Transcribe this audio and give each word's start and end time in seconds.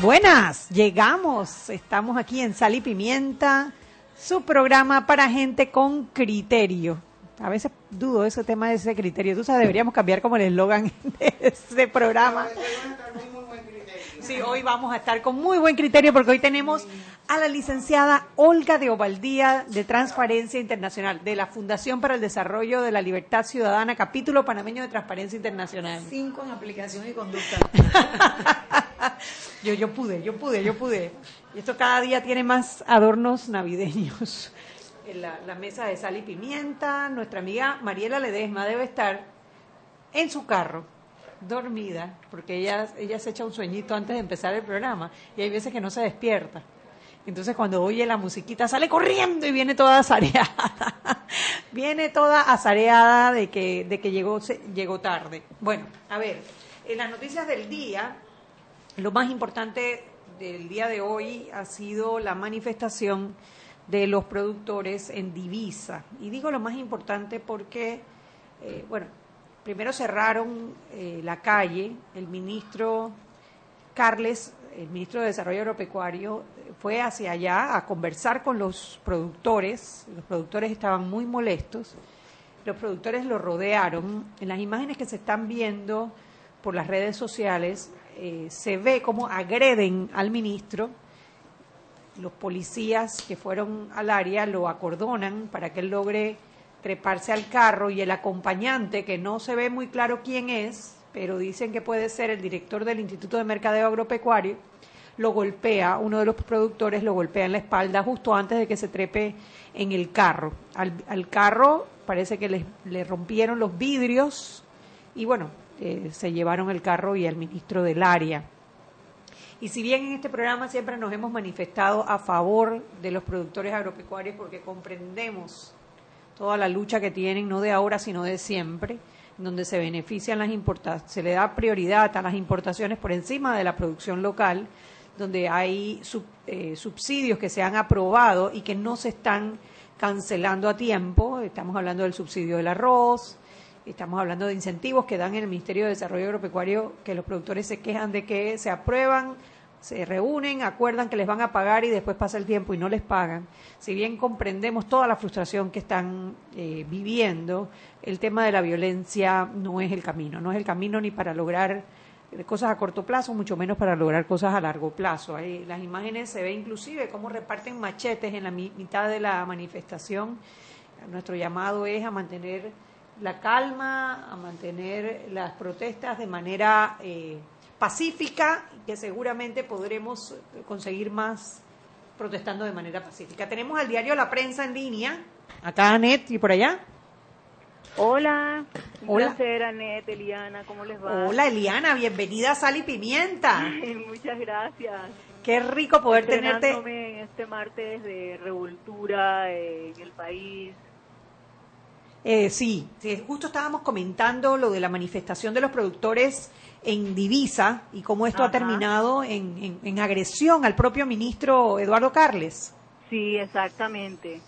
Buenas, 0.00 0.68
llegamos. 0.68 1.68
Estamos 1.70 2.16
aquí 2.16 2.40
en 2.40 2.54
Sal 2.54 2.76
y 2.76 2.80
Pimienta, 2.80 3.72
su 4.16 4.42
programa 4.42 5.08
para 5.08 5.28
gente 5.28 5.72
con 5.72 6.04
criterio. 6.04 6.98
A 7.40 7.48
veces 7.48 7.72
dudo 7.90 8.24
ese 8.24 8.44
tema 8.44 8.68
de 8.68 8.76
ese 8.76 8.94
criterio. 8.94 9.34
Tú 9.34 9.42
sabes, 9.42 9.62
deberíamos 9.62 9.92
cambiar 9.92 10.22
como 10.22 10.36
el 10.36 10.42
eslogan 10.42 10.92
de 11.18 11.34
ese 11.40 11.88
programa. 11.88 12.46
Sí, 14.20 14.40
hoy 14.40 14.62
vamos 14.62 14.92
a 14.92 14.98
estar 14.98 15.20
con 15.20 15.34
muy 15.34 15.58
buen 15.58 15.74
criterio 15.74 16.12
porque 16.12 16.30
hoy 16.30 16.38
tenemos 16.38 16.86
a 17.26 17.38
la 17.38 17.48
licenciada 17.48 18.26
Olga 18.36 18.78
de 18.78 18.90
Ovaldía 18.90 19.64
de 19.68 19.82
Transparencia 19.82 20.60
Internacional 20.60 21.24
de 21.24 21.34
la 21.34 21.46
Fundación 21.46 22.00
para 22.00 22.14
el 22.14 22.20
Desarrollo 22.20 22.82
de 22.82 22.92
la 22.92 23.02
Libertad 23.02 23.44
Ciudadana, 23.44 23.96
capítulo 23.96 24.44
panameño 24.44 24.82
de 24.82 24.88
Transparencia 24.88 25.36
Internacional. 25.36 26.02
Cinco 26.08 26.44
en 26.44 26.52
aplicación 26.52 27.08
y 27.08 27.12
conducta. 27.12 27.58
yo, 29.62 29.74
yo 29.74 29.92
pude, 29.92 30.22
yo 30.22 30.36
pude, 30.36 30.62
yo 30.62 30.76
pude. 30.76 31.12
Y 31.54 31.60
esto 31.60 31.76
cada 31.76 32.00
día 32.00 32.22
tiene 32.22 32.42
más 32.42 32.84
adornos 32.86 33.48
navideños. 33.48 34.52
En 35.08 35.22
la, 35.22 35.54
mesa 35.54 35.86
de 35.86 35.96
sal 35.96 36.18
y 36.18 36.20
pimienta, 36.20 37.08
nuestra 37.08 37.40
amiga 37.40 37.78
Mariela 37.80 38.18
Ledesma 38.18 38.66
debe 38.66 38.84
estar 38.84 39.24
en 40.12 40.28
su 40.28 40.44
carro 40.44 40.84
dormida, 41.40 42.18
porque 42.30 42.56
ella, 42.56 42.86
ella 42.98 43.18
se 43.18 43.30
echa 43.30 43.42
un 43.46 43.54
sueñito 43.54 43.94
antes 43.94 44.12
de 44.12 44.20
empezar 44.20 44.52
el 44.52 44.60
programa 44.60 45.10
y 45.34 45.40
hay 45.40 45.48
veces 45.48 45.72
que 45.72 45.80
no 45.80 45.88
se 45.88 46.02
despierta. 46.02 46.62
Entonces 47.24 47.56
cuando 47.56 47.82
oye 47.82 48.04
la 48.04 48.18
musiquita 48.18 48.68
sale 48.68 48.86
corriendo 48.86 49.46
y 49.46 49.52
viene 49.52 49.74
toda 49.74 50.00
azareada. 50.00 51.26
viene 51.72 52.10
toda 52.10 52.42
azareada 52.42 53.32
de 53.32 53.48
que, 53.48 53.86
de 53.88 54.00
que 54.00 54.10
llegó, 54.10 54.40
llegó 54.74 55.00
tarde. 55.00 55.42
Bueno, 55.60 55.86
a 56.10 56.18
ver, 56.18 56.42
en 56.86 56.98
las 56.98 57.10
noticias 57.10 57.46
del 57.46 57.68
día, 57.68 58.16
lo 58.98 59.12
más 59.12 59.30
importante 59.30 60.02
del 60.40 60.68
día 60.68 60.88
de 60.88 61.00
hoy 61.00 61.48
ha 61.52 61.64
sido 61.64 62.18
la 62.18 62.34
manifestación 62.34 63.34
de 63.86 64.08
los 64.08 64.24
productores 64.24 65.08
en 65.08 65.32
divisa. 65.32 66.02
Y 66.20 66.30
digo 66.30 66.50
lo 66.50 66.58
más 66.58 66.74
importante 66.74 67.38
porque, 67.38 68.00
eh, 68.60 68.84
bueno, 68.88 69.06
primero 69.62 69.92
cerraron 69.92 70.74
eh, 70.92 71.20
la 71.22 71.40
calle, 71.40 71.92
el 72.16 72.26
ministro 72.26 73.12
Carles, 73.94 74.52
el 74.76 74.88
ministro 74.88 75.20
de 75.20 75.28
Desarrollo 75.28 75.60
Agropecuario, 75.60 76.42
fue 76.80 77.00
hacia 77.00 77.32
allá 77.32 77.76
a 77.76 77.86
conversar 77.86 78.42
con 78.42 78.58
los 78.58 79.00
productores, 79.04 80.06
los 80.14 80.24
productores 80.24 80.72
estaban 80.72 81.08
muy 81.08 81.24
molestos, 81.24 81.94
los 82.64 82.76
productores 82.76 83.24
lo 83.24 83.38
rodearon, 83.38 84.24
en 84.40 84.48
las 84.48 84.58
imágenes 84.58 84.96
que 84.96 85.06
se 85.06 85.16
están 85.16 85.46
viendo 85.46 86.12
por 86.62 86.74
las 86.74 86.88
redes 86.88 87.16
sociales 87.16 87.92
eh, 88.18 88.48
se 88.50 88.76
ve 88.76 89.00
cómo 89.00 89.28
agreden 89.28 90.10
al 90.12 90.30
ministro, 90.30 90.90
los 92.20 92.32
policías 92.32 93.22
que 93.22 93.36
fueron 93.36 93.88
al 93.94 94.10
área 94.10 94.44
lo 94.44 94.68
acordonan 94.68 95.48
para 95.52 95.72
que 95.72 95.80
él 95.80 95.90
logre 95.90 96.36
treparse 96.82 97.32
al 97.32 97.48
carro 97.48 97.90
y 97.90 98.00
el 98.00 98.10
acompañante, 98.10 99.04
que 99.04 99.18
no 99.18 99.40
se 99.40 99.54
ve 99.54 99.70
muy 99.70 99.88
claro 99.88 100.20
quién 100.22 100.50
es, 100.50 100.96
pero 101.12 101.38
dicen 101.38 101.72
que 101.72 101.80
puede 101.80 102.08
ser 102.08 102.30
el 102.30 102.40
director 102.40 102.84
del 102.84 103.00
Instituto 103.00 103.36
de 103.36 103.44
Mercadeo 103.44 103.86
Agropecuario, 103.86 104.56
lo 105.16 105.30
golpea, 105.30 105.98
uno 105.98 106.20
de 106.20 106.24
los 106.24 106.36
productores 106.36 107.02
lo 107.02 107.12
golpea 107.12 107.44
en 107.44 107.52
la 107.52 107.58
espalda 107.58 108.02
justo 108.02 108.34
antes 108.34 108.58
de 108.58 108.66
que 108.66 108.76
se 108.76 108.88
trepe 108.88 109.34
en 109.74 109.92
el 109.92 110.12
carro. 110.12 110.52
Al, 110.74 111.28
carro 111.28 111.86
parece 112.06 112.38
que 112.38 112.64
le, 112.84 113.04
rompieron 113.04 113.58
los 113.58 113.76
vidrios 113.76 114.64
y 115.14 115.24
bueno, 115.24 115.50
eh, 115.80 116.10
se 116.12 116.32
llevaron 116.32 116.70
el 116.70 116.82
carro 116.82 117.16
y 117.16 117.26
al 117.26 117.36
ministro 117.36 117.82
del 117.82 118.02
área. 118.02 118.44
Y 119.60 119.68
si 119.68 119.82
bien 119.82 120.06
en 120.06 120.12
este 120.12 120.28
programa 120.28 120.68
siempre 120.68 120.96
nos 120.96 121.12
hemos 121.12 121.32
manifestado 121.32 122.08
a 122.08 122.18
favor 122.18 122.82
de 123.02 123.10
los 123.10 123.24
productores 123.24 123.72
agropecuarios 123.72 124.36
porque 124.36 124.60
comprendemos 124.60 125.74
toda 126.36 126.56
la 126.56 126.68
lucha 126.68 127.00
que 127.00 127.10
tienen, 127.10 127.48
no 127.48 127.60
de 127.60 127.72
ahora, 127.72 127.98
sino 127.98 128.22
de 128.22 128.38
siempre, 128.38 128.98
donde 129.36 129.64
se 129.64 129.78
benefician 129.78 130.38
las 130.38 130.50
importaciones, 130.50 131.10
se 131.10 131.22
le 131.22 131.32
da 131.32 131.54
prioridad 131.56 132.16
a 132.16 132.22
las 132.22 132.34
importaciones 132.34 132.98
por 132.98 133.10
encima 133.10 133.56
de 133.58 133.64
la 133.64 133.76
producción 133.76 134.22
local, 134.22 134.68
donde 135.16 135.48
hay 135.48 136.00
eh, 136.46 136.76
subsidios 136.76 137.38
que 137.40 137.48
se 137.48 137.60
han 137.60 137.74
aprobado 137.74 138.52
y 138.52 138.60
que 138.60 138.76
no 138.76 138.94
se 138.94 139.08
están 139.08 139.58
cancelando 139.96 140.68
a 140.68 140.76
tiempo. 140.76 141.40
Estamos 141.40 141.74
hablando 141.74 142.04
del 142.04 142.14
subsidio 142.14 142.56
del 142.56 142.68
arroz, 142.68 143.36
estamos 143.90 144.20
hablando 144.20 144.46
de 144.46 144.54
incentivos 144.54 145.04
que 145.04 145.18
dan 145.18 145.34
en 145.34 145.44
el 145.44 145.48
Ministerio 145.48 145.84
de 145.84 145.90
Desarrollo 145.90 146.26
Agropecuario, 146.26 146.94
que 147.04 147.14
los 147.14 147.24
productores 147.24 147.66
se 147.66 147.80
quejan 147.80 148.12
de 148.12 148.24
que 148.24 148.58
se 148.58 148.70
aprueban 148.70 149.36
se 149.80 150.04
reúnen, 150.04 150.62
acuerdan 150.62 151.08
que 151.08 151.16
les 151.16 151.26
van 151.26 151.40
a 151.40 151.52
pagar 151.52 151.84
y 151.84 151.90
después 151.90 152.16
pasa 152.16 152.36
el 152.36 152.46
tiempo 152.46 152.74
y 152.74 152.78
no 152.78 152.88
les 152.88 153.02
pagan. 153.02 153.46
Si 153.78 153.94
bien 153.94 154.16
comprendemos 154.16 154.88
toda 154.88 155.06
la 155.06 155.16
frustración 155.16 155.70
que 155.70 155.78
están 155.78 156.34
eh, 156.56 156.84
viviendo, 156.88 157.68
el 158.02 158.18
tema 158.18 158.44
de 158.44 158.52
la 158.52 158.60
violencia 158.60 159.48
no 159.54 159.80
es 159.80 159.92
el 159.92 160.02
camino, 160.02 160.40
no 160.40 160.50
es 160.50 160.58
el 160.58 160.64
camino 160.64 161.00
ni 161.00 161.10
para 161.10 161.32
lograr 161.32 161.84
cosas 162.44 162.70
a 162.70 162.76
corto 162.76 163.06
plazo, 163.06 163.32
mucho 163.32 163.56
menos 163.56 163.78
para 163.78 163.96
lograr 163.96 164.26
cosas 164.26 164.52
a 164.52 164.60
largo 164.60 164.90
plazo. 164.90 165.36
Ahí, 165.36 165.64
las 165.66 165.82
imágenes 165.82 166.28
se 166.28 166.42
ve 166.42 166.52
inclusive 166.52 167.08
cómo 167.08 167.28
reparten 167.28 167.78
machetes 167.80 168.34
en 168.34 168.44
la 168.44 168.50
mitad 168.50 169.08
de 169.08 169.20
la 169.20 169.46
manifestación. 169.46 170.38
Nuestro 171.10 171.36
llamado 171.36 171.86
es 171.86 172.04
a 172.04 172.10
mantener 172.10 172.72
la 173.20 173.40
calma, 173.40 174.30
a 174.30 174.36
mantener 174.36 175.28
las 175.32 175.52
protestas 175.52 176.18
de 176.18 176.26
manera 176.26 176.96
eh, 177.00 177.38
pacífica, 177.78 178.64
que 178.86 178.96
seguramente 178.96 179.64
podremos 179.64 180.34
conseguir 180.66 181.10
más 181.10 181.62
protestando 182.16 182.64
de 182.64 182.72
manera 182.72 183.02
pacífica. 183.02 183.48
Tenemos 183.48 183.78
al 183.78 183.88
diario 183.88 184.14
La 184.14 184.28
Prensa 184.28 184.64
en 184.64 184.74
línea, 184.74 185.18
acá 185.62 185.94
Anet 185.94 186.30
y 186.30 186.38
por 186.38 186.52
allá. 186.52 186.80
Hola, 187.96 188.64
un 189.02 189.08
Hola. 189.08 189.26
placer 189.28 189.62
Anet, 189.62 190.08
Eliana, 190.08 190.64
¿cómo 190.64 190.84
les 190.84 191.02
va? 191.02 191.26
Hola 191.26 191.46
Eliana, 191.46 191.94
bienvenida 191.94 192.52
a 192.52 192.54
Sal 192.54 192.76
y 192.76 192.82
Pimienta. 192.82 193.60
Muchas 194.06 194.38
gracias. 194.38 195.00
Qué 195.42 195.60
rico 195.60 196.02
poder 196.02 196.26
tenerte. 196.26 196.72
En 196.72 197.20
este 197.20 197.46
martes 197.46 198.02
de 198.02 198.38
revoltura 198.42 199.50
en 199.50 199.98
el 200.00 200.10
país, 200.10 200.74
eh, 202.30 202.50
sí, 202.50 202.86
justo 203.26 203.46
estábamos 203.46 203.80
comentando 203.80 204.58
lo 204.58 204.68
de 204.68 204.80
la 204.80 204.90
manifestación 204.90 205.54
de 205.54 205.62
los 205.62 205.70
productores 205.70 206.52
en 206.84 207.14
divisa 207.14 207.84
y 207.90 208.02
cómo 208.02 208.26
esto 208.26 208.42
ha 208.42 208.50
terminado 208.50 209.24
en, 209.24 209.98
agresión 209.98 210.66
al 210.66 210.74
propio 210.74 211.06
ministro 211.06 211.78
Eduardo 211.78 212.12
Carles. 212.12 212.76
Sí, 213.08 213.38
exactamente. 213.38 214.42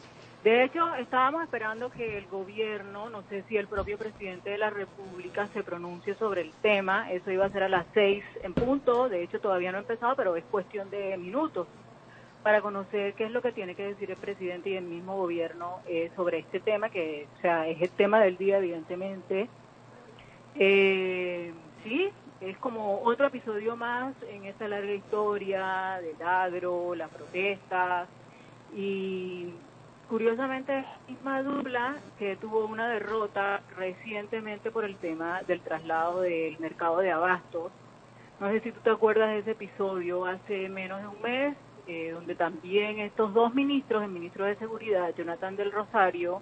De 0.44 0.64
hecho, 0.64 0.94
estábamos 0.96 1.42
esperando 1.42 1.91
que 1.91 2.18
el 2.18 2.26
gobierno, 2.26 3.08
no 3.08 3.22
sé 3.30 3.44
si 3.48 3.56
el 3.56 3.66
propio 3.66 3.97
presidente 3.97 4.50
de 4.50 4.58
la 4.58 4.68
República 4.68 5.47
se 5.54 5.62
pronuncie 5.62 6.14
sobre 6.16 6.42
el 6.42 6.52
tema. 6.60 7.10
Eso 7.10 7.30
iba 7.30 7.47
a 7.47 7.50
ser 7.50 7.62
a 7.62 7.70
las 7.70 7.86
seis 7.94 8.22
en 8.42 8.52
punto. 8.52 9.08
De 9.08 9.22
hecho, 9.22 9.41
todavía 9.41 9.72
no 9.72 9.78
ha 9.78 9.80
empezado, 9.80 10.14
pero 10.16 10.36
es 10.36 10.44
cuestión 10.50 10.91
de 10.91 11.16
minutos 11.16 11.66
para 12.42 12.60
conocer 12.60 13.14
qué 13.14 13.24
es 13.24 13.30
lo 13.30 13.42
que 13.42 13.52
tiene 13.52 13.74
que 13.74 13.86
decir 13.86 14.10
el 14.10 14.16
presidente 14.16 14.70
y 14.70 14.76
el 14.76 14.84
mismo 14.84 15.16
gobierno 15.16 15.80
eh, 15.86 16.10
sobre 16.16 16.38
este 16.38 16.60
tema, 16.60 16.88
que 16.88 17.28
o 17.38 17.40
sea, 17.40 17.68
es 17.68 17.80
el 17.80 17.90
tema 17.90 18.20
del 18.20 18.36
día, 18.36 18.58
evidentemente. 18.58 19.48
Eh, 20.54 21.53
sí, 21.84 22.10
es 22.41 22.56
como 22.59 23.03
otro 23.03 23.26
episodio 23.26 23.76
más 23.76 24.15
en 24.30 24.47
esta 24.47 24.66
larga 24.66 24.92
historia 24.92 26.00
del 26.00 26.26
agro, 26.26 26.94
las 26.94 27.10
protestas 27.10 28.09
y 28.74 29.53
curiosamente 30.09 30.72
la 30.72 30.98
misma 31.06 31.42
dupla 31.42 31.97
que 32.18 32.36
tuvo 32.36 32.65
una 32.65 32.88
derrota 32.88 33.60
recientemente 33.76 34.70
por 34.70 34.84
el 34.84 34.97
tema 34.97 35.42
del 35.42 35.60
traslado 35.60 36.22
del 36.22 36.59
mercado 36.59 36.98
de 36.98 37.12
abastos. 37.12 37.70
No 38.41 38.48
sé 38.48 38.60
si 38.60 38.72
tú 38.72 38.80
te 38.80 38.91
acuerdas 38.91 39.28
de 39.30 39.38
ese 39.41 39.50
episodio 39.50 40.24
hace 40.24 40.68
menos 40.70 41.03
de 41.03 41.09
un 41.09 41.22
mes, 41.22 41.56
eh, 41.91 42.13
donde 42.13 42.34
también 42.37 43.01
estos 43.01 43.34
dos 43.34 43.53
ministros, 43.54 44.03
el 44.04 44.10
ministro 44.10 44.45
de 44.45 44.54
Seguridad, 44.57 45.13
Jonathan 45.16 45.57
del 45.57 45.72
Rosario, 45.72 46.41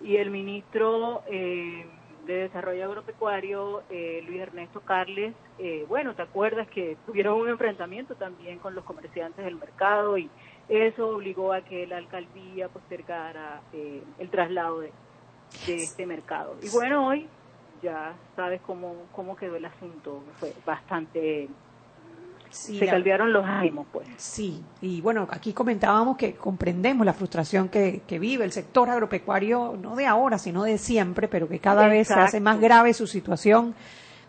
y 0.00 0.16
el 0.16 0.30
ministro 0.30 1.22
eh, 1.26 1.84
de 2.26 2.34
Desarrollo 2.34 2.84
Agropecuario, 2.84 3.82
eh, 3.90 4.22
Luis 4.26 4.40
Ernesto 4.40 4.80
Carles, 4.80 5.34
eh, 5.58 5.84
bueno, 5.88 6.14
¿te 6.14 6.22
acuerdas 6.22 6.68
que 6.68 6.96
tuvieron 7.06 7.40
un 7.40 7.48
enfrentamiento 7.48 8.14
también 8.14 8.58
con 8.58 8.74
los 8.74 8.84
comerciantes 8.84 9.44
del 9.44 9.56
mercado 9.56 10.16
y 10.16 10.30
eso 10.68 11.08
obligó 11.08 11.52
a 11.52 11.60
que 11.60 11.86
la 11.86 11.98
alcaldía 11.98 12.68
postergara 12.68 13.60
eh, 13.72 14.02
el 14.18 14.30
traslado 14.30 14.80
de, 14.80 14.92
este 15.66 16.06
mercado? 16.06 16.56
Y 16.62 16.70
bueno, 16.70 17.06
hoy 17.08 17.28
ya 17.82 18.14
sabes 18.36 18.60
cómo, 18.62 18.94
cómo 19.12 19.36
quedó 19.36 19.56
el 19.56 19.64
asunto, 19.66 20.22
fue 20.36 20.52
bastante 20.64 21.48
se 22.54 22.86
cambiaron 22.86 23.32
los 23.32 23.44
ánimos, 23.44 23.86
pues. 23.92 24.06
Sí, 24.16 24.62
y 24.80 25.00
bueno, 25.00 25.26
aquí 25.30 25.52
comentábamos 25.52 26.16
que 26.16 26.34
comprendemos 26.34 27.04
la 27.04 27.12
frustración 27.12 27.68
que, 27.68 28.02
vive 28.08 28.44
el 28.44 28.52
sector 28.52 28.88
agropecuario, 28.88 29.76
no 29.80 29.96
de 29.96 30.06
ahora, 30.06 30.38
sino 30.38 30.62
de 30.62 30.78
siempre, 30.78 31.26
pero 31.26 31.48
que 31.48 31.58
cada 31.58 31.88
vez 31.88 32.08
se 32.08 32.14
hace 32.14 32.40
más 32.40 32.60
grave 32.60 32.94
su 32.94 33.06
situación 33.06 33.74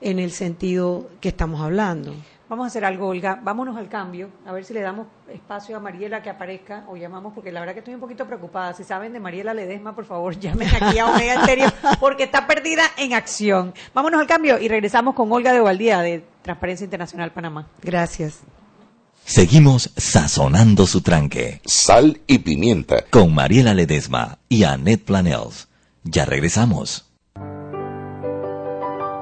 en 0.00 0.18
el 0.18 0.30
sentido 0.32 1.08
que 1.20 1.28
estamos 1.30 1.60
hablando. 1.60 2.14
Vamos 2.52 2.64
a 2.64 2.66
hacer 2.66 2.84
algo, 2.84 3.08
Olga. 3.08 3.40
Vámonos 3.42 3.78
al 3.78 3.88
cambio, 3.88 4.28
a 4.44 4.52
ver 4.52 4.62
si 4.66 4.74
le 4.74 4.82
damos 4.82 5.06
espacio 5.32 5.74
a 5.74 5.80
Mariela 5.80 6.22
que 6.22 6.28
aparezca 6.28 6.84
o 6.86 6.98
llamamos, 6.98 7.32
porque 7.32 7.50
la 7.50 7.60
verdad 7.60 7.72
que 7.72 7.78
estoy 7.78 7.94
un 7.94 8.00
poquito 8.00 8.26
preocupada. 8.26 8.74
Si 8.74 8.84
saben 8.84 9.14
de 9.14 9.20
Mariela 9.20 9.54
Ledesma, 9.54 9.94
por 9.94 10.04
favor, 10.04 10.38
llamen 10.38 10.68
aquí 10.68 10.98
a 10.98 11.06
Omega 11.06 11.40
Estéreo, 11.40 11.72
porque 11.98 12.24
está 12.24 12.46
perdida 12.46 12.82
en 12.98 13.14
acción. 13.14 13.72
Vámonos 13.94 14.20
al 14.20 14.26
cambio 14.26 14.58
y 14.58 14.68
regresamos 14.68 15.14
con 15.14 15.32
Olga 15.32 15.50
de 15.54 15.60
Valdía 15.60 16.02
de 16.02 16.26
Transparencia 16.42 16.84
Internacional 16.84 17.32
Panamá. 17.32 17.68
Gracias. 17.80 18.40
Seguimos 19.24 19.90
sazonando 19.96 20.86
su 20.86 21.00
tranque 21.00 21.62
Sal 21.64 22.20
y 22.26 22.40
pimienta. 22.40 23.06
con 23.08 23.34
Mariela 23.34 23.72
Ledesma 23.72 24.36
y 24.50 24.64
Annette 24.64 25.06
Planels. 25.06 25.68
Ya 26.04 26.26
regresamos. 26.26 27.11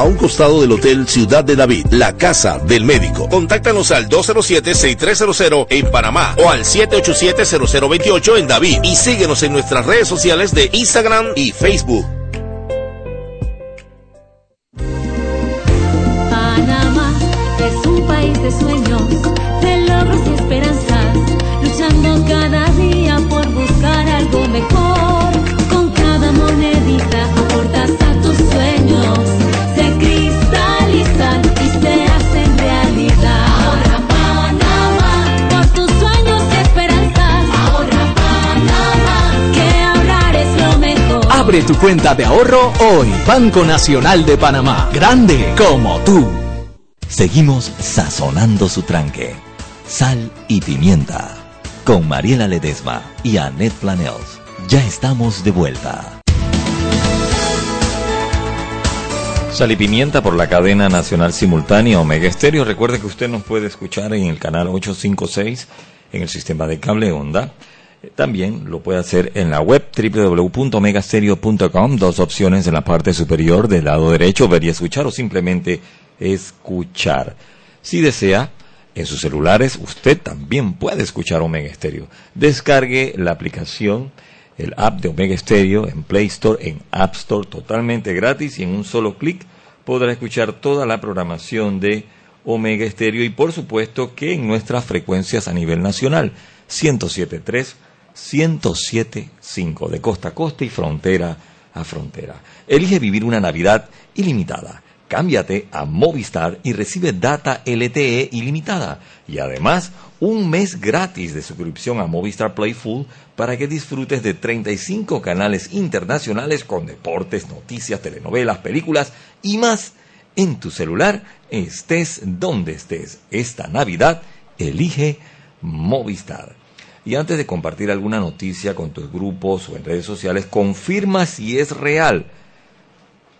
a 0.00 0.04
un 0.04 0.16
costado 0.16 0.62
del 0.62 0.72
Hotel 0.72 1.06
Ciudad 1.06 1.44
de 1.44 1.56
David, 1.56 1.88
la 1.90 2.16
casa 2.16 2.58
del 2.58 2.84
médico. 2.84 3.28
Contáctanos 3.28 3.90
al 3.90 4.08
207-6300 4.08 5.66
en 5.68 5.90
Panamá 5.90 6.34
o 6.42 6.48
al 6.48 6.64
787-0028 6.64 8.38
en 8.38 8.46
David 8.46 8.78
y 8.82 8.96
síguenos 8.96 9.42
en 9.42 9.52
nuestras 9.52 9.84
redes 9.84 10.08
sociales 10.08 10.54
de 10.54 10.70
Instagram 10.72 11.26
y 11.36 11.52
Facebook. 11.52 12.06
Panamá 16.30 17.12
es 17.58 17.86
un 17.86 18.06
país 18.06 18.42
de 18.42 18.50
sueños, 18.52 19.02
de 19.60 19.76
logros 19.86 20.20
y 20.26 20.34
esperanzas, 20.34 21.16
luchando 21.62 22.24
cada 22.26 22.69
Abre 41.50 41.64
tu 41.64 41.74
cuenta 41.74 42.14
de 42.14 42.24
ahorro 42.24 42.72
hoy. 42.78 43.08
Banco 43.26 43.64
Nacional 43.64 44.24
de 44.24 44.38
Panamá. 44.38 44.88
Grande 44.94 45.52
como 45.58 45.98
tú. 46.02 46.30
Seguimos 47.08 47.72
sazonando 47.80 48.68
su 48.68 48.82
tranque. 48.82 49.34
Sal 49.84 50.30
y 50.46 50.60
pimienta. 50.60 51.34
Con 51.84 52.06
Mariela 52.06 52.46
Ledesma 52.46 53.02
y 53.24 53.38
Annette 53.38 53.74
Planels. 53.80 54.40
Ya 54.68 54.78
estamos 54.86 55.42
de 55.42 55.50
vuelta. 55.50 56.20
Sal 59.52 59.72
y 59.72 59.76
Pimienta 59.76 60.22
por 60.22 60.36
la 60.36 60.48
cadena 60.48 60.88
nacional 60.88 61.32
simultánea 61.32 61.98
Omega 61.98 62.28
Estéreo. 62.28 62.64
Recuerde 62.64 63.00
que 63.00 63.06
usted 63.06 63.28
nos 63.28 63.42
puede 63.42 63.66
escuchar 63.66 64.14
en 64.14 64.26
el 64.26 64.38
canal 64.38 64.68
856 64.68 65.66
en 66.12 66.22
el 66.22 66.28
sistema 66.28 66.68
de 66.68 66.78
cable 66.78 67.10
onda. 67.10 67.52
También 68.14 68.70
lo 68.70 68.80
puede 68.80 68.98
hacer 68.98 69.32
en 69.34 69.50
la 69.50 69.60
web 69.60 69.84
www.omegastereo.com. 69.94 71.96
Dos 71.96 72.18
opciones 72.18 72.66
en 72.66 72.74
la 72.74 72.82
parte 72.82 73.12
superior 73.12 73.68
del 73.68 73.84
lado 73.84 74.10
derecho, 74.10 74.48
ver 74.48 74.64
y 74.64 74.70
escuchar 74.70 75.06
o 75.06 75.10
simplemente 75.10 75.80
escuchar. 76.18 77.36
Si 77.82 78.00
desea, 78.00 78.50
en 78.94 79.06
sus 79.06 79.20
celulares 79.20 79.78
usted 79.82 80.18
también 80.18 80.74
puede 80.74 81.02
escuchar 81.02 81.42
Omega 81.42 81.72
Stereo. 81.74 82.08
Descargue 82.34 83.14
la 83.16 83.32
aplicación, 83.32 84.10
el 84.56 84.72
app 84.78 85.00
de 85.00 85.08
Omega 85.08 85.36
Stereo 85.36 85.86
en 85.86 86.02
Play 86.02 86.26
Store, 86.26 86.66
en 86.66 86.80
App 86.90 87.14
Store, 87.14 87.46
totalmente 87.46 88.14
gratis 88.14 88.58
y 88.58 88.62
en 88.62 88.70
un 88.70 88.84
solo 88.84 89.18
clic 89.18 89.44
podrá 89.84 90.10
escuchar 90.10 90.54
toda 90.54 90.86
la 90.86 91.00
programación 91.00 91.80
de 91.80 92.04
Omega 92.44 92.88
Stereo 92.90 93.24
y 93.24 93.30
por 93.30 93.52
supuesto 93.52 94.14
que 94.14 94.32
en 94.32 94.46
nuestras 94.46 94.84
frecuencias 94.84 95.48
a 95.48 95.52
nivel 95.52 95.82
nacional, 95.82 96.32
107.3, 96.68 97.74
107.5, 98.14 99.88
de 99.88 100.00
costa 100.00 100.28
a 100.28 100.34
costa 100.34 100.64
y 100.64 100.68
frontera 100.68 101.36
a 101.74 101.84
frontera. 101.84 102.40
Elige 102.66 102.98
vivir 102.98 103.24
una 103.24 103.40
Navidad 103.40 103.88
ilimitada. 104.14 104.82
Cámbiate 105.08 105.66
a 105.72 105.86
Movistar 105.86 106.60
y 106.62 106.72
recibe 106.72 107.12
data 107.12 107.62
LTE 107.66 108.28
ilimitada 108.30 109.00
y 109.26 109.38
además 109.38 109.90
un 110.20 110.48
mes 110.48 110.80
gratis 110.80 111.34
de 111.34 111.42
suscripción 111.42 111.98
a 111.98 112.06
Movistar 112.06 112.54
Play 112.54 112.74
Full 112.74 113.06
para 113.34 113.56
que 113.56 113.66
disfrutes 113.66 114.22
de 114.22 114.34
35 114.34 115.20
canales 115.20 115.72
internacionales 115.72 116.62
con 116.62 116.86
deportes, 116.86 117.48
noticias, 117.48 118.00
telenovelas, 118.02 118.58
películas 118.58 119.12
y 119.42 119.58
más 119.58 119.94
en 120.36 120.60
tu 120.60 120.70
celular, 120.70 121.24
estés 121.50 122.20
donde 122.24 122.72
estés. 122.72 123.18
Esta 123.32 123.66
Navidad 123.66 124.22
elige 124.58 125.18
Movistar. 125.60 126.59
Y 127.04 127.14
antes 127.14 127.38
de 127.38 127.46
compartir 127.46 127.90
alguna 127.90 128.20
noticia 128.20 128.74
con 128.74 128.90
tus 128.90 129.10
grupos 129.10 129.68
o 129.68 129.76
en 129.76 129.84
redes 129.84 130.04
sociales, 130.04 130.46
confirma 130.46 131.26
si 131.26 131.58
es 131.58 131.76
real 131.76 132.26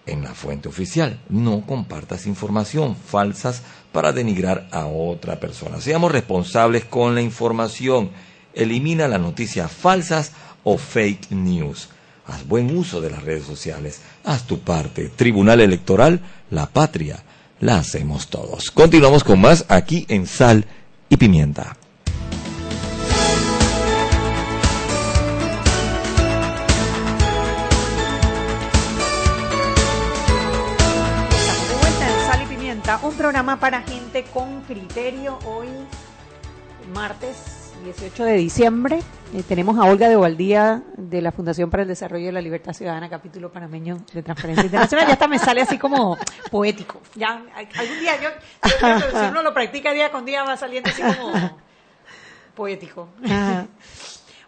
en 0.06 0.22
la 0.22 0.34
fuente 0.34 0.68
oficial. 0.68 1.20
No 1.28 1.66
compartas 1.66 2.26
información 2.26 2.96
falsas 2.96 3.62
para 3.92 4.12
denigrar 4.12 4.68
a 4.72 4.86
otra 4.86 5.40
persona. 5.40 5.80
Seamos 5.80 6.12
responsables 6.12 6.84
con 6.84 7.14
la 7.14 7.22
información. 7.22 8.10
Elimina 8.54 9.08
las 9.08 9.20
noticias 9.20 9.70
falsas 9.70 10.32
o 10.64 10.78
fake 10.78 11.30
news. 11.30 11.88
Haz 12.26 12.46
buen 12.46 12.76
uso 12.76 13.00
de 13.00 13.10
las 13.10 13.22
redes 13.22 13.44
sociales. 13.44 14.00
Haz 14.24 14.46
tu 14.46 14.60
parte. 14.60 15.08
Tribunal 15.08 15.60
Electoral, 15.60 16.20
la 16.50 16.66
patria, 16.66 17.22
la 17.60 17.78
hacemos 17.78 18.28
todos. 18.28 18.70
Continuamos 18.70 19.24
con 19.24 19.40
más 19.40 19.64
aquí 19.68 20.06
en 20.08 20.26
Sal 20.26 20.64
y 21.08 21.16
Pimienta. 21.16 21.76
Programa 33.20 33.60
para 33.60 33.82
gente 33.82 34.24
con 34.32 34.62
criterio. 34.62 35.38
Hoy, 35.44 35.68
martes 36.94 37.74
18 37.84 38.24
de 38.24 38.32
diciembre, 38.32 39.00
eh, 39.34 39.42
tenemos 39.46 39.78
a 39.78 39.84
Olga 39.84 40.08
de 40.08 40.16
Ovaldía 40.16 40.82
de 40.96 41.20
la 41.20 41.30
Fundación 41.30 41.68
para 41.68 41.82
el 41.82 41.88
Desarrollo 41.90 42.24
de 42.24 42.32
la 42.32 42.40
Libertad 42.40 42.72
Ciudadana, 42.72 43.10
capítulo 43.10 43.52
panameño 43.52 43.98
de 44.14 44.22
Transparencia 44.22 44.64
Internacional. 44.64 45.06
Ya 45.06 45.12
hasta 45.12 45.28
me 45.28 45.38
sale 45.38 45.60
así 45.60 45.76
como 45.76 46.16
poético. 46.50 47.02
Ya 47.14 47.42
algún 47.74 48.00
día 48.00 48.12
yo, 48.22 48.30
si 48.64 49.26
uno 49.28 49.42
lo 49.42 49.52
practica 49.52 49.92
día 49.92 50.10
con 50.10 50.24
día 50.24 50.42
va 50.42 50.56
saliendo 50.56 50.88
así 50.88 51.02
como 51.02 51.60
poético. 52.56 53.10
Ajá. 53.22 53.66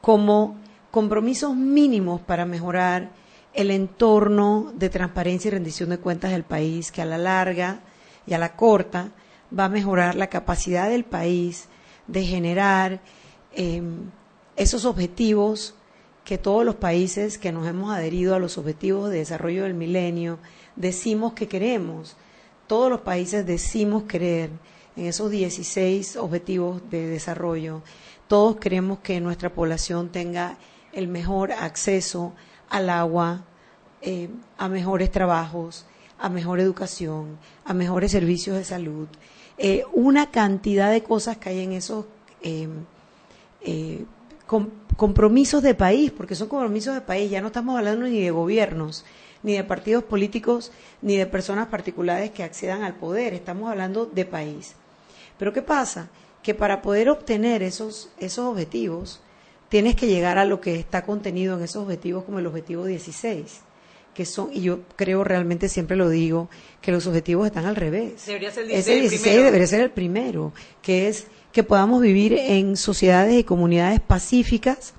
como 0.00 0.56
compromisos 0.90 1.54
mínimos 1.54 2.22
para 2.22 2.46
mejorar 2.46 3.10
el 3.52 3.70
entorno 3.70 4.72
de 4.74 4.88
transparencia 4.88 5.48
y 5.48 5.52
rendición 5.52 5.90
de 5.90 5.98
cuentas 5.98 6.30
del 6.30 6.42
país, 6.42 6.90
que 6.90 7.02
a 7.02 7.04
la 7.04 7.18
larga 7.18 7.80
y 8.26 8.32
a 8.32 8.38
la 8.38 8.56
corta 8.56 9.10
va 9.56 9.66
a 9.66 9.68
mejorar 9.68 10.14
la 10.14 10.28
capacidad 10.28 10.88
del 10.88 11.04
país 11.04 11.68
de 12.06 12.24
generar 12.24 13.00
eh, 13.52 13.82
esos 14.56 14.86
objetivos 14.86 15.74
que 16.24 16.38
todos 16.38 16.64
los 16.64 16.76
países 16.76 17.36
que 17.36 17.52
nos 17.52 17.66
hemos 17.68 17.94
adherido 17.94 18.34
a 18.34 18.38
los 18.38 18.56
objetivos 18.56 19.10
de 19.10 19.18
desarrollo 19.18 19.64
del 19.64 19.74
milenio 19.74 20.38
decimos 20.76 21.34
que 21.34 21.46
queremos. 21.46 22.16
Todos 22.66 22.90
los 22.90 23.00
países 23.00 23.46
decimos 23.46 24.04
querer 24.04 24.50
en 24.96 25.06
esos 25.06 25.30
16 25.30 26.16
objetivos 26.16 26.82
de 26.90 27.06
desarrollo. 27.06 27.82
Todos 28.26 28.56
queremos 28.56 28.98
que 29.00 29.20
nuestra 29.20 29.50
población 29.50 30.08
tenga 30.10 30.56
el 30.92 31.06
mejor 31.06 31.52
acceso 31.52 32.32
al 32.68 32.90
agua, 32.90 33.44
eh, 34.02 34.28
a 34.58 34.68
mejores 34.68 35.10
trabajos, 35.10 35.86
a 36.18 36.28
mejor 36.28 36.58
educación, 36.58 37.38
a 37.64 37.72
mejores 37.72 38.10
servicios 38.10 38.56
de 38.56 38.64
salud. 38.64 39.06
Eh, 39.58 39.84
una 39.92 40.30
cantidad 40.30 40.90
de 40.90 41.02
cosas 41.02 41.36
que 41.36 41.50
hay 41.50 41.60
en 41.60 41.72
esos 41.72 42.06
eh, 42.42 42.68
compromisos 44.96 45.62
de 45.62 45.74
país, 45.74 46.10
porque 46.10 46.34
son 46.34 46.48
compromisos 46.48 46.94
de 46.94 47.00
país, 47.00 47.30
ya 47.30 47.40
no 47.40 47.48
estamos 47.48 47.76
hablando 47.76 48.06
ni 48.06 48.20
de 48.20 48.30
gobiernos, 48.30 49.04
ni 49.46 49.54
de 49.54 49.62
partidos 49.62 50.02
políticos, 50.02 50.72
ni 51.00 51.16
de 51.16 51.24
personas 51.24 51.68
particulares 51.68 52.32
que 52.32 52.42
accedan 52.42 52.82
al 52.82 52.96
poder, 52.96 53.32
estamos 53.32 53.70
hablando 53.70 54.04
de 54.04 54.24
país. 54.24 54.74
Pero 55.38 55.52
¿qué 55.52 55.62
pasa? 55.62 56.08
Que 56.42 56.52
para 56.52 56.82
poder 56.82 57.08
obtener 57.08 57.62
esos, 57.62 58.10
esos 58.18 58.44
objetivos, 58.44 59.20
tienes 59.68 59.94
que 59.94 60.08
llegar 60.08 60.36
a 60.36 60.44
lo 60.44 60.60
que 60.60 60.74
está 60.74 61.04
contenido 61.04 61.56
en 61.56 61.62
esos 61.62 61.84
objetivos 61.84 62.24
como 62.24 62.40
el 62.40 62.46
objetivo 62.48 62.86
16, 62.86 63.60
que 64.14 64.24
son, 64.24 64.50
y 64.52 64.62
yo 64.62 64.80
creo 64.96 65.22
realmente 65.22 65.68
siempre 65.68 65.96
lo 65.96 66.08
digo, 66.08 66.48
que 66.80 66.90
los 66.90 67.06
objetivos 67.06 67.46
están 67.46 67.66
al 67.66 67.76
revés. 67.76 68.26
Debería 68.26 68.50
ser 68.50 68.64
el 68.64 68.70
16 68.70 68.96
Ese 68.96 69.00
16 69.00 69.44
debería 69.44 69.66
ser 69.68 69.80
el 69.80 69.90
primero, 69.92 70.52
que 70.82 71.06
es 71.06 71.28
que 71.52 71.62
podamos 71.62 72.02
vivir 72.02 72.32
en 72.32 72.76
sociedades 72.76 73.38
y 73.38 73.44
comunidades 73.44 74.00
pacíficas, 74.00 74.92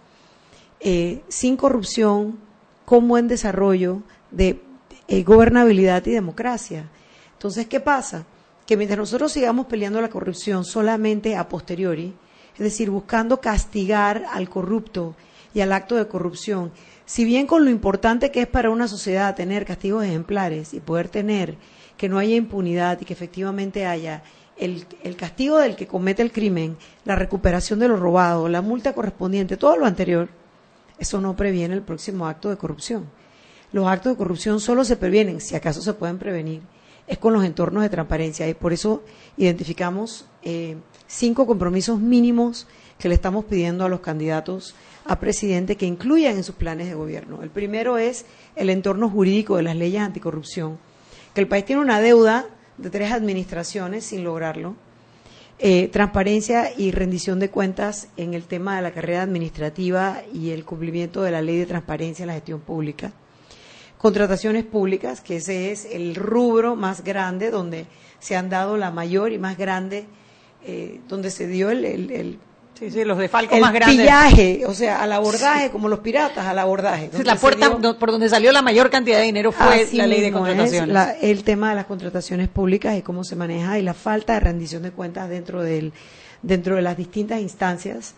eh, 0.79 1.19
sin 1.27 1.57
corrupción, 1.57 2.39
con 2.85 3.09
buen 3.09 3.27
desarrollo 3.27 4.03
de 4.37 4.61
eh, 5.07 5.23
gobernabilidad 5.23 6.05
y 6.05 6.11
democracia. 6.11 6.89
Entonces, 7.33 7.65
¿qué 7.67 7.79
pasa? 7.79 8.25
Que 8.65 8.77
mientras 8.77 8.99
nosotros 8.99 9.31
sigamos 9.31 9.65
peleando 9.65 9.99
la 9.99 10.09
corrupción 10.09 10.63
solamente 10.63 11.35
a 11.35 11.49
posteriori, 11.49 12.13
es 12.53 12.59
decir, 12.59 12.89
buscando 12.89 13.41
castigar 13.41 14.25
al 14.31 14.49
corrupto 14.49 15.15
y 15.53 15.61
al 15.61 15.73
acto 15.73 15.95
de 15.95 16.07
corrupción, 16.07 16.71
si 17.05 17.25
bien 17.25 17.47
con 17.47 17.65
lo 17.65 17.71
importante 17.71 18.31
que 18.31 18.41
es 18.41 18.47
para 18.47 18.69
una 18.69 18.87
sociedad 18.87 19.35
tener 19.35 19.65
castigos 19.65 20.03
ejemplares 20.03 20.73
y 20.73 20.79
poder 20.79 21.09
tener 21.09 21.57
que 21.97 22.09
no 22.09 22.19
haya 22.19 22.35
impunidad 22.35 22.99
y 23.01 23.05
que 23.05 23.13
efectivamente 23.13 23.85
haya 23.85 24.23
el, 24.57 24.85
castigo 25.15 25.57
del 25.57 25.75
que 25.75 25.87
comete 25.87 26.21
el 26.21 26.31
crimen, 26.31 26.77
la 27.05 27.15
recuperación 27.15 27.79
de 27.79 27.87
lo 27.87 27.97
robado, 27.97 28.49
la 28.49 28.61
multa 28.61 28.93
correspondiente, 28.93 29.57
todo 29.57 29.77
lo 29.77 29.85
anterior, 29.85 30.29
eso 30.99 31.21
no 31.21 31.35
previene 31.35 31.75
el 31.75 31.81
próximo 31.81 32.27
acto 32.27 32.49
de 32.49 32.57
corrupción. 32.57 33.09
Los 33.73 33.87
actos 33.87 34.13
de 34.13 34.17
corrupción 34.17 34.59
solo 34.59 34.85
se 34.85 34.95
previenen, 34.95 35.41
si 35.41 35.55
acaso 35.55 35.81
se 35.81 35.93
pueden 35.93 36.17
prevenir, 36.17 36.61
es 37.05 37.17
con 37.17 37.33
los 37.33 37.43
entornos 37.43 37.83
de 37.83 37.89
transparencia 37.89 38.47
y 38.47 38.53
por 38.53 38.73
eso 38.73 39.03
identificamos 39.35 40.25
eh, 40.43 40.77
cinco 41.07 41.45
compromisos 41.45 41.99
mínimos 41.99 42.67
que 42.97 43.09
le 43.09 43.15
estamos 43.15 43.45
pidiendo 43.45 43.85
a 43.85 43.89
los 43.89 43.99
candidatos 43.99 44.75
a 45.05 45.19
presidente 45.19 45.77
que 45.77 45.85
incluyan 45.85 46.37
en 46.37 46.43
sus 46.43 46.55
planes 46.55 46.87
de 46.87 46.95
gobierno. 46.95 47.41
El 47.43 47.49
primero 47.49 47.97
es 47.97 48.25
el 48.55 48.69
entorno 48.69 49.09
jurídico 49.09 49.57
de 49.57 49.63
las 49.63 49.75
leyes 49.75 50.01
anticorrupción, 50.01 50.77
que 51.33 51.41
el 51.41 51.47
país 51.47 51.65
tiene 51.65 51.81
una 51.81 52.01
deuda 52.01 52.45
de 52.77 52.89
tres 52.89 53.11
administraciones 53.11 54.05
sin 54.05 54.23
lograrlo. 54.23 54.75
Eh, 55.59 55.87
transparencia 55.87 56.71
y 56.77 56.91
rendición 56.91 57.39
de 57.39 57.49
cuentas 57.49 58.09
en 58.15 58.33
el 58.35 58.43
tema 58.43 58.75
de 58.75 58.83
la 58.83 58.91
carrera 58.91 59.23
administrativa 59.23 60.21
y 60.31 60.51
el 60.51 60.65
cumplimiento 60.65 61.23
de 61.23 61.31
la 61.31 61.41
ley 61.41 61.57
de 61.57 61.65
transparencia 61.65 62.23
en 62.23 62.27
la 62.27 62.33
gestión 62.35 62.59
pública. 62.59 63.11
Contrataciones 63.97 64.63
públicas, 64.63 65.21
que 65.21 65.37
ese 65.37 65.71
es 65.71 65.85
el 65.85 66.15
rubro 66.15 66.75
más 66.75 67.03
grande 67.03 67.49
donde 67.49 67.87
se 68.19 68.35
han 68.35 68.49
dado 68.49 68.77
la 68.77 68.91
mayor 68.91 69.31
y 69.31 69.39
más 69.39 69.57
grande, 69.57 70.05
eh, 70.65 71.01
donde 71.07 71.31
se 71.31 71.47
dio 71.47 71.69
el, 71.71 72.39
Sí, 72.77 72.91
sí, 72.91 73.03
los 73.05 73.17
defalcos 73.17 73.55
el 73.55 73.61
más 73.61 73.73
grandes. 73.73 73.97
pillaje, 73.97 74.63
o 74.67 74.73
sea, 74.75 75.01
al 75.01 75.11
abordaje, 75.11 75.71
como 75.71 75.89
los 75.89 75.99
piratas, 75.99 76.45
al 76.45 76.59
abordaje. 76.59 77.09
la 77.23 77.35
puerta 77.35 77.75
por 77.97 78.11
donde 78.11 78.29
salió 78.29 78.51
la 78.51 78.61
mayor 78.61 78.91
cantidad 78.91 79.17
de 79.17 79.23
dinero 79.23 79.51
fue 79.51 79.87
la 79.93 80.05
ley 80.05 80.21
de 80.21 80.31
contrataciones. 80.31 81.15
el 81.21 81.43
tema 81.43 81.69
de 81.69 81.75
las 81.75 81.85
contrataciones 81.87 82.49
públicas 82.49 82.95
y 82.95 83.01
cómo 83.01 83.23
se 83.23 83.35
maneja 83.35 83.79
y 83.79 83.81
la 83.81 83.95
falta 83.95 84.33
de 84.33 84.41
rendición 84.41 84.83
de 84.83 84.91
cuentas 84.91 85.27
dentro 85.27 85.63
del 85.63 85.91
dentro 86.43 86.75
de 86.75 86.83
las 86.83 86.95
distintas 86.95 87.41
instancias, 87.41 88.13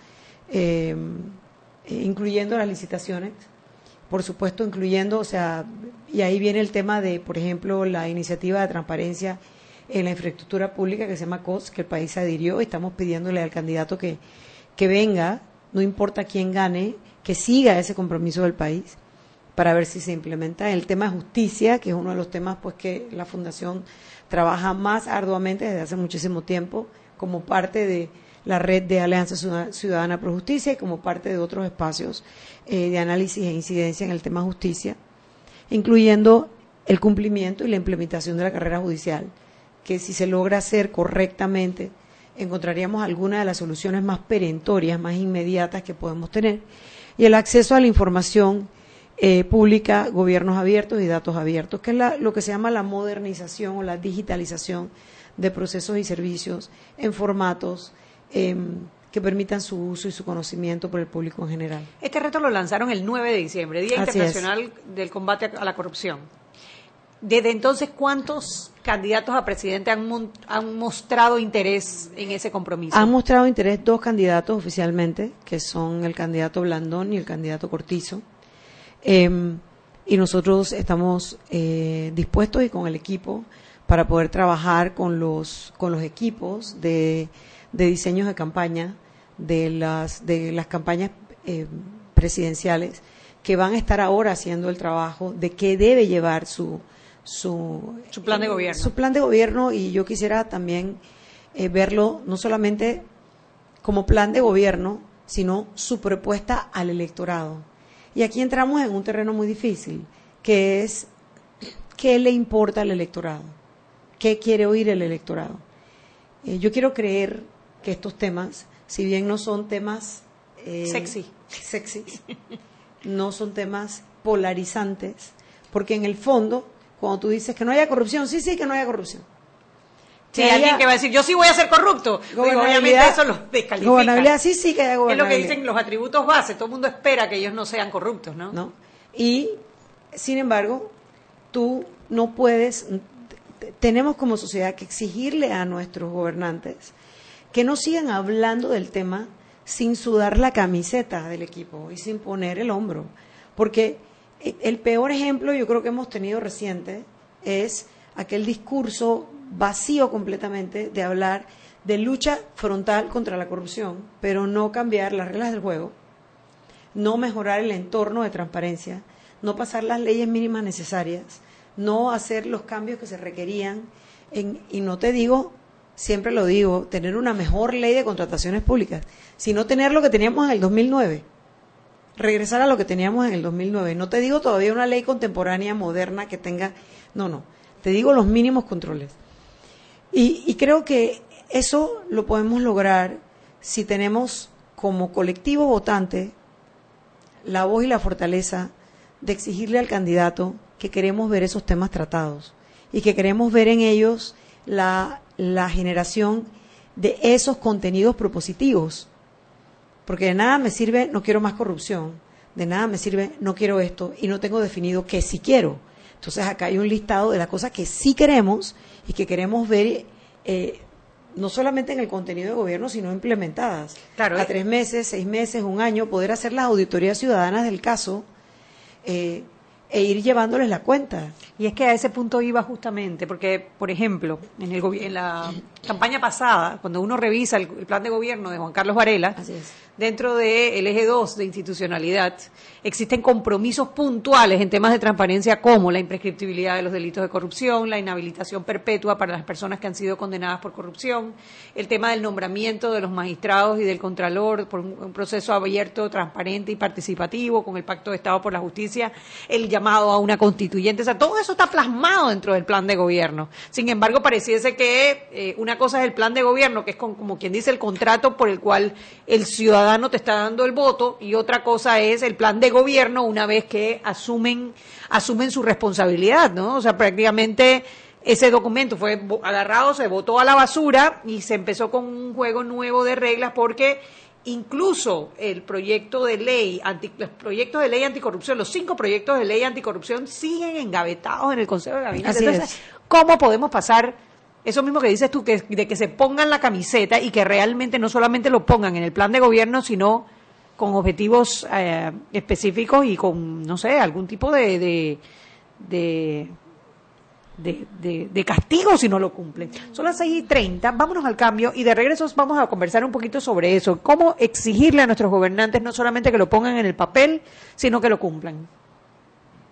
eh, 0.49 0.95
incluyendo 1.87 2.57
las 2.57 2.67
licitaciones, 2.67 3.31
por 4.09 4.23
supuesto, 4.23 4.63
incluyendo, 4.63 5.19
o 5.19 5.23
sea, 5.23 5.65
y 6.11 6.21
ahí 6.21 6.39
viene 6.39 6.59
el 6.59 6.71
tema 6.71 7.01
de, 7.01 7.19
por 7.19 7.37
ejemplo, 7.37 7.85
la 7.85 8.09
iniciativa 8.09 8.61
de 8.61 8.67
transparencia 8.67 9.39
en 9.87 10.05
la 10.05 10.11
infraestructura 10.11 10.73
pública 10.73 11.07
que 11.07 11.15
se 11.17 11.25
llama 11.25 11.43
COS, 11.43 11.71
que 11.71 11.81
el 11.81 11.87
país 11.87 12.17
adhirió, 12.17 12.59
y 12.59 12.63
estamos 12.63 12.93
pidiéndole 12.93 13.41
al 13.41 13.49
candidato 13.49 13.97
que 13.97 14.17
que 14.79 14.87
venga, 14.87 15.41
no 15.73 15.81
importa 15.81 16.23
quién 16.23 16.53
gane, 16.53 16.95
que 17.21 17.35
siga 17.35 17.77
ese 17.77 17.93
compromiso 17.93 18.43
del 18.43 18.53
país 18.53 18.95
para 19.53 19.73
ver 19.73 19.85
si 19.85 19.99
se 19.99 20.13
implementa. 20.13 20.71
El 20.71 20.87
tema 20.87 21.03
de 21.03 21.17
justicia, 21.17 21.79
que 21.79 21.89
es 21.89 21.95
uno 21.97 22.11
de 22.11 22.15
los 22.15 22.31
temas 22.31 22.59
pues 22.61 22.75
que 22.75 23.09
la 23.11 23.25
Fundación 23.25 23.83
trabaja 24.29 24.73
más 24.73 25.09
arduamente 25.09 25.65
desde 25.65 25.81
hace 25.81 25.97
muchísimo 25.97 26.43
tiempo 26.43 26.87
como 27.17 27.41
parte 27.41 27.85
de 27.85 28.09
la 28.45 28.59
red 28.59 28.83
de 28.83 28.99
Alianza 28.99 29.35
Ciudadana 29.71 30.19
Pro 30.19 30.33
Justicia 30.33 30.73
y 30.73 30.77
como 30.77 31.01
parte 31.01 31.29
de 31.29 31.37
otros 31.37 31.65
espacios 31.65 32.23
eh, 32.65 32.89
de 32.89 32.99
análisis 32.99 33.43
e 33.43 33.51
incidencia 33.51 34.05
en 34.05 34.11
el 34.11 34.21
tema 34.21 34.41
justicia, 34.41 34.95
incluyendo 35.69 36.49
el 36.85 36.99
cumplimiento 36.99 37.63
y 37.63 37.67
la 37.67 37.75
implementación 37.75 38.37
de 38.37 38.43
la 38.43 38.51
carrera 38.51 38.79
judicial, 38.79 39.25
que 39.83 39.99
si 39.99 40.13
se 40.13 40.27
logra 40.27 40.57
hacer 40.57 40.91
correctamente 40.91 41.91
encontraríamos 42.39 43.03
algunas 43.03 43.39
de 43.39 43.45
las 43.45 43.57
soluciones 43.57 44.01
más 44.01 44.19
perentorias, 44.19 44.99
más 44.99 45.15
inmediatas 45.15 45.83
que 45.83 45.93
podemos 45.93 46.31
tener. 46.31 46.61
Y 47.17 47.25
el 47.25 47.33
acceso 47.33 47.75
a 47.75 47.81
la 47.81 47.87
información 47.87 48.69
eh, 49.17 49.43
pública, 49.43 50.07
gobiernos 50.09 50.57
abiertos 50.57 51.01
y 51.01 51.07
datos 51.07 51.35
abiertos, 51.35 51.81
que 51.81 51.91
es 51.91 52.19
lo 52.19 52.33
que 52.33 52.41
se 52.41 52.51
llama 52.51 52.71
la 52.71 52.81
modernización 52.81 53.77
o 53.77 53.83
la 53.83 53.97
digitalización 53.97 54.89
de 55.35 55.51
procesos 55.51 55.97
y 55.97 56.05
servicios 56.05 56.71
en 56.97 57.11
formatos 57.11 57.91
em, 58.31 58.77
que 59.11 59.21
permitan 59.21 59.61
su 59.61 59.77
uso 59.77 60.07
y 60.07 60.11
su 60.11 60.23
conocimiento 60.23 60.89
por 60.89 60.99
el 60.99 61.07
público 61.07 61.43
en 61.43 61.49
general. 61.49 61.85
Este 62.01 62.19
reto 62.19 62.39
lo 62.39 62.49
lanzaron 62.49 62.91
el 62.91 63.05
9 63.05 63.31
de 63.31 63.37
diciembre, 63.37 63.81
Día 63.81 63.97
Internacional 63.97 64.71
del 64.93 65.09
Combate 65.09 65.51
a 65.57 65.65
la 65.65 65.75
Corrupción. 65.75 66.19
Desde 67.21 67.51
entonces, 67.51 67.89
¿cuántos 67.89 68.71
candidatos 68.81 69.35
a 69.35 69.43
presidente 69.43 69.91
han, 69.91 70.31
han, 70.47 70.77
mostrado 70.77 71.37
interés 71.37 72.09
en 72.15 72.31
ese 72.31 72.49
compromiso? 72.49 72.95
Han 72.97 73.11
mostrado 73.11 73.45
interés 73.45 73.83
dos 73.83 73.99
candidatos 73.99 74.57
oficialmente, 74.57 75.33
que 75.43 75.59
son 75.59 76.05
el 76.05 76.15
candidato 76.15 76.61
Blandón 76.61 77.11
y 77.11 77.17
el 77.17 77.25
candidato 77.25 77.69
Cortizo. 77.69 78.21
Em, 79.01 79.59
y 80.05 80.17
nosotros 80.17 80.71
estamos 80.71 81.37
eh, 81.49 82.11
dispuestos 82.15 82.63
y 82.63 82.69
con 82.69 82.87
el 82.87 82.95
equipo 82.95 83.43
para 83.85 84.07
poder 84.07 84.29
trabajar 84.29 84.93
con 84.93 85.19
los, 85.19 85.73
con 85.77 85.91
los 85.91 86.01
equipos 86.01 86.79
de, 86.79 87.27
de 87.71 87.85
diseños 87.85 88.27
de 88.27 88.35
campaña 88.35 88.95
de 89.37 89.69
las, 89.69 90.25
de 90.25 90.51
las 90.51 90.67
campañas 90.67 91.11
eh, 91.45 91.65
presidenciales 92.13 93.01
que 93.43 93.55
van 93.55 93.73
a 93.73 93.77
estar 93.77 94.01
ahora 94.01 94.31
haciendo 94.31 94.69
el 94.69 94.77
trabajo 94.77 95.33
de 95.33 95.51
qué 95.51 95.77
debe 95.77 96.07
llevar 96.07 96.45
su, 96.45 96.81
su, 97.23 97.95
su 98.11 98.23
plan 98.23 98.41
de 98.41 98.47
eh, 98.47 98.49
gobierno. 98.49 98.81
Su 98.81 98.91
plan 98.91 99.13
de 99.13 99.21
gobierno 99.21 99.71
y 99.71 99.91
yo 99.91 100.05
quisiera 100.05 100.49
también 100.49 100.97
eh, 101.55 101.69
verlo 101.69 102.21
no 102.25 102.37
solamente 102.37 103.01
como 103.81 104.05
plan 104.05 104.33
de 104.33 104.41
gobierno, 104.41 105.01
sino 105.25 105.67
su 105.75 106.01
propuesta 106.01 106.69
al 106.73 106.89
electorado. 106.89 107.57
Y 108.13 108.23
aquí 108.23 108.41
entramos 108.41 108.81
en 108.81 108.91
un 108.93 109.03
terreno 109.03 109.33
muy 109.33 109.47
difícil, 109.47 110.05
que 110.43 110.83
es 110.83 111.07
qué 111.95 112.19
le 112.19 112.31
importa 112.31 112.81
al 112.81 112.91
electorado, 112.91 113.43
qué 114.17 114.39
quiere 114.39 114.65
oír 114.65 114.89
el 114.89 115.01
electorado. 115.01 115.57
Eh, 116.45 116.59
yo 116.59 116.71
quiero 116.71 116.93
creer 116.93 117.43
que 117.83 117.91
estos 117.91 118.17
temas, 118.17 118.65
si 118.87 119.05
bien 119.05 119.27
no 119.27 119.37
son 119.37 119.67
temas 119.67 120.23
sexy, 120.91 121.25
sexy, 121.47 122.03
no 123.03 123.31
son 123.31 123.53
temas 123.53 124.03
polarizantes, 124.23 125.31
porque 125.71 125.95
en 125.95 126.05
el 126.05 126.15
fondo 126.15 126.67
cuando 126.99 127.19
tú 127.19 127.29
dices 127.29 127.55
que 127.55 127.63
no 127.63 127.71
haya 127.71 127.87
corrupción, 127.87 128.27
sí, 128.27 128.41
sí, 128.41 128.57
que 128.57 128.65
no 128.65 128.73
haya 128.73 128.85
corrupción. 128.85 129.23
Sí, 130.31 130.41
Que 130.43 130.51
alguien 130.51 130.77
que 130.77 130.85
va 130.85 130.91
a 130.91 130.93
decir, 130.95 131.09
yo 131.11 131.23
sí 131.23 131.33
voy 131.33 131.47
a 131.47 131.53
ser 131.53 131.69
corrupto. 131.69 132.19
Digo, 132.31 132.43
obviamente 132.43 132.61
gobernabilidad- 132.91 133.09
eso 133.13 133.23
los 133.23 133.51
descalifica. 133.51 133.89
Gobernabilidad, 133.91 134.39
sí, 134.39 134.53
sí 134.53 134.75
que 134.75 134.81
haya 134.81 134.91
Es 134.91 134.97
lo 134.97 135.03
que 135.05 135.13
gobernabilidad. 135.15 135.49
dicen 135.49 135.65
los 135.65 135.77
atributos 135.77 136.25
base. 136.25 136.53
Todo 136.55 136.65
el 136.65 136.71
mundo 136.71 136.87
espera 136.87 137.29
que 137.29 137.37
ellos 137.37 137.53
no 137.53 137.65
sean 137.65 137.89
corruptos, 137.89 138.35
¿no? 138.35 138.51
¿no? 138.51 138.73
Y, 139.13 139.49
sin 140.13 140.37
embargo, 140.37 140.91
tú 141.51 141.85
no 142.09 142.35
puedes, 142.35 142.87
tenemos 143.79 144.17
como 144.17 144.37
sociedad 144.37 144.75
que 144.75 144.85
exigirle 144.85 145.51
a 145.53 145.63
nuestros 145.65 146.11
gobernantes 146.11 146.93
que 147.51 147.63
no 147.63 147.75
sigan 147.75 148.09
hablando 148.09 148.69
del 148.69 148.89
tema 148.91 149.27
sin 149.65 149.95
sudar 149.95 150.37
la 150.37 150.51
camiseta 150.51 151.27
del 151.29 151.41
equipo 151.41 151.91
y 151.91 151.97
sin 151.97 152.19
poner 152.19 152.59
el 152.59 152.71
hombro. 152.71 153.05
Porque 153.55 153.97
eh, 154.39 154.55
el 154.61 154.79
peor 154.79 155.11
ejemplo 155.11 155.53
yo 155.53 155.67
creo 155.67 155.81
que 155.81 155.89
hemos 155.89 156.09
tenido 156.09 156.39
reciente 156.39 157.03
es 157.43 157.87
aquel 158.15 158.45
discurso 158.45 159.27
vacío 159.51 160.11
completamente 160.11 160.89
de 160.89 161.03
hablar 161.03 161.45
de 161.83 161.97
lucha 161.97 162.39
frontal 162.55 163.07
contra 163.07 163.37
la 163.37 163.47
corrupción, 163.47 163.97
pero 164.21 164.47
no 164.47 164.71
cambiar 164.71 165.13
las 165.13 165.27
reglas 165.27 165.51
del 165.51 165.61
juego 165.61 165.91
no 166.95 167.17
mejorar 167.17 167.59
el 167.59 167.71
entorno 167.71 168.23
de 168.23 168.31
transparencia, 168.31 169.03
no 169.43 169.55
pasar 169.55 169.83
las 169.83 169.99
leyes 169.99 170.27
mínimas 170.27 170.63
necesarias, 170.63 171.23
no 171.77 172.11
hacer 172.11 172.47
los 172.47 172.63
cambios 172.63 172.99
que 172.99 173.05
se 173.05 173.15
requerían. 173.15 173.83
En- 174.31 174.59
y 174.71 174.81
no 174.81 174.97
te 174.97 175.11
digo, 175.11 175.53
siempre 175.99 176.31
lo 176.31 176.45
digo, 176.45 176.87
tener 176.89 177.17
una 177.17 177.33
mejor 177.33 177.73
ley 177.73 177.93
de 177.93 178.05
contrataciones 178.05 178.63
públicas, 178.63 179.05
sino 179.35 179.65
tener 179.65 179.91
lo 179.91 180.01
que 180.01 180.09
teníamos 180.09 180.45
en 180.45 180.51
el 180.51 180.61
2009. 180.61 181.23
Regresar 182.15 182.61
a 182.61 182.67
lo 182.67 182.77
que 182.77 182.85
teníamos 182.85 183.27
en 183.27 183.33
el 183.33 183.41
2009. 183.41 183.95
No 183.95 184.07
te 184.07 184.21
digo 184.21 184.39
todavía 184.39 184.71
una 184.71 184.87
ley 184.87 185.03
contemporánea, 185.03 185.75
moderna, 185.75 186.29
que 186.29 186.37
tenga... 186.37 186.71
No, 187.13 187.27
no. 187.27 187.43
Te 187.83 187.89
digo 187.89 188.13
los 188.13 188.25
mínimos 188.25 188.63
controles. 188.63 189.11
Y, 190.13 190.41
y 190.47 190.55
creo 190.55 190.85
que 190.85 191.21
eso 191.49 192.01
lo 192.09 192.25
podemos 192.25 192.61
lograr 192.61 193.17
si 193.59 193.83
tenemos 193.83 194.49
como 194.77 195.11
colectivo 195.11 195.65
votante 195.65 196.31
la 197.43 197.65
voz 197.65 197.83
y 197.83 197.87
la 197.87 197.99
fortaleza 197.99 198.69
de 199.19 199.33
exigirle 199.33 199.79
al 199.79 199.89
candidato 199.89 200.55
que 200.77 200.91
queremos 200.91 201.29
ver 201.29 201.43
esos 201.43 201.65
temas 201.65 201.91
tratados 201.91 202.53
y 202.93 203.01
que 203.01 203.15
queremos 203.15 203.51
ver 203.51 203.67
en 203.67 203.81
ellos 203.81 204.35
la, 204.65 205.21
la 205.39 205.69
generación 205.69 206.43
de 206.97 207.17
esos 207.23 207.57
contenidos 207.57 208.13
propositivos. 208.17 209.07
Porque 210.05 210.25
de 210.25 210.33
nada 210.33 210.57
me 210.57 210.69
sirve, 210.69 211.07
no 211.07 211.23
quiero 211.23 211.39
más 211.39 211.53
corrupción, 211.53 212.19
de 212.55 212.65
nada 212.65 212.87
me 212.87 212.97
sirve, 212.97 213.31
no 213.39 213.55
quiero 213.55 213.79
esto 213.79 214.13
y 214.19 214.27
no 214.27 214.41
tengo 214.41 214.59
definido 214.59 215.07
qué 215.07 215.21
sí 215.21 215.39
quiero. 215.39 215.77
Entonces 216.15 216.45
acá 216.45 216.65
hay 216.65 216.77
un 216.77 216.89
listado 216.89 217.31
de 217.31 217.37
las 217.37 217.47
cosas 217.47 217.71
que 217.71 217.85
sí 217.85 218.13
queremos 218.13 218.75
y 219.07 219.13
que 219.13 219.25
queremos 219.25 219.69
ver 219.69 220.05
eh, 220.43 220.81
no 221.37 221.47
solamente 221.47 221.93
en 221.93 222.01
el 222.01 222.09
contenido 222.09 222.49
de 222.49 222.55
gobierno, 222.55 222.89
sino 222.89 223.13
implementadas. 223.13 223.95
Claro, 224.17 224.37
a 224.37 224.41
eh. 224.41 224.45
tres 224.45 224.65
meses, 224.65 225.07
seis 225.07 225.25
meses, 225.25 225.63
un 225.63 225.79
año, 225.79 226.07
poder 226.07 226.33
hacer 226.33 226.51
las 226.51 226.65
auditorías 226.65 227.17
ciudadanas 227.17 227.63
del 227.63 227.79
caso 227.79 228.25
eh, 229.05 229.43
e 229.89 230.01
ir 230.01 230.21
llevándoles 230.21 230.69
la 230.69 230.81
cuenta. 230.81 231.31
Y 231.57 231.65
es 231.65 231.73
que 231.73 231.85
a 231.85 231.93
ese 231.93 232.09
punto 232.09 232.41
iba 232.41 232.61
justamente, 232.63 233.27
porque, 233.27 233.67
por 233.77 233.89
ejemplo, 233.89 234.39
en, 234.59 234.71
el 234.71 234.83
en 235.01 235.13
la 235.13 235.51
campaña 235.85 236.19
pasada, 236.19 236.77
cuando 236.81 237.01
uno 237.01 237.17
revisa 237.17 237.57
el, 237.57 237.67
el 237.79 237.85
plan 237.85 238.03
de 238.03 238.09
gobierno 238.09 238.49
de 238.49 238.57
Juan 238.57 238.71
Carlos 238.71 238.95
Varela, 238.95 239.35
dentro 239.99 240.35
del 240.35 240.87
eje 240.87 241.05
2 241.05 241.35
de 241.35 241.45
institucionalidad, 241.45 242.33
existen 242.83 243.21
compromisos 243.21 243.89
puntuales 243.89 244.61
en 244.61 244.69
temas 244.69 244.93
de 244.93 244.99
transparencia 244.99 245.59
como 245.61 245.91
la 245.91 245.99
imprescriptibilidad 245.99 246.77
de 246.77 246.83
los 246.83 246.93
delitos 246.93 247.21
de 247.21 247.27
corrupción, 247.27 247.89
la 247.89 247.99
inhabilitación 247.99 248.63
perpetua 248.63 249.17
para 249.17 249.33
las 249.33 249.43
personas 249.43 249.79
que 249.79 249.87
han 249.87 249.95
sido 249.95 250.17
condenadas 250.17 250.61
por 250.61 250.71
corrupción, 250.71 251.33
el 251.75 251.89
tema 251.89 252.11
del 252.11 252.21
nombramiento 252.21 252.93
de 252.93 253.01
los 253.01 253.11
magistrados 253.11 253.79
y 253.79 253.83
del 253.83 253.99
contralor 253.99 254.69
por 254.69 254.79
un, 254.79 254.95
un 254.99 255.11
proceso 255.11 255.53
abierto, 255.53 256.09
transparente 256.09 256.71
y 256.71 256.75
participativo 256.77 257.63
con 257.63 257.75
el 257.75 257.83
Pacto 257.83 258.11
de 258.11 258.17
Estado 258.17 258.41
por 258.41 258.53
la 258.53 258.59
Justicia, 258.59 259.11
el 259.49 259.67
llamado 259.67 260.11
a 260.11 260.17
una 260.17 260.37
constituyente, 260.37 261.01
o 261.01 261.05
sea, 261.05 261.17
todo 261.17 261.37
eso 261.37 261.51
está 261.51 261.67
plasmado 261.67 262.29
dentro 262.29 262.53
del 262.53 262.63
plan 262.63 262.87
de 262.87 262.95
gobierno. 262.95 263.49
Sin 263.69 263.89
embargo, 263.89 264.21
pareciese 264.21 264.77
que 264.77 265.27
eh, 265.33 265.55
una 265.57 265.68
cosa 265.77 265.99
es 265.99 266.05
el 266.05 266.13
plan 266.13 266.33
de 266.33 266.41
gobierno, 266.41 266.83
que 266.83 266.91
es 266.91 266.97
con- 266.97 267.15
como 267.15 267.37
quien 267.37 267.53
dice 267.53 267.69
el 267.69 267.77
contrato 267.79 268.35
por 268.37 268.49
el 268.49 268.59
cual 268.59 268.93
el 269.27 269.45
ciudadano 269.45 270.09
te 270.09 270.17
está 270.17 270.35
dando 270.35 270.65
el 270.65 270.71
voto, 270.71 271.17
y 271.19 271.35
otra 271.35 271.63
cosa 271.63 271.99
es 271.99 272.21
el 272.23 272.35
plan 272.35 272.59
de 272.59 272.69
gobierno 272.69 273.23
una 273.23 273.45
vez 273.45 273.65
que 273.65 274.01
asumen, 274.03 274.73
asumen 275.09 275.51
su 275.51 275.61
responsabilidad, 275.61 276.51
¿no? 276.51 276.75
O 276.75 276.81
sea, 276.81 276.97
prácticamente 276.97 277.83
ese 278.23 278.51
documento 278.51 278.97
fue 278.97 279.21
agarrado, 279.43 279.93
se 279.93 280.07
votó 280.07 280.39
a 280.39 280.43
la 280.43 280.55
basura 280.55 281.21
y 281.25 281.41
se 281.41 281.53
empezó 281.55 281.89
con 281.91 282.05
un 282.05 282.33
juego 282.33 282.63
nuevo 282.63 283.03
de 283.03 283.15
reglas 283.15 283.53
porque 283.55 284.01
incluso 284.45 285.31
el 285.37 285.61
proyecto 285.61 286.25
de 286.25 286.37
ley, 286.37 286.81
anti- 286.83 287.11
los 287.17 287.29
proyectos 287.29 287.81
de 287.81 287.89
ley 287.89 288.03
anticorrupción, 288.03 288.57
los 288.57 288.69
cinco 288.69 288.95
proyectos 288.95 289.37
de 289.37 289.45
ley 289.45 289.63
anticorrupción 289.63 290.27
siguen 290.27 290.75
engavetados 290.77 291.53
en 291.53 291.59
el 291.59 291.67
Consejo 291.67 291.97
de 291.97 292.03
Gabinete. 292.03 292.29
Así 292.29 292.45
Entonces, 292.45 292.71
es. 292.73 292.79
¿cómo 293.07 293.37
podemos 293.37 293.69
pasar 293.69 294.13
eso 294.65 294.83
mismo 294.83 294.99
que 294.99 295.07
dices 295.07 295.31
tú, 295.31 295.43
que, 295.43 295.63
de 295.67 295.87
que 295.87 295.95
se 295.95 296.07
pongan 296.07 296.49
la 296.49 296.59
camiseta 296.59 297.19
y 297.19 297.31
que 297.31 297.43
realmente 297.43 297.99
no 297.99 298.09
solamente 298.09 298.49
lo 298.49 298.65
pongan 298.65 298.95
en 298.95 299.03
el 299.03 299.11
plan 299.11 299.31
de 299.31 299.39
gobierno, 299.39 299.81
sino 299.81 300.25
con 300.75 300.93
objetivos 300.95 301.67
eh, 301.71 302.11
específicos 302.31 303.05
y 303.05 303.17
con, 303.17 303.63
no 303.63 303.77
sé, 303.77 303.99
algún 303.99 304.27
tipo 304.27 304.51
de, 304.51 304.79
de, 304.79 305.19
de, 307.57 308.27
de, 308.31 308.45
castigo 308.45 308.97
si 308.97 309.09
no 309.09 309.19
lo 309.19 309.33
cumplen. 309.33 309.71
Son 309.91 310.05
las 310.05 310.17
6 310.17 310.33
y 310.39 310.43
30, 310.43 310.91
vámonos 310.91 311.25
al 311.25 311.35
cambio 311.35 311.73
y 311.75 311.83
de 311.83 311.93
regreso 311.93 312.25
vamos 312.35 312.57
a 312.57 312.67
conversar 312.67 313.03
un 313.03 313.11
poquito 313.11 313.41
sobre 313.41 313.75
eso, 313.75 313.99
cómo 314.01 314.35
exigirle 314.39 315.01
a 315.01 315.05
nuestros 315.05 315.29
gobernantes 315.29 315.81
no 315.81 315.91
solamente 315.91 316.31
que 316.31 316.37
lo 316.37 316.49
pongan 316.49 316.77
en 316.77 316.85
el 316.85 316.95
papel, 316.95 317.41
sino 317.75 317.99
que 317.99 318.09
lo 318.09 318.19
cumplan. 318.19 318.67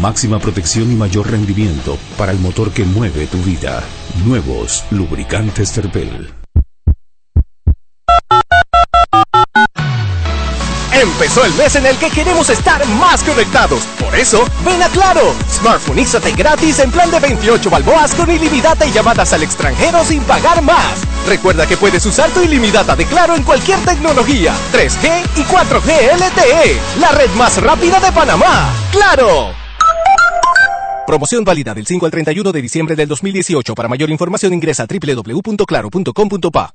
Máxima 0.00 0.38
protección 0.38 0.90
y 0.90 0.94
mayor 0.94 1.30
rendimiento 1.30 1.98
para 2.16 2.32
el 2.32 2.38
motor 2.38 2.70
que 2.70 2.84
mueve 2.84 3.26
tu 3.26 3.38
vida. 3.42 3.82
Nuevos 4.24 4.84
lubricantes 4.90 5.72
Terpel. 5.72 6.32
Empezó 10.92 11.44
el 11.44 11.52
mes 11.54 11.74
en 11.76 11.86
el 11.86 11.96
que 11.96 12.10
queremos 12.10 12.48
estar 12.48 12.86
más 12.86 13.22
conectados. 13.22 13.82
Por 13.98 14.14
eso, 14.14 14.44
ven 14.64 14.82
a 14.82 14.88
Claro. 14.88 15.34
Smartphoneízate 15.50 16.32
gratis 16.32 16.78
en 16.78 16.90
plan 16.90 17.10
de 17.10 17.18
28 17.18 17.68
balboas 17.68 18.14
con 18.14 18.30
ilimitada 18.30 18.86
y 18.86 18.92
llamadas 18.92 19.32
al 19.32 19.42
extranjero 19.42 20.04
sin 20.04 20.22
pagar 20.22 20.62
más. 20.62 21.00
Recuerda 21.26 21.66
que 21.66 21.76
puedes 21.76 22.04
usar 22.06 22.30
tu 22.30 22.40
ilimitada 22.40 22.96
de 22.96 23.06
Claro 23.06 23.34
en 23.34 23.42
cualquier 23.42 23.78
tecnología, 23.80 24.54
3G 24.72 25.22
y 25.36 25.42
4G 25.44 26.16
LTE, 26.16 26.80
la 27.00 27.10
red 27.12 27.30
más 27.36 27.60
rápida 27.60 28.00
de 28.00 28.12
Panamá. 28.12 28.70
¡Claro! 28.90 29.61
Promoción 31.06 31.44
válida 31.44 31.74
del 31.74 31.86
5 31.86 32.06
al 32.06 32.12
31 32.12 32.52
de 32.52 32.62
diciembre 32.62 32.96
del 32.96 33.08
2018. 33.08 33.74
Para 33.74 33.88
mayor 33.88 34.10
información 34.10 34.54
ingresa 34.54 34.84
a 34.84 34.86
www.claro.com.pa. 34.86 36.74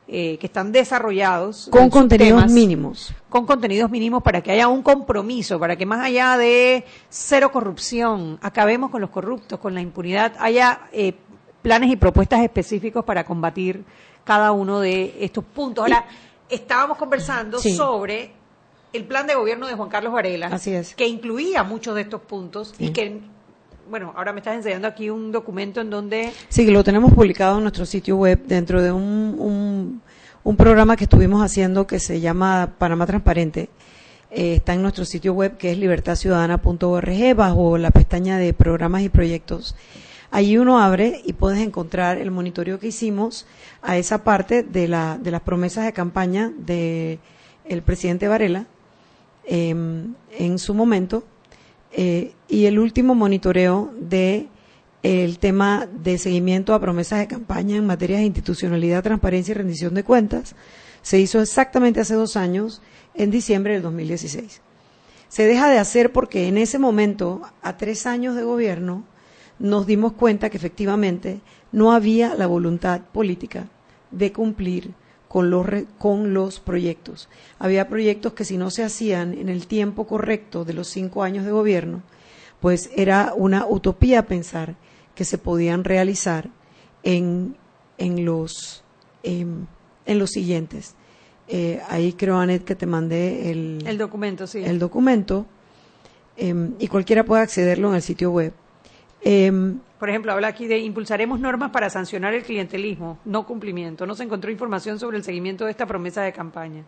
eh, 0.10 0.38
que 0.40 0.46
están 0.48 0.72
desarrollados 0.72 1.68
Con 1.70 1.84
en 1.84 1.90
contenidos 1.90 2.42
subtemas, 2.42 2.52
mínimos. 2.54 3.14
con 3.30 3.46
contenidos 3.46 3.92
mínimos 3.92 4.24
para 4.24 4.42
que 4.42 4.52
haya 4.52 4.68
un 4.70 4.82
compromiso, 4.82 5.60
para 5.60 5.76
que 5.76 5.86
más 5.86 6.00
allá 6.00 6.38
de 6.38 6.86
cero 7.10 7.52
corrupción, 7.52 8.40
acabemos 8.42 8.90
con 8.90 9.02
los 9.02 9.10
corruptos, 9.10 9.60
con 9.60 9.74
la 9.74 9.82
impunidad, 9.82 10.34
haya 10.40 10.82
eh, 10.94 11.14
planes 11.62 11.92
y 11.92 11.98
propuestas 11.98 12.42
específicos 12.42 13.04
para 13.04 13.26
combatir 13.26 13.84
cada 14.24 14.52
uno 14.54 14.80
de 14.80 15.14
estos 15.20 15.44
puntos. 15.44 15.84
Ahora, 15.84 16.06
estábamos 16.50 16.98
conversando 16.98 17.60
Sí. 17.60 17.76
sobre 17.76 18.32
el 18.94 19.04
plan 19.06 19.28
de 19.28 19.36
gobierno 19.36 19.68
de 19.68 19.74
Juan 19.74 19.90
Carlos 19.90 20.14
Varela, 20.14 20.48
Así 20.48 20.74
es. 20.74 20.96
que 20.96 21.08
incluía 21.08 21.64
muchos 21.64 21.96
de 21.96 22.02
estos 22.02 22.22
puntos 22.22 22.74
y 22.80 22.90
que, 22.90 23.20
bueno, 23.90 24.14
ahora 24.16 24.34
me 24.34 24.40
estás 24.40 24.56
enseñando 24.56 24.88
aquí 24.88 25.10
un 25.10 25.32
documento 25.32 25.82
en 25.82 25.90
donde 25.90 26.32
Sí, 26.50 26.66
lo 26.72 26.84
tenemos 26.84 27.14
publicado 27.14 27.58
en 27.58 27.64
nuestro 27.64 27.86
sitio 27.86 28.16
web 28.18 28.42
dentro 28.46 28.82
de 28.82 28.92
un, 28.92 29.36
un, 29.40 30.02
un 30.44 30.56
programa 30.56 30.96
que 30.96 31.04
estuvimos 31.04 31.44
haciendo 31.44 31.86
que 31.86 32.00
se 32.00 32.20
llama 32.22 32.74
Panamá 32.78 33.06
Transparente. 33.06 33.70
Eh, 34.30 34.56
está 34.56 34.74
en 34.74 34.82
nuestro 34.82 35.06
sitio 35.06 35.34
web 35.34 35.58
que 35.58 35.72
es 35.72 35.78
libertadciudadana.org 35.78 37.36
bajo 37.36 37.78
la 37.78 37.92
pestaña 37.92 38.38
de 38.38 38.54
programas 38.54 39.02
y 39.04 39.10
proyectos. 39.10 39.76
Allí 40.32 40.58
uno 40.58 40.80
abre 40.80 41.22
y 41.24 41.34
puedes 41.34 41.60
encontrar 41.60 42.18
el 42.18 42.32
monitoreo 42.32 42.80
que 42.80 42.88
hicimos 42.88 43.46
a 43.82 43.98
esa 43.98 44.24
parte 44.26 44.64
de, 44.64 44.88
la, 44.90 45.18
de 45.18 45.32
las 45.32 45.42
promesas 45.42 45.86
de 45.86 45.94
campaña 45.94 46.52
de 46.58 47.20
el 47.66 47.82
presidente 47.82 48.28
Varela 48.28 48.66
eh, 49.48 49.70
en 49.70 50.60
su 50.60 50.74
momento 50.74 51.24
eh, 51.92 52.34
y 52.48 52.66
el 52.66 52.80
último 52.80 53.16
monitoreo 53.16 53.92
de 54.00 54.48
el 55.04 55.40
tema 55.40 55.88
de 55.92 56.18
seguimiento 56.18 56.74
a 56.74 56.82
promesas 56.82 57.20
de 57.20 57.28
campaña 57.28 57.78
en 57.78 57.86
materias 57.86 58.20
de 58.20 58.26
institucionalidad, 58.26 59.04
transparencia 59.04 59.54
y 59.54 59.56
rendición 59.56 59.94
de 59.94 60.04
cuentas 60.04 60.56
se 61.02 61.20
hizo 61.20 61.40
exactamente 61.40 62.02
hace 62.02 62.16
dos 62.16 62.36
años, 62.36 62.82
en 63.14 63.32
diciembre 63.32 63.74
del 63.74 63.82
2016. 63.84 64.62
Se 65.30 65.48
deja 65.48 65.70
de 65.70 65.80
hacer 65.80 66.12
porque 66.12 66.50
en 66.50 66.58
ese 66.58 66.80
momento, 66.80 67.42
a 67.62 67.78
tres 67.78 68.06
años 68.06 68.36
de 68.36 68.44
gobierno, 68.44 69.06
nos 69.58 69.88
dimos 69.88 70.14
cuenta 70.14 70.50
que 70.50 70.58
efectivamente 70.58 71.40
no 71.72 71.94
había 71.94 72.36
la 72.36 72.48
voluntad 72.48 73.02
política 73.14 73.68
de 74.12 74.34
cumplir 74.34 74.94
con 75.28 75.50
los, 75.50 75.66
re- 75.66 75.86
con 75.98 76.34
los 76.34 76.60
proyectos. 76.60 77.28
Había 77.60 77.88
proyectos 77.90 78.34
que 78.34 78.46
si 78.46 78.58
no 78.58 78.70
se 78.72 78.84
hacían 78.84 79.34
en 79.34 79.50
el 79.50 79.68
tiempo 79.68 80.08
correcto 80.08 80.64
de 80.66 80.74
los 80.74 80.88
cinco 80.88 81.24
años 81.24 81.46
de 81.46 81.52
gobierno, 81.52 82.02
pues 82.62 82.90
era 82.96 83.34
una 83.36 83.66
utopía 83.68 84.26
pensar 84.26 84.76
que 85.16 85.26
se 85.26 85.38
podían 85.38 85.84
realizar 85.84 86.50
en, 87.04 87.56
en, 87.98 88.26
los, 88.26 88.84
em, 89.24 89.66
en 90.06 90.20
los 90.20 90.32
siguientes. 90.32 90.96
Eh, 91.50 91.82
ahí 91.90 92.14
creo, 92.14 92.38
Anet, 92.38 92.64
que 92.64 92.76
te 92.76 92.86
mandé 92.86 93.52
el, 93.52 93.84
el 93.86 93.98
documento, 93.98 94.48
sí. 94.48 94.60
el 94.64 94.80
documento 94.80 95.46
em, 96.36 96.74
y 96.80 96.88
cualquiera 96.88 97.24
puede 97.24 97.42
accederlo 97.44 97.90
en 97.90 97.96
el 97.96 98.02
sitio 98.02 98.32
web. 98.32 98.54
Em, 99.22 99.80
Por 100.00 100.10
ejemplo, 100.10 100.32
habla 100.32 100.48
aquí 100.50 100.68
de 100.68 100.78
impulsaremos 100.80 101.40
normas 101.40 101.72
para 101.72 101.90
sancionar 101.90 102.34
el 102.34 102.44
clientelismo, 102.44 103.18
no 103.26 103.46
cumplimiento. 103.48 104.06
No 104.06 104.14
se 104.16 104.24
encontró 104.24 104.52
información 104.52 105.00
sobre 105.00 105.18
el 105.18 105.24
seguimiento 105.24 105.66
de 105.66 105.72
esta 105.72 105.86
promesa 105.88 106.22
de 106.22 106.32
campaña. 106.34 106.84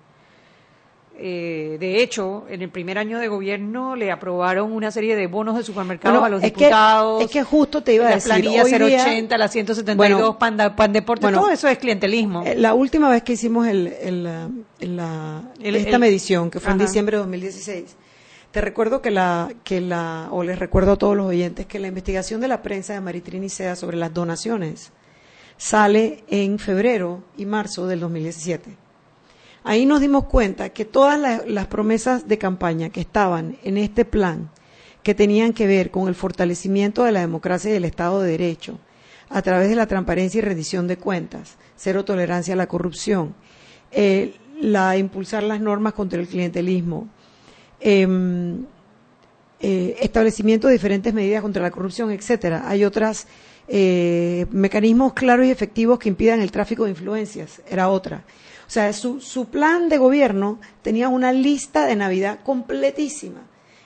Eh, 1.22 1.76
de 1.82 2.02
hecho, 2.02 2.46
en 2.50 2.62
el 2.62 2.70
primer 2.70 2.98
año 2.98 3.20
de 3.20 3.28
gobierno 3.28 3.98
le 3.98 4.10
aprobaron 4.10 4.72
una 4.72 4.90
serie 4.90 5.18
de 5.18 5.28
bonos 5.28 5.58
de 5.58 5.64
supermercados 5.64 6.18
Bueno, 6.18 6.26
a 6.28 6.30
los 6.30 6.42
es 6.44 6.54
que- 6.54 6.60
diputados. 6.68 7.22
es 7.24 7.30
que 7.30 7.44
justo 7.44 7.84
te 7.84 7.96
iba 7.96 8.06
a 8.06 8.10
la 8.10 8.16
decir, 8.16 8.30
planilla 8.32 8.64
hoy 8.64 8.72
día- 8.72 9.04
080, 9.04 9.38
la 9.38 9.48
172, 9.50 9.98
Bueno, 9.98 10.40
pan, 10.40 10.56
pan 10.78 10.94
deporte, 10.94 11.24
bueno, 11.26 11.42
todo 11.42 11.50
eso 11.52 11.68
es 11.68 11.78
clientelismo. 11.78 12.44
Eh, 12.46 12.56
La 12.56 12.74
última 12.74 13.10
vez 13.10 13.24
que 13.24 13.34
hicimos 13.34 13.68
el, 13.68 13.88
el, 14.02 14.24
la- 14.24 14.50
la- 14.80 15.42
El- 15.62 15.76
esta 15.76 16.00
medición, 16.00 16.50
que 16.50 16.62
fue 16.62 16.72
en 16.72 16.78
diciembre 16.78 17.18
de 17.18 17.24
2016, 17.24 17.98
te 18.52 18.62
recuerdo 18.62 19.02
que 19.02 19.12
la, 19.12 19.50
que 19.64 19.80
la, 19.82 20.28
o 20.32 20.44
les 20.44 20.58
recuerdo 20.58 20.94
a 20.94 20.98
todos 20.98 21.16
los 21.16 21.28
oyentes, 21.28 21.66
que 21.68 21.80
la 21.80 21.88
investigación 21.88 22.42
de 22.42 22.48
la 22.48 22.62
prensa 22.62 22.94
de 22.94 23.02
Maritrini 23.02 23.50
Sea 23.50 23.76
sobre 23.76 23.98
las 23.98 24.14
donaciones 24.14 24.92
sale 25.58 26.24
en 26.30 26.58
febrero 26.58 27.24
y 27.38 27.46
marzo 27.46 27.86
del 27.86 28.00
2017. 28.00 28.76
Ahí 29.64 29.86
nos 29.86 30.00
dimos 30.00 30.26
cuenta 30.26 30.70
que 30.70 30.86
todas 30.86 31.20
la- 31.20 31.44
las 31.46 31.68
promesas 31.68 32.28
de 32.28 32.38
campaña 32.38 32.90
que 32.90 33.02
estaban 33.02 33.58
en 33.64 33.78
este 33.78 34.06
plan, 34.06 34.50
que 35.04 35.14
tenían 35.14 35.54
que 35.54 35.68
ver 35.68 35.92
con 35.92 36.08
el 36.08 36.16
fortalecimiento 36.16 37.04
de 37.04 37.12
la 37.12 37.20
democracia 37.20 37.70
y 37.70 37.74
del 37.74 37.86
Estado 37.86 38.22
de 38.22 38.32
Derecho, 38.32 38.80
a 39.30 39.42
través 39.42 39.70
de 39.70 39.76
la 39.76 39.86
transparencia 39.86 40.40
y 40.40 40.42
rendición 40.42 40.88
de 40.88 40.98
cuentas, 40.98 41.58
cero 41.76 42.04
tolerancia 42.04 42.54
a 42.56 42.58
la 42.58 42.68
corrupción, 42.68 43.36
eh, 43.92 44.34
la 44.60 44.98
impulsar 44.98 45.44
las 45.44 45.62
normas 45.62 45.94
contra 45.94 46.20
el 46.20 46.28
clientelismo, 46.28 47.08
em, 47.82 48.66
eh, 49.62 49.98
establecimiento 50.02 50.68
de 50.68 50.74
diferentes 50.74 51.14
medidas 51.14 51.42
contra 51.42 51.62
la 51.62 51.72
corrupción, 51.72 52.12
etcétera. 52.12 52.64
Hay 52.68 52.84
otros 52.86 53.26
mecanismos 54.52 55.14
claros 55.14 55.46
y 55.46 55.52
efectivos 55.52 56.00
que 56.00 56.10
impidan 56.10 56.42
el 56.42 56.52
tráfico 56.52 56.86
de 56.86 56.90
influencias, 56.92 57.62
era 57.70 57.90
otra. 57.90 58.24
O 58.68 58.72
sea, 58.72 58.92
su, 58.94 59.20
su 59.22 59.46
plan 59.46 59.90
de 59.90 59.98
gobierno 60.00 60.60
tenía 60.82 61.08
una 61.10 61.32
lista 61.32 61.86
de 61.86 61.96
Navidad 61.96 62.40
completísima 62.44 63.42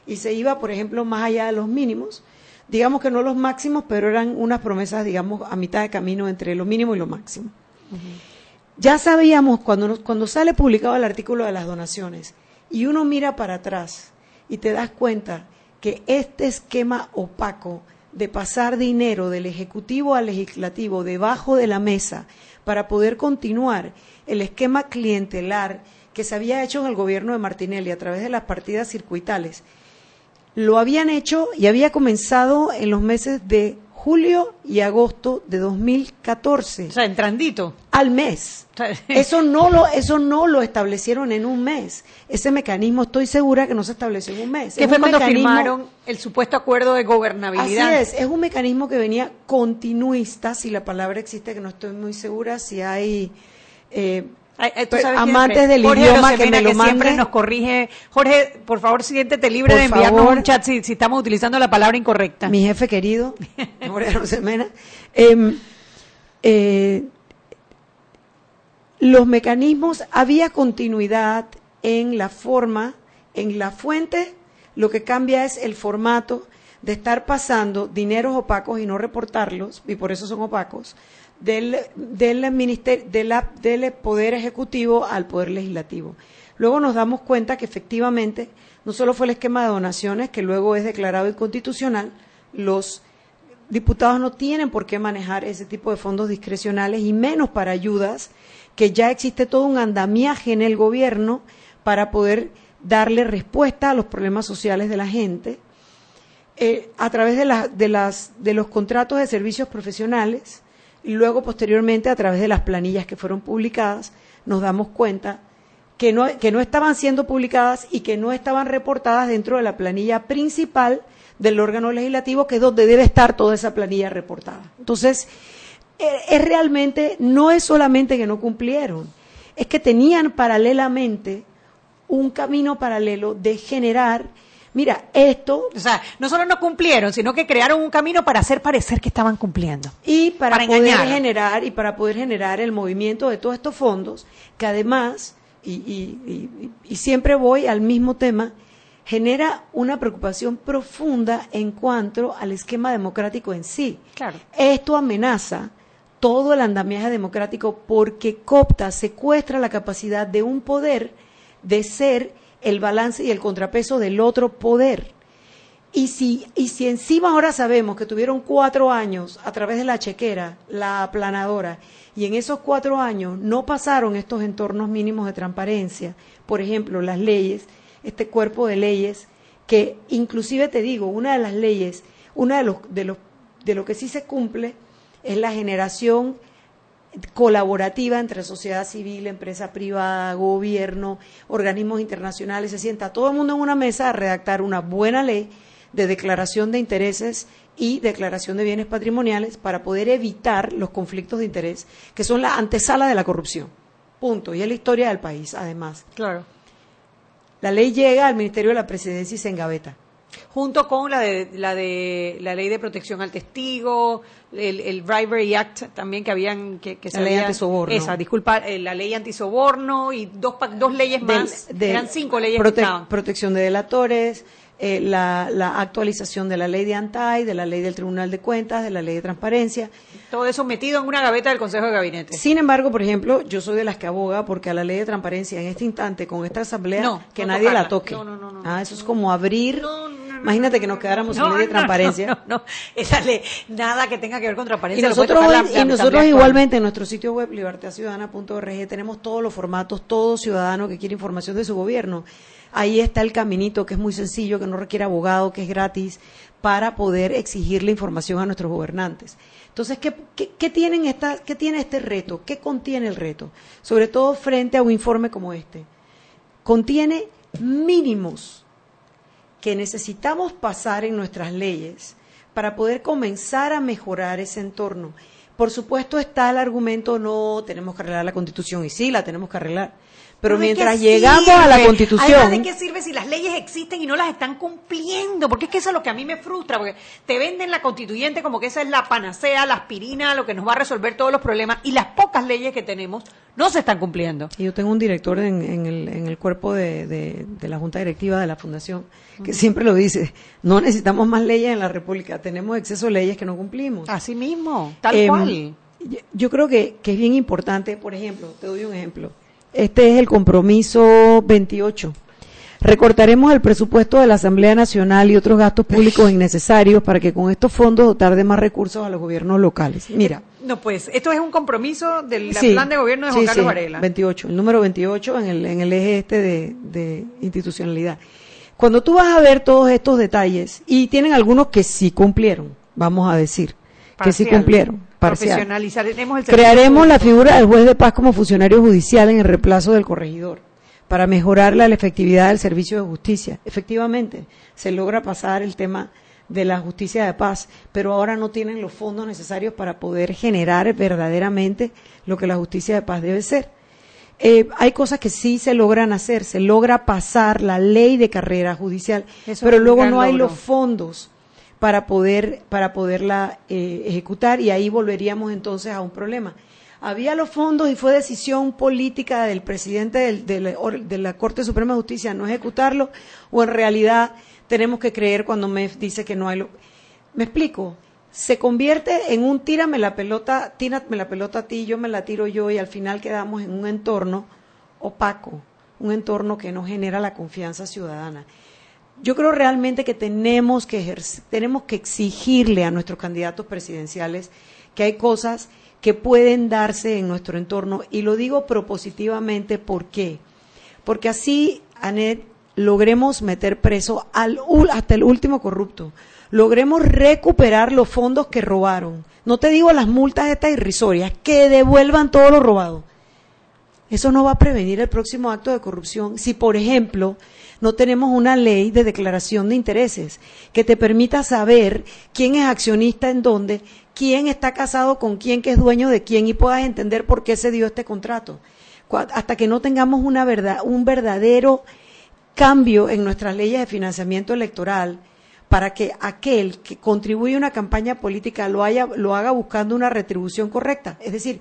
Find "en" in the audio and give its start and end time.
26.81-26.87, 32.73-32.89, 41.31-41.45, 44.35-44.41, 71.81-72.17, 73.33-73.59, 100.53-100.61, 151.51-151.71, 153.53-153.63, 172.25-172.33, 193.55-193.61, 230.99-231.07, 235.61-235.67, 246.77-246.83, 271.05-271.15, 295.39-295.61, 295.63-295.85, 296.09-296.27, 301.71-301.79, 325.39-325.45, 325.65-325.81, 339.29-339.39, 373.63-373.67, 379.33-379.43, 383.61-383.71, 397.17-397.29, 423.29-423.41, 433.09-433.23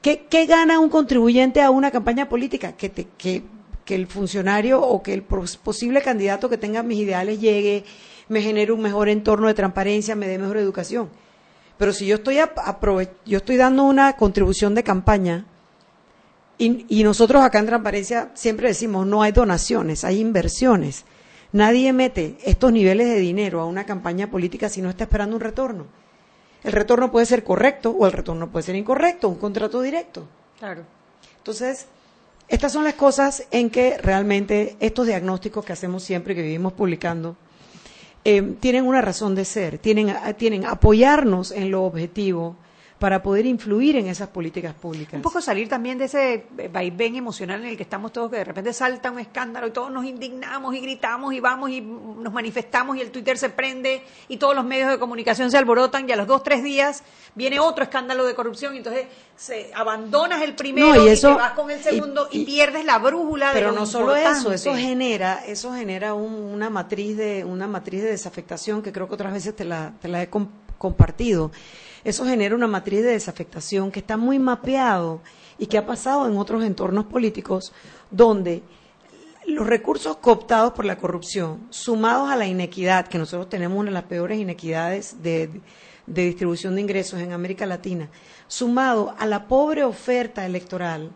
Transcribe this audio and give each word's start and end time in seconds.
¿qué, 0.00 0.26
qué 0.30 0.46
gana 0.46 0.78
un 0.80 0.88
contribuyente 0.88 1.60
a 1.60 1.70
una 1.70 1.90
campaña 1.90 2.28
política? 2.28 2.72
Que, 2.72 2.88
te- 2.88 3.08
que, 3.18 3.42
que 3.88 3.94
el 3.94 4.06
funcionario 4.06 4.82
o 4.82 5.02
que 5.02 5.14
el 5.14 5.22
pos- 5.22 5.56
posible 5.56 6.02
candidato 6.02 6.50
que 6.50 6.58
tenga 6.58 6.82
mis 6.82 6.98
ideales 6.98 7.40
llegue, 7.40 7.84
me 8.28 8.42
genere 8.42 8.70
un 8.70 8.82
mejor 8.82 9.08
entorno 9.08 9.46
de 9.46 9.54
transparencia, 9.54 10.14
me 10.14 10.28
dé 10.28 10.36
mejor 10.36 10.58
educación. 10.58 11.08
Pero 11.78 11.94
si 11.94 12.04
yo 12.06 12.16
estoy, 12.16 12.36
yo 13.24 13.38
estoy 13.38 13.56
dando 13.56 13.84
una 13.84 14.12
contribución 14.12 14.74
de 14.74 14.82
campaña, 14.82 15.46
y, 16.58 16.84
y 17.00 17.02
nosotros 17.02 17.42
acá 17.42 17.60
en 17.60 17.66
Transparencia 17.66 18.30
siempre 18.34 18.68
decimos, 18.68 19.06
no 19.06 19.22
hay 19.22 19.32
donaciones, 19.32 20.04
hay 20.04 20.20
inversiones. 20.20 21.04
Nadie 21.52 21.94
mete 21.94 22.36
estos 22.44 22.70
niveles 22.70 23.06
de 23.08 23.20
dinero 23.20 23.60
a 23.62 23.64
una 23.64 23.86
campaña 23.86 24.28
política 24.30 24.68
si 24.68 24.82
no 24.82 24.90
está 24.90 25.04
esperando 25.04 25.34
un 25.36 25.40
retorno. 25.40 25.86
El 26.64 26.72
retorno 26.72 27.10
puede 27.10 27.24
ser 27.24 27.42
correcto 27.42 27.96
o 27.98 28.04
el 28.04 28.12
retorno 28.12 28.50
puede 28.50 28.64
ser 28.64 28.74
incorrecto, 28.76 29.28
un 29.30 29.36
contrato 29.36 29.80
directo. 29.80 30.26
Claro. 30.58 30.82
Entonces, 31.38 31.86
estas 32.48 32.72
son 32.72 32.84
las 32.84 32.94
cosas 32.94 33.44
en 33.50 33.70
que 33.70 33.98
realmente 33.98 34.76
estos 34.80 35.06
diagnósticos 35.06 35.64
que 35.64 35.72
hacemos 35.72 36.02
siempre, 36.02 36.34
que 36.34 36.42
vivimos 36.42 36.72
publicando, 36.72 37.36
eh, 38.24 38.42
tienen 38.60 38.86
una 38.86 39.02
razón 39.02 39.34
de 39.34 39.44
ser, 39.44 39.78
tienen, 39.78 40.14
tienen 40.36 40.64
apoyarnos 40.64 41.50
en 41.52 41.70
lo 41.70 41.84
objetivo 41.84 42.56
para 42.98 43.22
poder 43.22 43.46
influir 43.46 43.94
en 43.96 44.08
esas 44.08 44.28
políticas 44.28 44.74
públicas. 44.74 45.14
Un 45.14 45.22
poco 45.22 45.40
salir 45.40 45.68
también 45.68 45.98
de 45.98 46.06
ese 46.06 46.46
vaivén 46.72 47.14
emocional 47.14 47.60
en 47.62 47.68
el 47.68 47.76
que 47.76 47.84
estamos 47.84 48.12
todos, 48.12 48.28
que 48.30 48.38
de 48.38 48.44
repente 48.44 48.72
salta 48.72 49.10
un 49.12 49.20
escándalo 49.20 49.68
y 49.68 49.70
todos 49.70 49.92
nos 49.92 50.04
indignamos 50.04 50.74
y 50.74 50.80
gritamos 50.80 51.32
y 51.32 51.38
vamos 51.38 51.70
y 51.70 51.80
nos 51.80 52.32
manifestamos 52.32 52.96
y 52.96 53.00
el 53.00 53.12
Twitter 53.12 53.38
se 53.38 53.50
prende 53.50 54.02
y 54.28 54.36
todos 54.38 54.56
los 54.56 54.64
medios 54.64 54.90
de 54.90 54.98
comunicación 54.98 55.50
se 55.50 55.56
alborotan 55.58 56.08
y 56.08 56.12
a 56.12 56.16
los 56.16 56.26
dos, 56.26 56.42
tres 56.42 56.64
días 56.64 57.04
viene 57.36 57.60
otro 57.60 57.84
escándalo 57.84 58.26
de 58.26 58.34
corrupción 58.34 58.74
y 58.74 58.78
entonces 58.78 59.06
se, 59.36 59.70
abandonas 59.74 60.42
el 60.42 60.56
primero 60.56 60.88
No, 60.94 61.04
y 61.04 61.08
eso- 61.08 61.30
y 61.30 61.34
te 61.34 61.38
vas 61.40 61.52
con 61.52 61.70
el 61.70 61.80
segundo 61.80 62.28
y, 62.32 62.40
y- 62.40 62.44
pierdes 62.44 62.84
la 62.84 62.98
brújula 62.98 63.48
de 63.48 63.54
Pero 63.54 63.70
lo 63.70 63.80
no 63.80 63.86
solo 63.86 64.16
eso, 64.16 64.28
importante. 64.28 64.54
eso 64.56 64.74
genera, 64.74 65.44
eso 65.46 65.72
genera 65.72 66.14
un- 66.14 66.34
una 66.34 66.68
matriz 66.68 67.16
de 67.16 67.44
una 67.44 67.68
matriz 67.68 68.02
de 68.02 68.10
desafectación 68.10 68.82
que 68.82 68.90
creo 68.92 69.06
que 69.06 69.14
otras 69.14 69.32
veces 69.32 69.54
te 69.54 69.64
la, 69.64 69.92
te 70.02 70.08
la 70.08 70.20
he 70.22 70.28
com- 70.28 70.48
compartido. 70.78 71.50
Eso 72.04 72.24
genera 72.24 72.54
una 72.54 72.66
matriz 72.66 73.02
de 73.02 73.10
desafectación 73.10 73.90
que 73.90 74.00
está 74.00 74.16
muy 74.16 74.38
mapeado 74.38 75.20
y 75.58 75.66
que 75.66 75.78
ha 75.78 75.86
pasado 75.86 76.26
en 76.28 76.38
otros 76.38 76.64
entornos 76.64 77.06
políticos 77.06 77.72
donde 78.10 78.62
los 79.46 79.66
recursos 79.66 80.16
cooptados 80.18 80.72
por 80.74 80.84
la 80.84 80.98
corrupción, 80.98 81.66
sumados 81.70 82.30
a 82.30 82.36
la 82.36 82.46
inequidad, 82.46 83.08
que 83.08 83.18
nosotros 83.18 83.48
tenemos 83.48 83.78
una 83.78 83.90
de 83.90 83.94
las 83.94 84.04
peores 84.04 84.38
inequidades 84.38 85.22
de, 85.22 85.50
de 86.06 86.24
distribución 86.26 86.74
de 86.74 86.82
ingresos 86.82 87.20
en 87.20 87.32
América 87.32 87.66
Latina, 87.66 88.10
sumado 88.46 89.14
a 89.18 89.26
la 89.26 89.48
pobre 89.48 89.84
oferta 89.84 90.44
electoral, 90.44 91.12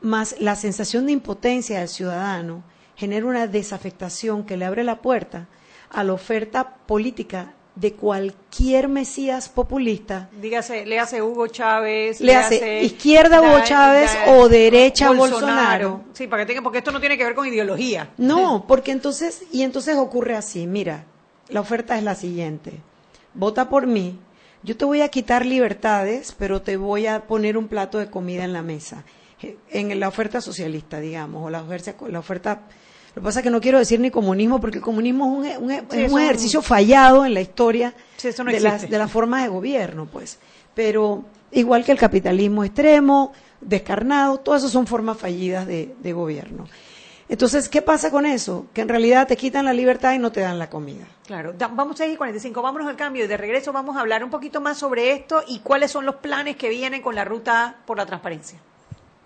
más 0.00 0.36
la 0.38 0.54
sensación 0.54 1.06
de 1.06 1.12
impotencia 1.12 1.80
del 1.80 1.88
ciudadano 1.88 2.62
genera 2.94 3.26
una 3.26 3.46
desafectación 3.46 4.44
que 4.44 4.56
le 4.56 4.64
abre 4.64 4.84
la 4.84 5.00
puerta 5.00 5.48
a 5.90 6.04
la 6.04 6.12
oferta 6.12 6.76
política 6.86 7.54
de 7.74 7.92
cualquier 7.94 8.88
mesías 8.88 9.48
populista, 9.48 10.28
Dígase, 10.40 10.86
le 10.86 11.00
hace 11.00 11.20
Hugo 11.20 11.48
Chávez, 11.48 12.20
le 12.20 12.36
hace 12.36 12.82
izquierda 12.84 13.42
Hugo 13.42 13.64
Chávez 13.64 14.10
o 14.28 14.48
derecha 14.48 15.10
Bolsonaro. 15.10 16.04
Sí, 16.12 16.28
para 16.28 16.42
que 16.42 16.46
tenga, 16.46 16.62
porque 16.62 16.78
esto 16.78 16.92
no 16.92 17.00
tiene 17.00 17.18
que 17.18 17.24
ver 17.24 17.34
con 17.34 17.46
ideología. 17.46 18.10
No, 18.16 18.64
porque 18.68 18.92
entonces, 18.92 19.42
y 19.50 19.62
entonces 19.62 19.96
ocurre 19.96 20.36
así, 20.36 20.66
mira, 20.66 21.04
la 21.48 21.60
oferta 21.60 21.98
es 21.98 22.04
la 22.04 22.14
siguiente, 22.14 22.80
vota 23.34 23.68
por 23.68 23.88
mí, 23.88 24.18
yo 24.62 24.76
te 24.76 24.84
voy 24.84 25.02
a 25.02 25.08
quitar 25.08 25.44
libertades, 25.44 26.34
pero 26.38 26.62
te 26.62 26.76
voy 26.76 27.06
a 27.06 27.26
poner 27.26 27.58
un 27.58 27.66
plato 27.66 27.98
de 27.98 28.08
comida 28.08 28.44
en 28.44 28.52
la 28.52 28.62
mesa, 28.62 29.04
en 29.70 29.98
la 29.98 30.08
oferta 30.08 30.40
socialista, 30.40 31.00
digamos, 31.00 31.44
o 31.44 31.50
la 31.50 31.62
oferta, 31.62 31.94
la 32.08 32.20
oferta 32.20 32.62
lo 33.14 33.22
que 33.22 33.24
pasa 33.24 33.40
es 33.40 33.44
que 33.44 33.50
no 33.50 33.60
quiero 33.60 33.78
decir 33.78 34.00
ni 34.00 34.10
comunismo, 34.10 34.60
porque 34.60 34.78
el 34.78 34.84
comunismo 34.84 35.44
es 35.44 35.56
un, 35.58 35.64
un- 35.70 35.70
Sí, 35.90 36.00
es 36.00 36.12
un 36.12 36.20
ejercicio 36.20 36.62
fallado 36.62 37.24
en 37.24 37.34
la 37.34 37.40
historia 37.40 37.94
Sí, 38.16 38.28
eso 38.28 38.42
no 38.44 38.50
de, 38.50 38.58
las, 38.60 38.88
de 38.90 38.98
las 38.98 39.10
formas 39.10 39.42
de 39.42 39.48
gobierno, 39.48 40.06
pues. 40.06 40.38
Pero 40.74 41.24
igual 41.52 41.84
que 41.84 41.92
el 41.92 41.98
capitalismo 41.98 42.64
extremo, 42.64 43.32
descarnado, 43.60 44.38
todas 44.38 44.62
esas 44.62 44.72
son 44.72 44.86
formas 44.86 45.16
fallidas 45.18 45.66
de, 45.66 45.94
de 46.00 46.12
gobierno. 46.12 46.66
Entonces, 47.28 47.68
¿qué 47.70 47.80
pasa 47.80 48.10
con 48.10 48.26
eso? 48.26 48.66
Que 48.74 48.82
en 48.82 48.88
realidad 48.88 49.26
te 49.26 49.36
quitan 49.36 49.64
la 49.64 49.72
libertad 49.72 50.12
y 50.12 50.18
no 50.18 50.30
te 50.30 50.40
dan 50.40 50.58
la 50.58 50.68
comida. 50.68 51.06
Claro, 51.26 51.54
vamos 51.58 51.94
a 51.94 52.04
6 52.04 52.14
y 52.14 52.16
45, 52.16 52.60
vámonos 52.60 52.86
al 52.86 52.96
cambio 52.96 53.24
y 53.24 53.28
de 53.28 53.36
regreso 53.38 53.72
vamos 53.72 53.96
a 53.96 54.00
hablar 54.00 54.22
un 54.22 54.30
poquito 54.30 54.60
más 54.60 54.76
sobre 54.76 55.12
esto 55.12 55.42
y 55.48 55.60
cuáles 55.60 55.90
son 55.90 56.04
los 56.04 56.16
planes 56.16 56.56
que 56.56 56.68
vienen 56.68 57.00
con 57.00 57.14
la 57.14 57.24
ruta 57.24 57.76
por 57.86 57.96
la 57.96 58.04
transparencia. 58.04 58.58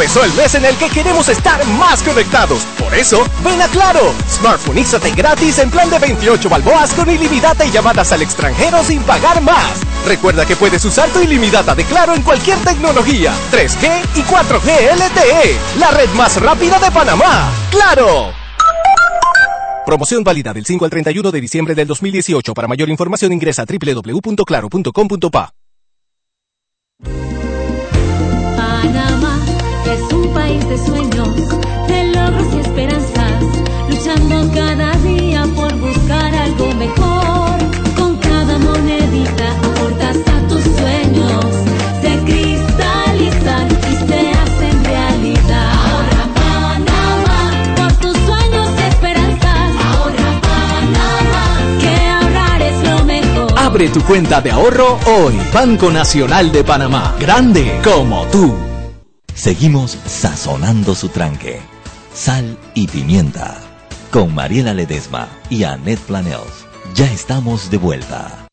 Empezó 0.00 0.24
el 0.24 0.32
mes 0.32 0.54
en 0.54 0.64
el 0.64 0.74
que 0.76 0.88
queremos 0.88 1.28
estar 1.28 1.62
más 1.78 2.02
conectados. 2.02 2.62
Por 2.78 2.94
eso, 2.94 3.22
ven 3.44 3.60
a 3.60 3.68
Claro. 3.68 4.14
Smartphoneízate 4.30 5.10
gratis 5.10 5.58
en 5.58 5.70
plan 5.70 5.90
de 5.90 5.98
28 5.98 6.48
balboas 6.48 6.94
con 6.94 7.10
ilimitada 7.10 7.66
y 7.66 7.70
llamadas 7.70 8.10
al 8.10 8.22
extranjero 8.22 8.82
sin 8.82 9.02
pagar 9.02 9.42
más. 9.42 9.82
Recuerda 10.06 10.46
que 10.46 10.56
puedes 10.56 10.82
usar 10.86 11.10
tu 11.10 11.20
ilimitada 11.20 11.74
de 11.74 11.84
Claro 11.84 12.14
en 12.14 12.22
cualquier 12.22 12.56
tecnología, 12.60 13.34
3G 13.52 14.00
y 14.14 14.22
4G 14.22 14.96
LTE, 14.96 15.58
la 15.78 15.90
red 15.90 16.08
más 16.14 16.40
rápida 16.40 16.78
de 16.78 16.90
Panamá. 16.90 17.50
¡Claro! 17.70 18.32
Promoción 19.84 20.24
válida 20.24 20.54
del 20.54 20.64
5 20.64 20.82
al 20.82 20.90
31 20.90 21.30
de 21.30 21.40
diciembre 21.42 21.74
del 21.74 21.86
2018. 21.86 22.54
Para 22.54 22.68
mayor 22.68 22.88
información 22.88 23.34
ingresa 23.34 23.64
a 23.64 23.66
www.claro.com.pa. 23.66 25.52
es 29.92 30.12
un 30.12 30.28
país 30.32 30.68
de 30.68 30.78
sueños, 30.78 31.34
de 31.88 32.04
logros 32.14 32.46
y 32.54 32.60
esperanzas, 32.60 33.42
luchando 33.88 34.48
cada 34.54 34.92
día 34.98 35.44
por 35.54 35.74
buscar 35.78 36.32
algo 36.34 36.72
mejor. 36.74 37.58
Con 37.96 38.16
cada 38.18 38.58
monedita 38.58 39.50
aportas 39.64 40.16
a 40.16 40.48
tus 40.48 40.62
sueños, 40.62 41.44
se 42.02 42.18
cristalizan 42.24 43.68
y 43.90 44.08
se 44.08 44.30
hacen 44.30 44.84
realidad. 44.84 45.72
Ahorra 45.72 46.24
Panamá, 46.34 47.52
por 47.76 47.92
tus 47.94 48.16
sueños 48.18 48.68
y 48.78 48.88
esperanzas. 48.88 49.70
Ahorra 49.90 50.30
Panamá, 50.48 51.44
que 51.80 51.94
ahorrar 52.10 52.62
es 52.62 52.88
lo 52.88 53.04
mejor. 53.04 53.58
Abre 53.58 53.88
tu 53.88 54.00
cuenta 54.02 54.40
de 54.40 54.52
ahorro 54.52 54.98
hoy. 55.06 55.40
Banco 55.52 55.90
Nacional 55.90 56.52
de 56.52 56.62
Panamá. 56.62 57.14
Grande 57.18 57.80
como 57.82 58.24
tú. 58.26 58.69
Seguimos 59.40 59.92
sazonando 60.04 60.94
su 60.94 61.08
tranque. 61.08 61.62
Sal 62.12 62.58
y 62.74 62.86
pimienta. 62.88 63.56
Con 64.10 64.34
Mariela 64.34 64.74
Ledesma 64.74 65.30
y 65.48 65.64
Annette 65.64 65.98
Planels. 66.00 66.66
Ya 66.94 67.10
estamos 67.10 67.70
de 67.70 67.78
vuelta. 67.78 68.46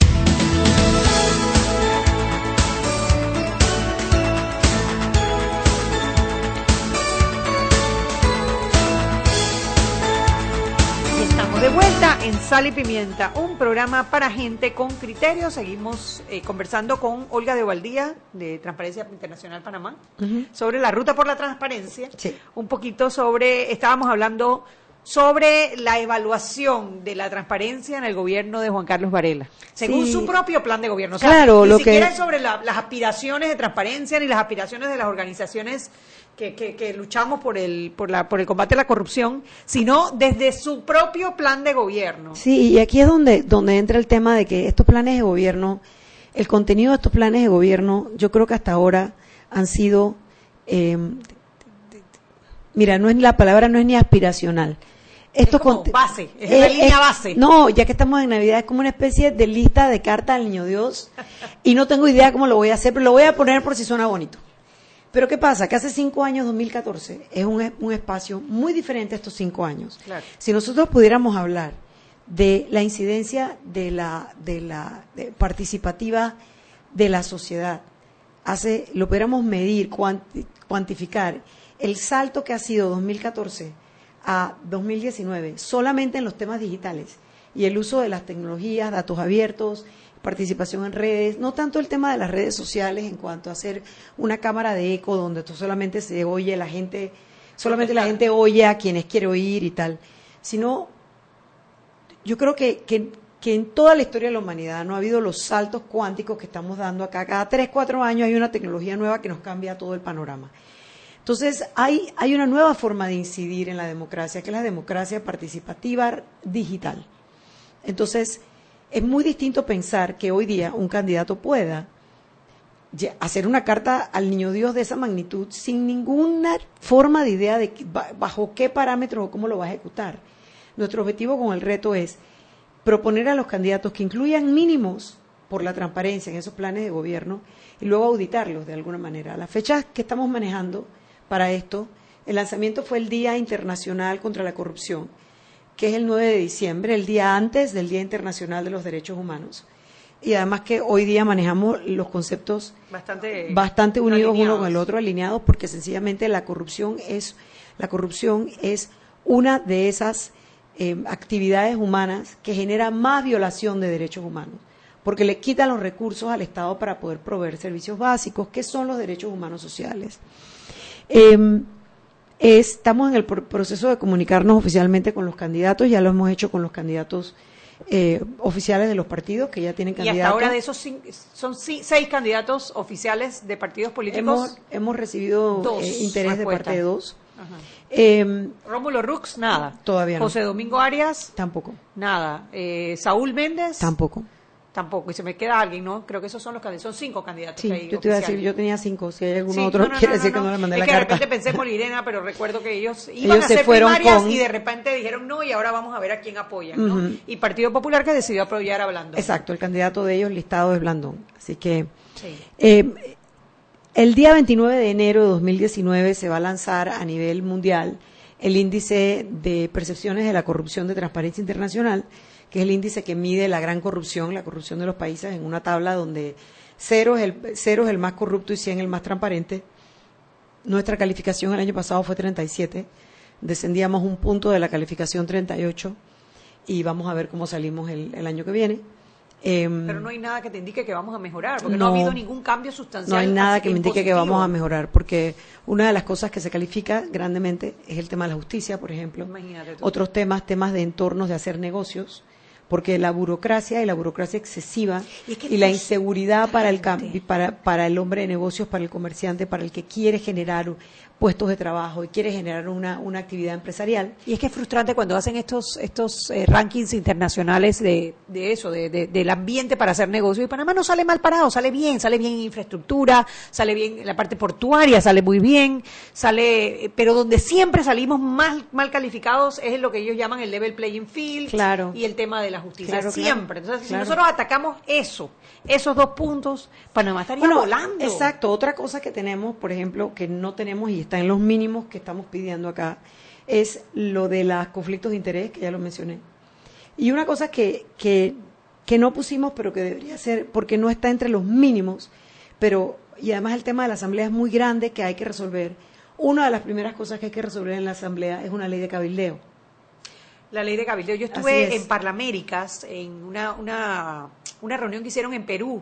Estamos 11.21 11.61
de 11.61 11.67
vuelta 11.67 12.06
en 12.27 12.33
Sal 12.41 12.67
y 12.67 12.71
Pimienta, 12.73 13.31
un 13.35 13.57
programa 13.57 14.09
para 14.11 14.29
gente 14.29 14.73
con 14.73 14.89
criterio. 14.89 15.49
Seguimos 15.49 16.21
eh, 16.29 16.41
conversando 16.41 16.99
con 16.99 17.25
Olga 17.29 17.55
de 17.55 17.63
Valdía, 17.63 18.15
de 18.33 18.59
Transparencia 18.59 19.07
Internacional 19.09 19.61
Panamá, 19.61 19.95
sobre 20.51 20.79
la 20.79 20.91
ruta 20.91 21.15
por 21.15 21.25
la 21.25 21.37
transparencia. 21.37 22.09
Un 22.55 22.67
poquito 22.67 23.09
sobre, 23.09 23.71
estábamos 23.71 24.07
hablando 24.09 24.65
sobre 25.03 25.77
la 25.77 25.99
evaluación 25.99 27.05
de 27.05 27.15
la 27.15 27.29
transparencia 27.29 27.97
en 27.97 28.03
el 28.03 28.13
gobierno 28.13 28.59
de 28.59 28.67
Juan 28.69 28.85
Carlos 28.85 29.09
Varela, 29.09 29.47
según 29.73 30.05
Sí. 30.05 30.11
su 30.11 30.25
propio 30.25 30.61
plan 30.61 30.81
de 30.81 30.89
gobierno. 30.89 31.15
O 31.15 31.19
sea, 31.19 31.29
Claro, 31.29 31.63
ni 31.63 31.69
lo 31.69 31.77
que- 31.77 31.85
siquiera 31.85 32.09
es 32.09 32.17
sobre 32.17 32.41
la- 32.41 32.59
las 32.61 32.77
aspiraciones 32.77 33.47
de 33.47 33.55
transparencia 33.55 34.19
ni 34.19 34.27
las 34.27 34.39
aspiraciones 34.39 34.89
de 34.89 34.97
las 34.97 35.07
organizaciones 35.07 35.91
que, 36.37 36.53
que- 36.53 36.75
que 36.75 36.93
luchamos 36.93 37.39
por 37.41 37.57
el, 37.57 37.91
por, 37.95 38.09
la, 38.11 38.29
por 38.29 38.39
el 38.39 38.45
combate 38.45 38.75
a 38.75 38.77
la 38.77 38.85
corrupción, 38.87 39.43
sino 39.65 40.11
desde 40.11 40.51
su 40.51 40.81
propio 40.85 41.35
plan 41.35 41.63
de 41.63 41.73
gobierno. 41.73 42.35
Sí, 42.35 42.69
y 42.73 42.79
aquí 42.79 43.01
es 43.01 43.07
donde, 43.07 43.41
donde 43.41 43.77
entra 43.79 43.97
el 43.97 44.05
tema 44.07 44.35
de 44.35 44.45
que 44.45 44.67
estos 44.67 44.85
planes 44.85 45.15
de 45.15 45.21
gobierno, 45.23 45.81
el 46.35 46.47
contenido 46.47 46.91
de 46.91 46.97
estos 46.97 47.11
planes 47.11 47.41
de 47.41 47.47
gobierno, 47.47 48.11
yo 48.15 48.31
creo 48.31 48.45
que 48.45 48.53
hasta 48.53 48.71
ahora 48.71 49.13
han 49.49 49.65
sido, 49.65 50.15
eh, 50.67 50.95
mira, 52.75 52.97
no 52.99 53.09
es 53.09 53.15
la 53.17 53.35
palabra 53.35 53.67
no 53.67 53.79
es 53.79 53.85
ni 53.85 53.95
aspiracional. 53.95 54.77
Esto 55.33 55.59
como 55.59 55.83
base, 55.91 56.29
es 56.39 56.49
la 56.49 56.67
línea 56.67 56.99
base. 56.99 57.35
No, 57.35 57.69
ya 57.69 57.85
que 57.85 57.91
estamos 57.91 58.21
en 58.23 58.29
Navidad, 58.29 58.59
es 58.59 58.65
como 58.65 58.79
una 58.79 58.89
especie 58.89 59.29
de 59.31 59.45
lista 59.45 59.87
de 59.87 60.01
cartas 60.01 60.37
al 60.37 60.45
niño 60.45 60.65
Dios 60.65 61.11
y 61.63 61.75
no 61.75 61.85
tengo 61.87 62.07
idea 62.07 62.31
cómo 62.31 62.47
lo 62.47 62.55
voy 62.55 62.69
a 62.71 62.73
hacer, 62.73 62.91
pero 62.93 63.03
lo 63.05 63.11
voy 63.11 63.23
a 63.23 63.35
poner 63.35 63.61
por 63.63 63.75
si 63.75 63.83
suena 63.85 64.07
bonito. 64.07 64.39
Pero 65.11 65.27
¿qué 65.27 65.37
pasa? 65.37 65.67
Que 65.67 65.75
hace 65.75 65.89
cinco 65.89 66.23
años, 66.23 66.45
2014, 66.45 67.27
es 67.31 67.45
un, 67.45 67.73
un 67.79 67.93
espacio 67.93 68.39
muy 68.41 68.73
diferente 68.73 69.15
a 69.15 69.17
estos 69.17 69.33
cinco 69.33 69.65
años. 69.65 69.99
Claro. 70.03 70.23
Si 70.37 70.51
nosotros 70.53 70.89
pudiéramos 70.89 71.35
hablar 71.35 71.73
de 72.27 72.67
la 72.71 72.83
incidencia 72.83 73.57
de 73.63 73.89
la, 73.91 74.33
de 74.43 74.59
la 74.61 75.05
de 75.15 75.31
participativa 75.31 76.35
de 76.93 77.09
la 77.09 77.23
sociedad, 77.23 77.81
hace, 78.43 78.87
lo 78.93 79.07
pudiéramos 79.07 79.43
medir, 79.43 79.89
cuanti- 79.89 80.45
cuantificar, 80.67 81.41
el 81.79 81.95
salto 81.95 82.43
que 82.43 82.53
ha 82.53 82.59
sido 82.59 82.89
2014 82.89 83.71
a 84.25 84.55
2019 84.69 85.57
solamente 85.57 86.17
en 86.17 86.25
los 86.25 86.35
temas 86.37 86.59
digitales 86.59 87.15
y 87.57 87.65
el 87.65 87.77
uso 87.77 87.99
de 88.01 88.07
las 88.07 88.23
tecnologías, 88.23 88.91
datos 88.91 89.17
abiertos, 89.17 89.83
participación 90.21 90.85
en 90.85 90.91
redes, 90.91 91.39
no 91.39 91.53
tanto 91.53 91.79
el 91.79 91.87
tema 91.87 92.11
de 92.11 92.19
las 92.19 92.29
redes 92.29 92.55
sociales 92.55 93.05
en 93.05 93.17
cuanto 93.17 93.49
a 93.49 93.53
hacer 93.53 93.81
una 94.15 94.37
cámara 94.37 94.75
de 94.75 94.93
eco 94.93 95.15
donde 95.15 95.41
tú 95.41 95.55
solamente 95.55 96.01
se 96.01 96.23
oye 96.23 96.55
la 96.55 96.67
gente, 96.67 97.11
solamente 97.55 97.95
la 97.95 98.03
gente 98.03 98.29
oye 98.29 98.63
a 98.63 98.77
quienes 98.77 99.05
quiere 99.05 99.25
oír 99.25 99.63
y 99.63 99.71
tal, 99.71 99.97
sino 100.39 100.87
yo 102.23 102.37
creo 102.37 102.55
que, 102.55 102.83
que, 102.85 103.11
que 103.41 103.55
en 103.55 103.71
toda 103.71 103.95
la 103.95 104.03
historia 104.03 104.27
de 104.29 104.33
la 104.33 104.39
humanidad 104.39 104.85
no 104.85 104.93
ha 104.93 104.97
habido 104.97 105.19
los 105.19 105.41
saltos 105.41 105.81
cuánticos 105.89 106.37
que 106.37 106.45
estamos 106.45 106.77
dando 106.77 107.03
acá. 107.03 107.25
Cada 107.25 107.49
tres, 107.49 107.69
cuatro 107.69 108.03
años 108.03 108.27
hay 108.27 108.35
una 108.35 108.51
tecnología 108.51 108.95
nueva 108.95 109.19
que 109.19 109.29
nos 109.29 109.39
cambia 109.39 109.79
todo 109.79 109.95
el 109.95 110.01
panorama. 110.01 110.51
Entonces, 111.19 111.65
hay, 111.75 112.13
hay 112.17 112.35
una 112.35 112.45
nueva 112.45 112.75
forma 112.75 113.07
de 113.07 113.15
incidir 113.15 113.67
en 113.67 113.77
la 113.77 113.87
democracia, 113.87 114.41
que 114.41 114.49
es 114.49 114.55
la 114.55 114.61
democracia 114.61 115.23
participativa 115.23 116.21
digital. 116.43 117.05
Entonces, 117.83 118.41
es 118.91 119.03
muy 119.03 119.23
distinto 119.23 119.65
pensar 119.65 120.17
que 120.17 120.31
hoy 120.31 120.45
día 120.45 120.73
un 120.73 120.87
candidato 120.87 121.37
pueda 121.37 121.87
hacer 123.19 123.47
una 123.47 123.63
carta 123.63 123.99
al 123.99 124.29
niño 124.29 124.51
Dios 124.51 124.73
de 124.73 124.81
esa 124.81 124.95
magnitud 124.95 125.47
sin 125.49 125.85
ninguna 125.85 126.57
forma 126.79 127.23
de 127.23 127.31
idea 127.31 127.57
de 127.57 127.73
bajo 128.17 128.53
qué 128.55 128.69
parámetros 128.69 129.27
o 129.27 129.31
cómo 129.31 129.47
lo 129.47 129.57
va 129.57 129.65
a 129.65 129.69
ejecutar. 129.69 130.19
Nuestro 130.77 131.01
objetivo 131.01 131.37
con 131.37 131.53
el 131.53 131.61
reto 131.61 131.95
es 131.95 132.17
proponer 132.83 133.27
a 133.27 133.35
los 133.35 133.47
candidatos 133.47 133.91
que 133.91 134.03
incluyan 134.03 134.53
mínimos 134.53 135.17
por 135.49 135.63
la 135.63 135.73
transparencia 135.73 136.31
en 136.31 136.37
esos 136.37 136.53
planes 136.53 136.83
de 136.83 136.89
gobierno 136.89 137.41
y 137.81 137.85
luego 137.85 138.05
auditarlos 138.05 138.65
de 138.65 138.73
alguna 138.73 138.97
manera. 138.97 139.37
Las 139.37 139.49
fechas 139.49 139.85
que 139.93 140.01
estamos 140.01 140.29
manejando 140.29 140.87
para 141.27 141.51
esto, 141.51 141.87
el 142.25 142.35
lanzamiento 142.35 142.83
fue 142.83 142.97
el 142.97 143.09
Día 143.09 143.37
Internacional 143.37 144.19
contra 144.19 144.43
la 144.43 144.53
Corrupción, 144.53 145.09
que 145.77 145.89
es 145.89 145.93
el 145.93 146.07
9 146.07 146.25
de 146.25 146.37
diciembre, 146.37 146.95
el 146.95 147.05
día 147.05 147.37
antes 147.37 147.71
del 147.71 147.87
Día 147.87 148.01
Internacional 148.01 148.65
de 148.65 148.71
los 148.71 148.83
Derechos 148.83 149.17
Humanos. 149.17 149.63
Y 150.21 150.33
además 150.33 150.61
que 150.61 150.81
hoy 150.81 151.05
día 151.05 151.23
manejamos 151.23 151.79
los 151.85 152.09
conceptos 152.09 152.73
Bastante, 152.91 153.53
bastante 153.53 154.01
unidos 154.01 154.35
uno 154.35 154.57
con 154.57 154.67
el 154.67 154.75
otro, 154.75 154.97
alineados, 154.97 155.43
porque 155.45 155.67
sencillamente 155.67 156.27
la 156.27 156.43
corrupción 156.43 156.97
es 157.07 157.35
la 157.77 157.87
corrupción 157.87 158.49
es 158.63 158.89
una 159.23 159.59
de 159.59 159.87
esas 159.87 160.31
eh, 160.79 160.95
actividades 161.05 161.75
humanas 161.75 162.37
que 162.41 162.55
genera 162.55 162.89
más 162.89 163.23
violación 163.23 163.79
de 163.79 163.87
derechos 163.87 164.25
humanos, 164.25 164.55
porque 165.03 165.25
le 165.25 165.37
quita 165.37 165.67
los 165.67 165.79
recursos 165.79 166.29
al 166.29 166.41
Estado 166.41 166.79
para 166.79 166.99
poder 166.99 167.19
proveer 167.19 167.57
servicios 167.57 167.99
básicos, 167.99 168.47
que 168.47 168.63
son 168.63 168.87
los 168.87 168.97
derechos 168.97 169.31
humanos 169.31 169.61
sociales. 169.61 170.17
Eh, 171.07 171.37
estamos 172.39 173.09
en 173.09 173.15
el 173.15 173.25
pro- 173.25 173.43
proceso 173.47 173.89
de 173.89 173.97
comunicarnos 173.97 174.57
oficialmente 174.57 175.13
con 175.13 175.25
los 175.25 175.35
candidatos, 175.35 175.89
ya 175.89 176.01
lo 176.01 176.09
hemos 176.09 176.29
hecho 176.29 176.51
con 176.51 176.61
los 176.61 176.71
candidatos 176.71 177.35
eh, 177.89 178.23
oficiales 178.39 178.89
de 178.89 178.95
los 178.95 179.05
partidos 179.05 179.49
que 179.49 179.61
ya 179.61 179.73
tienen 179.73 179.93
Y 179.93 179.97
hasta 180.01 180.05
candidatos. 180.05 180.33
ahora 180.33 180.49
de 180.49 180.57
esos 180.57 180.87
son 181.33 181.55
seis 181.55 182.07
candidatos 182.09 182.71
oficiales 182.75 183.47
de 183.47 183.55
partidos 183.57 183.91
políticos. 183.91 184.23
hemos, 184.23 184.57
hemos 184.71 184.95
recibido 184.95 185.57
dos 185.57 185.83
eh, 185.83 185.97
interés 186.03 186.37
de 186.37 186.45
parte 186.45 186.71
de 186.71 186.81
dos. 186.81 187.15
Eh, 187.89 188.49
Rómulo 188.67 189.01
Rux, 189.01 189.37
nada. 189.37 189.75
Todavía 189.83 190.17
no. 190.19 190.25
José 190.25 190.41
Domingo 190.41 190.79
Arias, 190.79 191.31
tampoco, 191.35 191.73
nada. 191.95 192.47
Eh, 192.51 192.95
Saúl 192.97 193.33
Méndez, 193.33 193.77
tampoco. 193.77 194.23
Tampoco. 194.77 195.09
Y 195.09 195.13
se 195.15 195.23
me 195.23 195.35
queda 195.35 195.59
alguien, 195.59 195.83
¿no? 195.83 196.05
Creo 196.05 196.21
que 196.21 196.27
esos 196.27 196.41
son 196.43 196.53
los 196.53 196.61
candidatos. 196.61 196.95
Son 196.95 197.07
cinco 197.07 197.23
candidatos. 197.23 197.59
Sí, 197.61 197.67
que 197.67 197.73
hay 197.73 197.89
yo 197.89 197.99
te 197.99 198.09
iba 198.09 198.17
a 198.17 198.19
decir, 198.19 198.39
yo 198.39 198.53
tenía 198.53 198.77
cinco. 198.77 199.11
Si 199.11 199.25
hay 199.25 199.39
algún 199.39 199.55
Sí, 199.55 199.59
otro, 199.59 199.83
no, 199.85 199.89
no, 199.89 199.97
quiere 199.97 200.13
no, 200.13 200.19
decir 200.19 200.31
que 200.31 200.39
no 200.39 200.51
le 200.51 200.57
mandé 200.59 200.75
es 200.75 200.79
la 200.81 200.85
que 200.85 200.91
carta. 200.91 201.13
de 201.15 201.19
repente 201.19 201.35
pensé 201.35 201.49
en 201.49 201.55
Molirena, 201.57 202.05
pero 202.05 202.21
recuerdo 202.21 202.61
que 202.61 202.73
ellos 202.73 203.09
iban 203.11 203.37
Ellos 203.37 203.45
a 203.45 203.47
se 203.47 203.53
hacer 203.55 203.65
fueron 203.65 203.91
primarias 203.93 204.21
con- 204.23 204.31
y 204.31 204.37
de 204.37 204.47
repente 204.47 204.95
dijeron 204.95 205.27
no 205.27 205.41
y 205.41 205.51
ahora 205.51 205.71
vamos 205.71 205.95
a 205.95 205.99
ver 205.99 206.11
a 206.11 206.19
quién 206.21 206.37
apoyan, 206.37 206.87
¿no? 206.87 206.93
Ujú. 206.95 207.15
Y 207.25 207.37
Partido 207.37 207.73
Popular 207.73 208.03
que 208.05 208.13
decidió 208.13 208.43
apoyar 208.43 208.79
a 208.81 208.85
Blando. 208.85 209.17
Exacto, 209.17 209.51
el 209.51 209.57
candidato 209.57 210.05
de 210.05 210.13
ellos 210.15 210.29
listado 210.29 210.73
es 210.75 210.79
Blandón. 210.79 211.17
Así 211.35 211.55
que 211.55 211.87
Sí. 212.13 212.37
eh, 212.59 213.15
El 213.95 214.13
día 214.13 214.33
29 214.33 214.75
de 214.75 214.91
enero 214.91 215.23
de 215.23 215.29
2019 215.29 216.13
se 216.13 216.29
va 216.29 216.37
a 216.37 216.39
lanzar 216.39 216.87
a 216.89 217.03
nivel 217.03 217.41
mundial 217.41 217.97
el 218.39 218.55
índice 218.55 219.25
de 219.31 219.67
percepciones 219.73 220.23
de 220.23 220.33
la 220.33 220.43
corrupción 220.43 220.87
de 220.87 220.93
Transparencia 220.93 221.41
Internacional, 221.41 222.03
que 222.49 222.59
es 222.59 222.63
el 222.63 222.71
índice 222.71 223.03
que 223.03 223.15
mide 223.15 223.47
la 223.47 223.59
gran 223.59 223.81
corrupción, 223.81 224.33
la 224.33 224.43
corrupción 224.43 224.79
de 224.79 224.85
los 224.85 224.95
países, 224.95 225.33
en 225.33 225.45
una 225.45 225.61
tabla 225.61 225.95
donde 225.95 226.35
cero 226.77 227.17
es 227.17 227.23
el, 227.23 227.35
cero 227.55 227.83
es 227.83 227.89
el 227.89 227.97
más 227.97 228.13
corrupto 228.13 228.53
y 228.53 228.57
100 228.57 228.79
el 228.79 228.87
más 228.87 229.01
transparente. 229.01 229.63
Nuestra 230.63 230.97
calificación 230.97 231.53
el 231.53 231.59
año 231.59 231.73
pasado 231.73 232.03
fue 232.03 232.15
37, 232.15 232.85
descendíamos 233.41 234.03
un 234.03 234.17
punto 234.17 234.49
de 234.49 234.59
la 234.59 234.69
calificación 234.69 235.25
38 235.25 235.95
y 236.67 236.83
vamos 236.83 237.07
a 237.09 237.13
ver 237.13 237.29
cómo 237.29 237.47
salimos 237.47 237.89
el, 237.89 238.13
el 238.13 238.27
año 238.27 238.43
que 238.43 238.51
viene. 238.51 238.79
Em, 239.43 239.85
Pero 239.85 239.99
no 239.99 240.09
hay 240.09 240.17
nada 240.17 240.41
que 240.41 240.49
te 240.49 240.57
indique 240.57 240.83
que 240.83 240.93
vamos 240.93 241.13
a 241.15 241.19
mejorar, 241.19 241.61
porque 241.61 241.77
no, 241.77 241.85
No. 241.85 241.91
ha 241.91 241.95
habido 241.95 242.13
ningún 242.13 242.41
cambio 242.41 242.71
sustancial. 242.71 243.13
no 243.13 243.19
hay 243.19 243.27
nada 243.27 243.61
que 243.61 243.69
me 243.69 243.77
indique 243.77 244.03
que 244.03 244.13
vamos 244.13 244.43
a 244.43 244.47
mejorar, 244.47 244.89
porque 244.91 245.35
una 245.67 245.85
de 245.87 245.93
las 245.93 246.03
cosas 246.03 246.31
que 246.31 246.39
se 246.39 246.49
califica 246.49 247.03
grandemente 247.11 247.75
es 247.87 247.99
el 247.99 248.09
tema 248.09 248.25
de 248.25 248.29
la 248.29 248.35
justicia, 248.35 248.79
por 248.79 248.91
ejemplo. 248.91 249.27
Otros 249.81 250.11
temas, 250.11 250.45
temas 250.45 250.73
de 250.73 250.81
entornos 250.81 251.29
de 251.29 251.35
hacer 251.35 251.59
negocios, 251.59 252.23
porque 252.67 252.97
la 252.97 253.11
burocracia 253.11 253.81
y 253.81 253.85
la 253.85 253.93
burocracia 253.93 254.37
excesiva 254.37 255.01
Y 255.27 255.33
es 255.33 255.37
que 255.37 255.47
y 255.47 255.57
la 255.57 255.69
inseguridad 255.69 256.49
para 256.51 256.69
el 256.69 256.81
para 257.63 257.87
el 257.87 257.97
hombre 257.97 258.21
de 258.21 258.27
negocios, 258.27 258.67
para 258.67 258.83
el 258.83 258.89
comerciante, 258.89 259.47
para 259.47 259.63
el 259.63 259.71
que 259.71 259.83
quiere 259.83 260.19
generar 260.19 260.75
puestos 261.19 261.49
de 261.49 261.57
trabajo 261.57 262.03
y 262.03 262.09
quiere 262.09 262.31
generar 262.31 262.69
una, 262.69 262.99
una 262.99 263.19
actividad 263.19 263.55
empresarial. 263.55 264.13
Y 264.25 264.33
es 264.33 264.39
que 264.39 264.45
es 264.47 264.51
frustrante 264.51 264.93
cuando 264.93 265.15
hacen 265.15 265.35
estos 265.35 265.77
estos 265.77 266.29
eh, 266.29 266.45
rankings 266.47 266.93
internacionales 266.93 267.81
de, 267.81 268.13
de 268.27 268.51
eso, 268.51 268.69
de, 268.69 268.89
de- 268.89 269.07
del 269.07 269.29
ambiente 269.31 269.75
para 269.77 269.93
hacer 269.93 270.09
negocios. 270.09 270.45
Y 270.45 270.47
Panamá 270.47 270.73
no 270.75 270.83
sale 270.83 271.03
mal 271.05 271.19
parado, 271.19 271.49
sale 271.49 271.71
bien, 271.71 271.99
sale 271.99 272.17
bien 272.19 272.33
en 272.33 272.39
infraestructura, 272.41 273.25
sale 273.49 273.73
bien 273.73 273.97
en 273.99 274.05
la 274.05 274.15
parte 274.15 274.35
portuaria, 274.35 275.01
sale 275.01 275.21
muy 275.23 275.39
bien, 275.39 275.83
sale, 276.13 276.85
eh, 276.85 276.91
pero 276.95 277.13
donde 277.13 277.39
siempre 277.39 277.83
salimos 277.83 278.19
mal, 278.19 278.65
mal 278.71 278.91
calificados 278.91 279.59
es 279.63 279.79
lo 279.79 279.91
que 279.91 279.97
ellos 279.99 280.15
llaman 280.17 280.39
el 280.41 280.51
level 280.51 280.73
playing 280.73 281.07
field 281.07 281.49
Claro. 281.49 281.91
y 281.95 282.05
el 282.05 282.15
tema 282.15 282.41
de 282.41 282.51
la 282.51 282.59
justicia. 282.61 282.99
Claro, 282.99 283.11
claro. 283.11 283.23
siempre. 283.35 283.59
Entonces, 283.59 283.87
Claro. 283.87 284.05
si 284.05 284.09
nosotros 284.09 284.31
atacamos 284.33 284.77
eso, 284.85 285.29
esos 285.67 285.95
dos 285.95 286.11
puntos, 286.11 286.69
Panamá 286.93 287.21
estaría 287.21 287.41
Bueno, 287.43 287.61
volando. 287.61 288.05
Exacto. 288.05 288.51
Otra 288.51 288.75
cosa 288.75 289.01
que 289.01 289.11
tenemos, 289.11 289.55
por 289.55 289.71
ejemplo, 289.71 290.13
que 290.13 290.27
no 290.27 290.53
tenemos 290.53 290.89
y 290.89 291.06
está 291.07 291.19
en 291.19 291.27
los 291.27 291.39
mínimos 291.39 291.85
que 291.85 291.97
estamos 291.97 292.25
pidiendo 292.25 292.67
acá, 292.67 292.97
es 293.47 293.83
lo 293.93 294.27
de 294.27 294.43
los 294.43 294.67
conflictos 294.67 295.11
de 295.11 295.15
interés, 295.15 295.51
que 295.51 295.61
ya 295.61 295.71
lo 295.71 295.79
mencioné. 295.79 296.19
Y 296.97 297.11
una 297.11 297.25
cosa 297.25 297.49
que, 297.49 297.85
que, 297.97 298.35
que 298.85 298.97
no 298.97 299.13
pusimos, 299.13 299.53
pero 299.55 299.71
que 299.71 299.81
debería 299.81 300.17
ser, 300.17 300.47
porque 300.47 300.77
no 300.77 300.89
está 300.89 301.09
entre 301.09 301.29
los 301.29 301.43
mínimos, 301.43 302.09
pero, 302.59 302.97
y 303.21 303.31
además 303.31 303.53
el 303.53 303.63
tema 303.63 303.83
de 303.83 303.87
la 303.87 303.93
asamblea 303.93 304.25
es 304.25 304.31
muy 304.31 304.51
grande 304.51 304.91
que 304.91 305.03
hay 305.03 305.15
que 305.15 305.23
resolver. 305.23 305.75
Una 306.17 306.45
de 306.45 306.51
las 306.51 306.61
primeras 306.61 306.93
cosas 306.93 307.19
que 307.19 307.27
hay 307.27 307.31
que 307.31 307.41
resolver 307.41 307.73
en 307.73 307.85
la 307.85 307.91
asamblea 307.91 308.43
es 308.43 308.51
una 308.51 308.67
ley 308.67 308.79
de 308.79 308.87
cabildeo. 308.87 309.39
La 310.51 310.63
ley 310.63 310.75
de 310.75 310.85
cabildeo. 310.85 311.15
Yo 311.15 311.25
estuve 311.25 311.63
es. 311.63 311.81
en 311.81 311.87
Parlaméricas, 311.87 312.85
en 312.89 313.23
una, 313.23 313.53
una, 313.53 314.27
una 314.61 314.77
reunión 314.77 315.03
que 315.03 315.09
hicieron 315.09 315.33
en 315.33 315.45
Perú, 315.45 315.81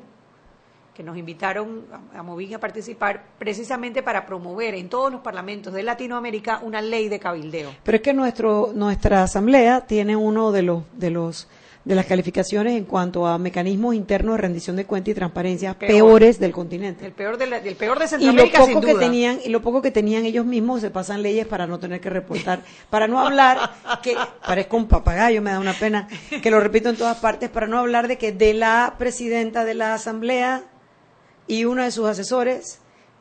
que 0.95 1.03
nos 1.03 1.17
invitaron 1.17 1.83
a, 2.15 2.19
a 2.19 2.23
Movín 2.23 2.55
a 2.55 2.59
participar 2.59 3.21
precisamente 3.37 4.01
para 4.01 4.25
promover 4.25 4.73
en 4.75 4.89
todos 4.89 5.11
los 5.11 5.21
parlamentos 5.21 5.73
de 5.73 5.83
Latinoamérica 5.83 6.59
una 6.63 6.81
ley 6.81 7.09
de 7.09 7.19
cabildeo. 7.19 7.71
Pero 7.83 7.97
es 7.97 8.01
que 8.01 8.13
nuestro, 8.13 8.71
nuestra 8.73 9.21
asamblea 9.23 9.81
tiene 9.81 10.15
uno 10.15 10.51
de 10.51 10.61
los, 10.63 10.83
de 10.93 11.09
los, 11.11 11.47
de 11.83 11.93
las 11.95 12.05
calificaciones 12.07 12.73
en 12.77 12.85
cuanto 12.85 13.27
a 13.27 13.37
mecanismos 13.37 13.93
internos 13.93 14.35
de 14.37 14.41
rendición 14.41 14.75
de 14.75 14.85
cuentas 14.85 15.11
y 15.11 15.15
transparencia 15.15 15.73
Peor. 15.77 15.91
peores 15.91 16.39
del 16.39 16.51
continente. 16.51 17.05
El 17.05 17.11
peor 17.11 17.37
de, 17.37 17.45
la- 17.45 17.57
el 17.57 17.75
peor 17.75 17.99
de 17.99 18.05
Y 18.05 18.07
lo 18.07 18.09
Centroamérica, 18.09 18.59
poco 18.59 18.71
sin 18.71 18.81
que 18.81 18.95
tenían, 18.95 19.39
y 19.45 19.49
lo 19.49 19.61
poco 19.61 19.81
que 19.83 19.91
tenían 19.91 20.25
ellos 20.25 20.45
mismos 20.45 20.81
se 20.81 20.89
pasan 20.89 21.21
leyes 21.21 21.45
para 21.45 21.67
no 21.67 21.77
tener 21.77 21.99
que 22.01 22.09
reportar, 22.09 22.61
para 22.89 23.07
no 23.07 23.19
hablar 23.19 23.69
que 24.01 24.15
parezco 24.47 24.77
un 24.77 24.87
papagayo, 24.87 25.41
me 25.43 25.51
da 25.51 25.59
una 25.59 25.73
pena 25.73 26.07
que 26.41 26.49
lo 26.49 26.59
repito 26.59 26.89
en 26.89 26.95
todas 26.95 27.17
partes, 27.17 27.49
para 27.51 27.67
no 27.67 27.77
hablar 27.77 28.07
de 28.07 28.17
que 28.17 28.31
de 28.31 28.53
la 28.55 28.95
presidenta 28.97 29.63
de 29.65 29.75
la 29.75 29.93
asamblea 29.93 30.63
y 31.47 31.65
uno 31.65 31.83
de 31.83 31.91
sus 31.91 32.07
asesores 32.07 32.79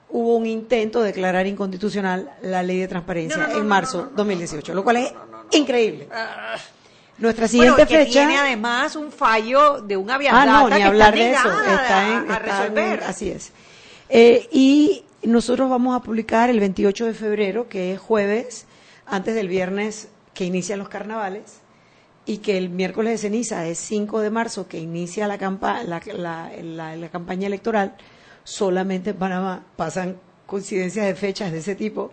hubo 0.09 0.37
un 0.37 0.47
intento 0.47 1.01
de 1.01 1.07
declarar 1.09 1.47
inconstitucional 1.47 2.31
la 2.43 2.63
ley 2.63 2.79
de 2.79 2.89
transparencia 2.89 3.37
No, 3.39 3.47
no, 3.49 3.53
no, 3.55 3.59
en 3.61 3.67
marzo 3.69 3.97
no, 3.99 4.05
no, 4.05 4.11
no, 4.11 4.17
2018, 4.19 4.75
lo 4.75 4.85
cual 4.85 4.97
es 4.99 5.13
increíble. 5.53 6.09
Ah. 6.13 6.57
Nuestra 7.19 7.47
Bueno, 7.47 7.75
siguiente 7.77 7.87
que 7.87 8.05
fecha 8.07 8.11
tiene 8.27 8.39
además 8.39 8.97
un 8.97 9.13
fallo 9.13 9.81
de 9.83 9.97
un 9.97 10.11
avión 10.11 10.35
Ah, 10.35 10.45
no, 10.47 10.69
ni 10.69 10.77
que 10.77 10.83
hablar 10.83 11.17
está 11.17 11.43
de 11.49 11.51
eso. 11.51 11.63
Está 11.63 12.09
en, 12.09 12.15
a, 12.15 12.21
está 12.21 12.37
en- 12.37 12.43
resolver. 12.75 13.05
así 13.05 13.31
es. 13.31 13.53
Eh, 14.09 14.49
y 14.51 15.05
nosotros 15.23 15.71
vamos 15.71 15.95
a 15.97 16.01
publicar 16.01 16.51
el 16.51 16.59
28 16.61 17.07
de 17.07 17.15
febrero, 17.15 17.69
que 17.69 17.93
es 17.93 18.01
jueves, 18.01 18.67
antes 19.07 19.35
del 19.37 19.47
viernes 19.49 20.09
que 20.35 20.45
inician 20.45 20.79
los 20.81 20.89
carnavales, 20.89 21.61
y 22.27 22.39
que 22.39 22.59
el 22.59 22.69
miércoles 22.71 23.13
de 23.13 23.19
ceniza 23.29 23.65
es 23.67 23.79
5 23.79 24.21
de 24.21 24.31
marzo, 24.31 24.67
que 24.67 24.79
inicia 24.79 25.29
la, 25.29 25.39
campa 25.39 25.83
la, 25.85 26.01
la- 26.15 26.51
la- 26.63 26.97
la 26.97 27.09
campaña 27.11 27.47
electoral. 27.47 27.97
Solamente 28.45 29.11
en 29.11 29.17
Panamá 29.17 29.65
pasan 29.77 30.17
coincidencias 30.47 31.07
de 31.07 31.15
fechas 31.15 31.51
de 31.51 31.59
ese 31.59 31.75
tipo. 31.75 32.13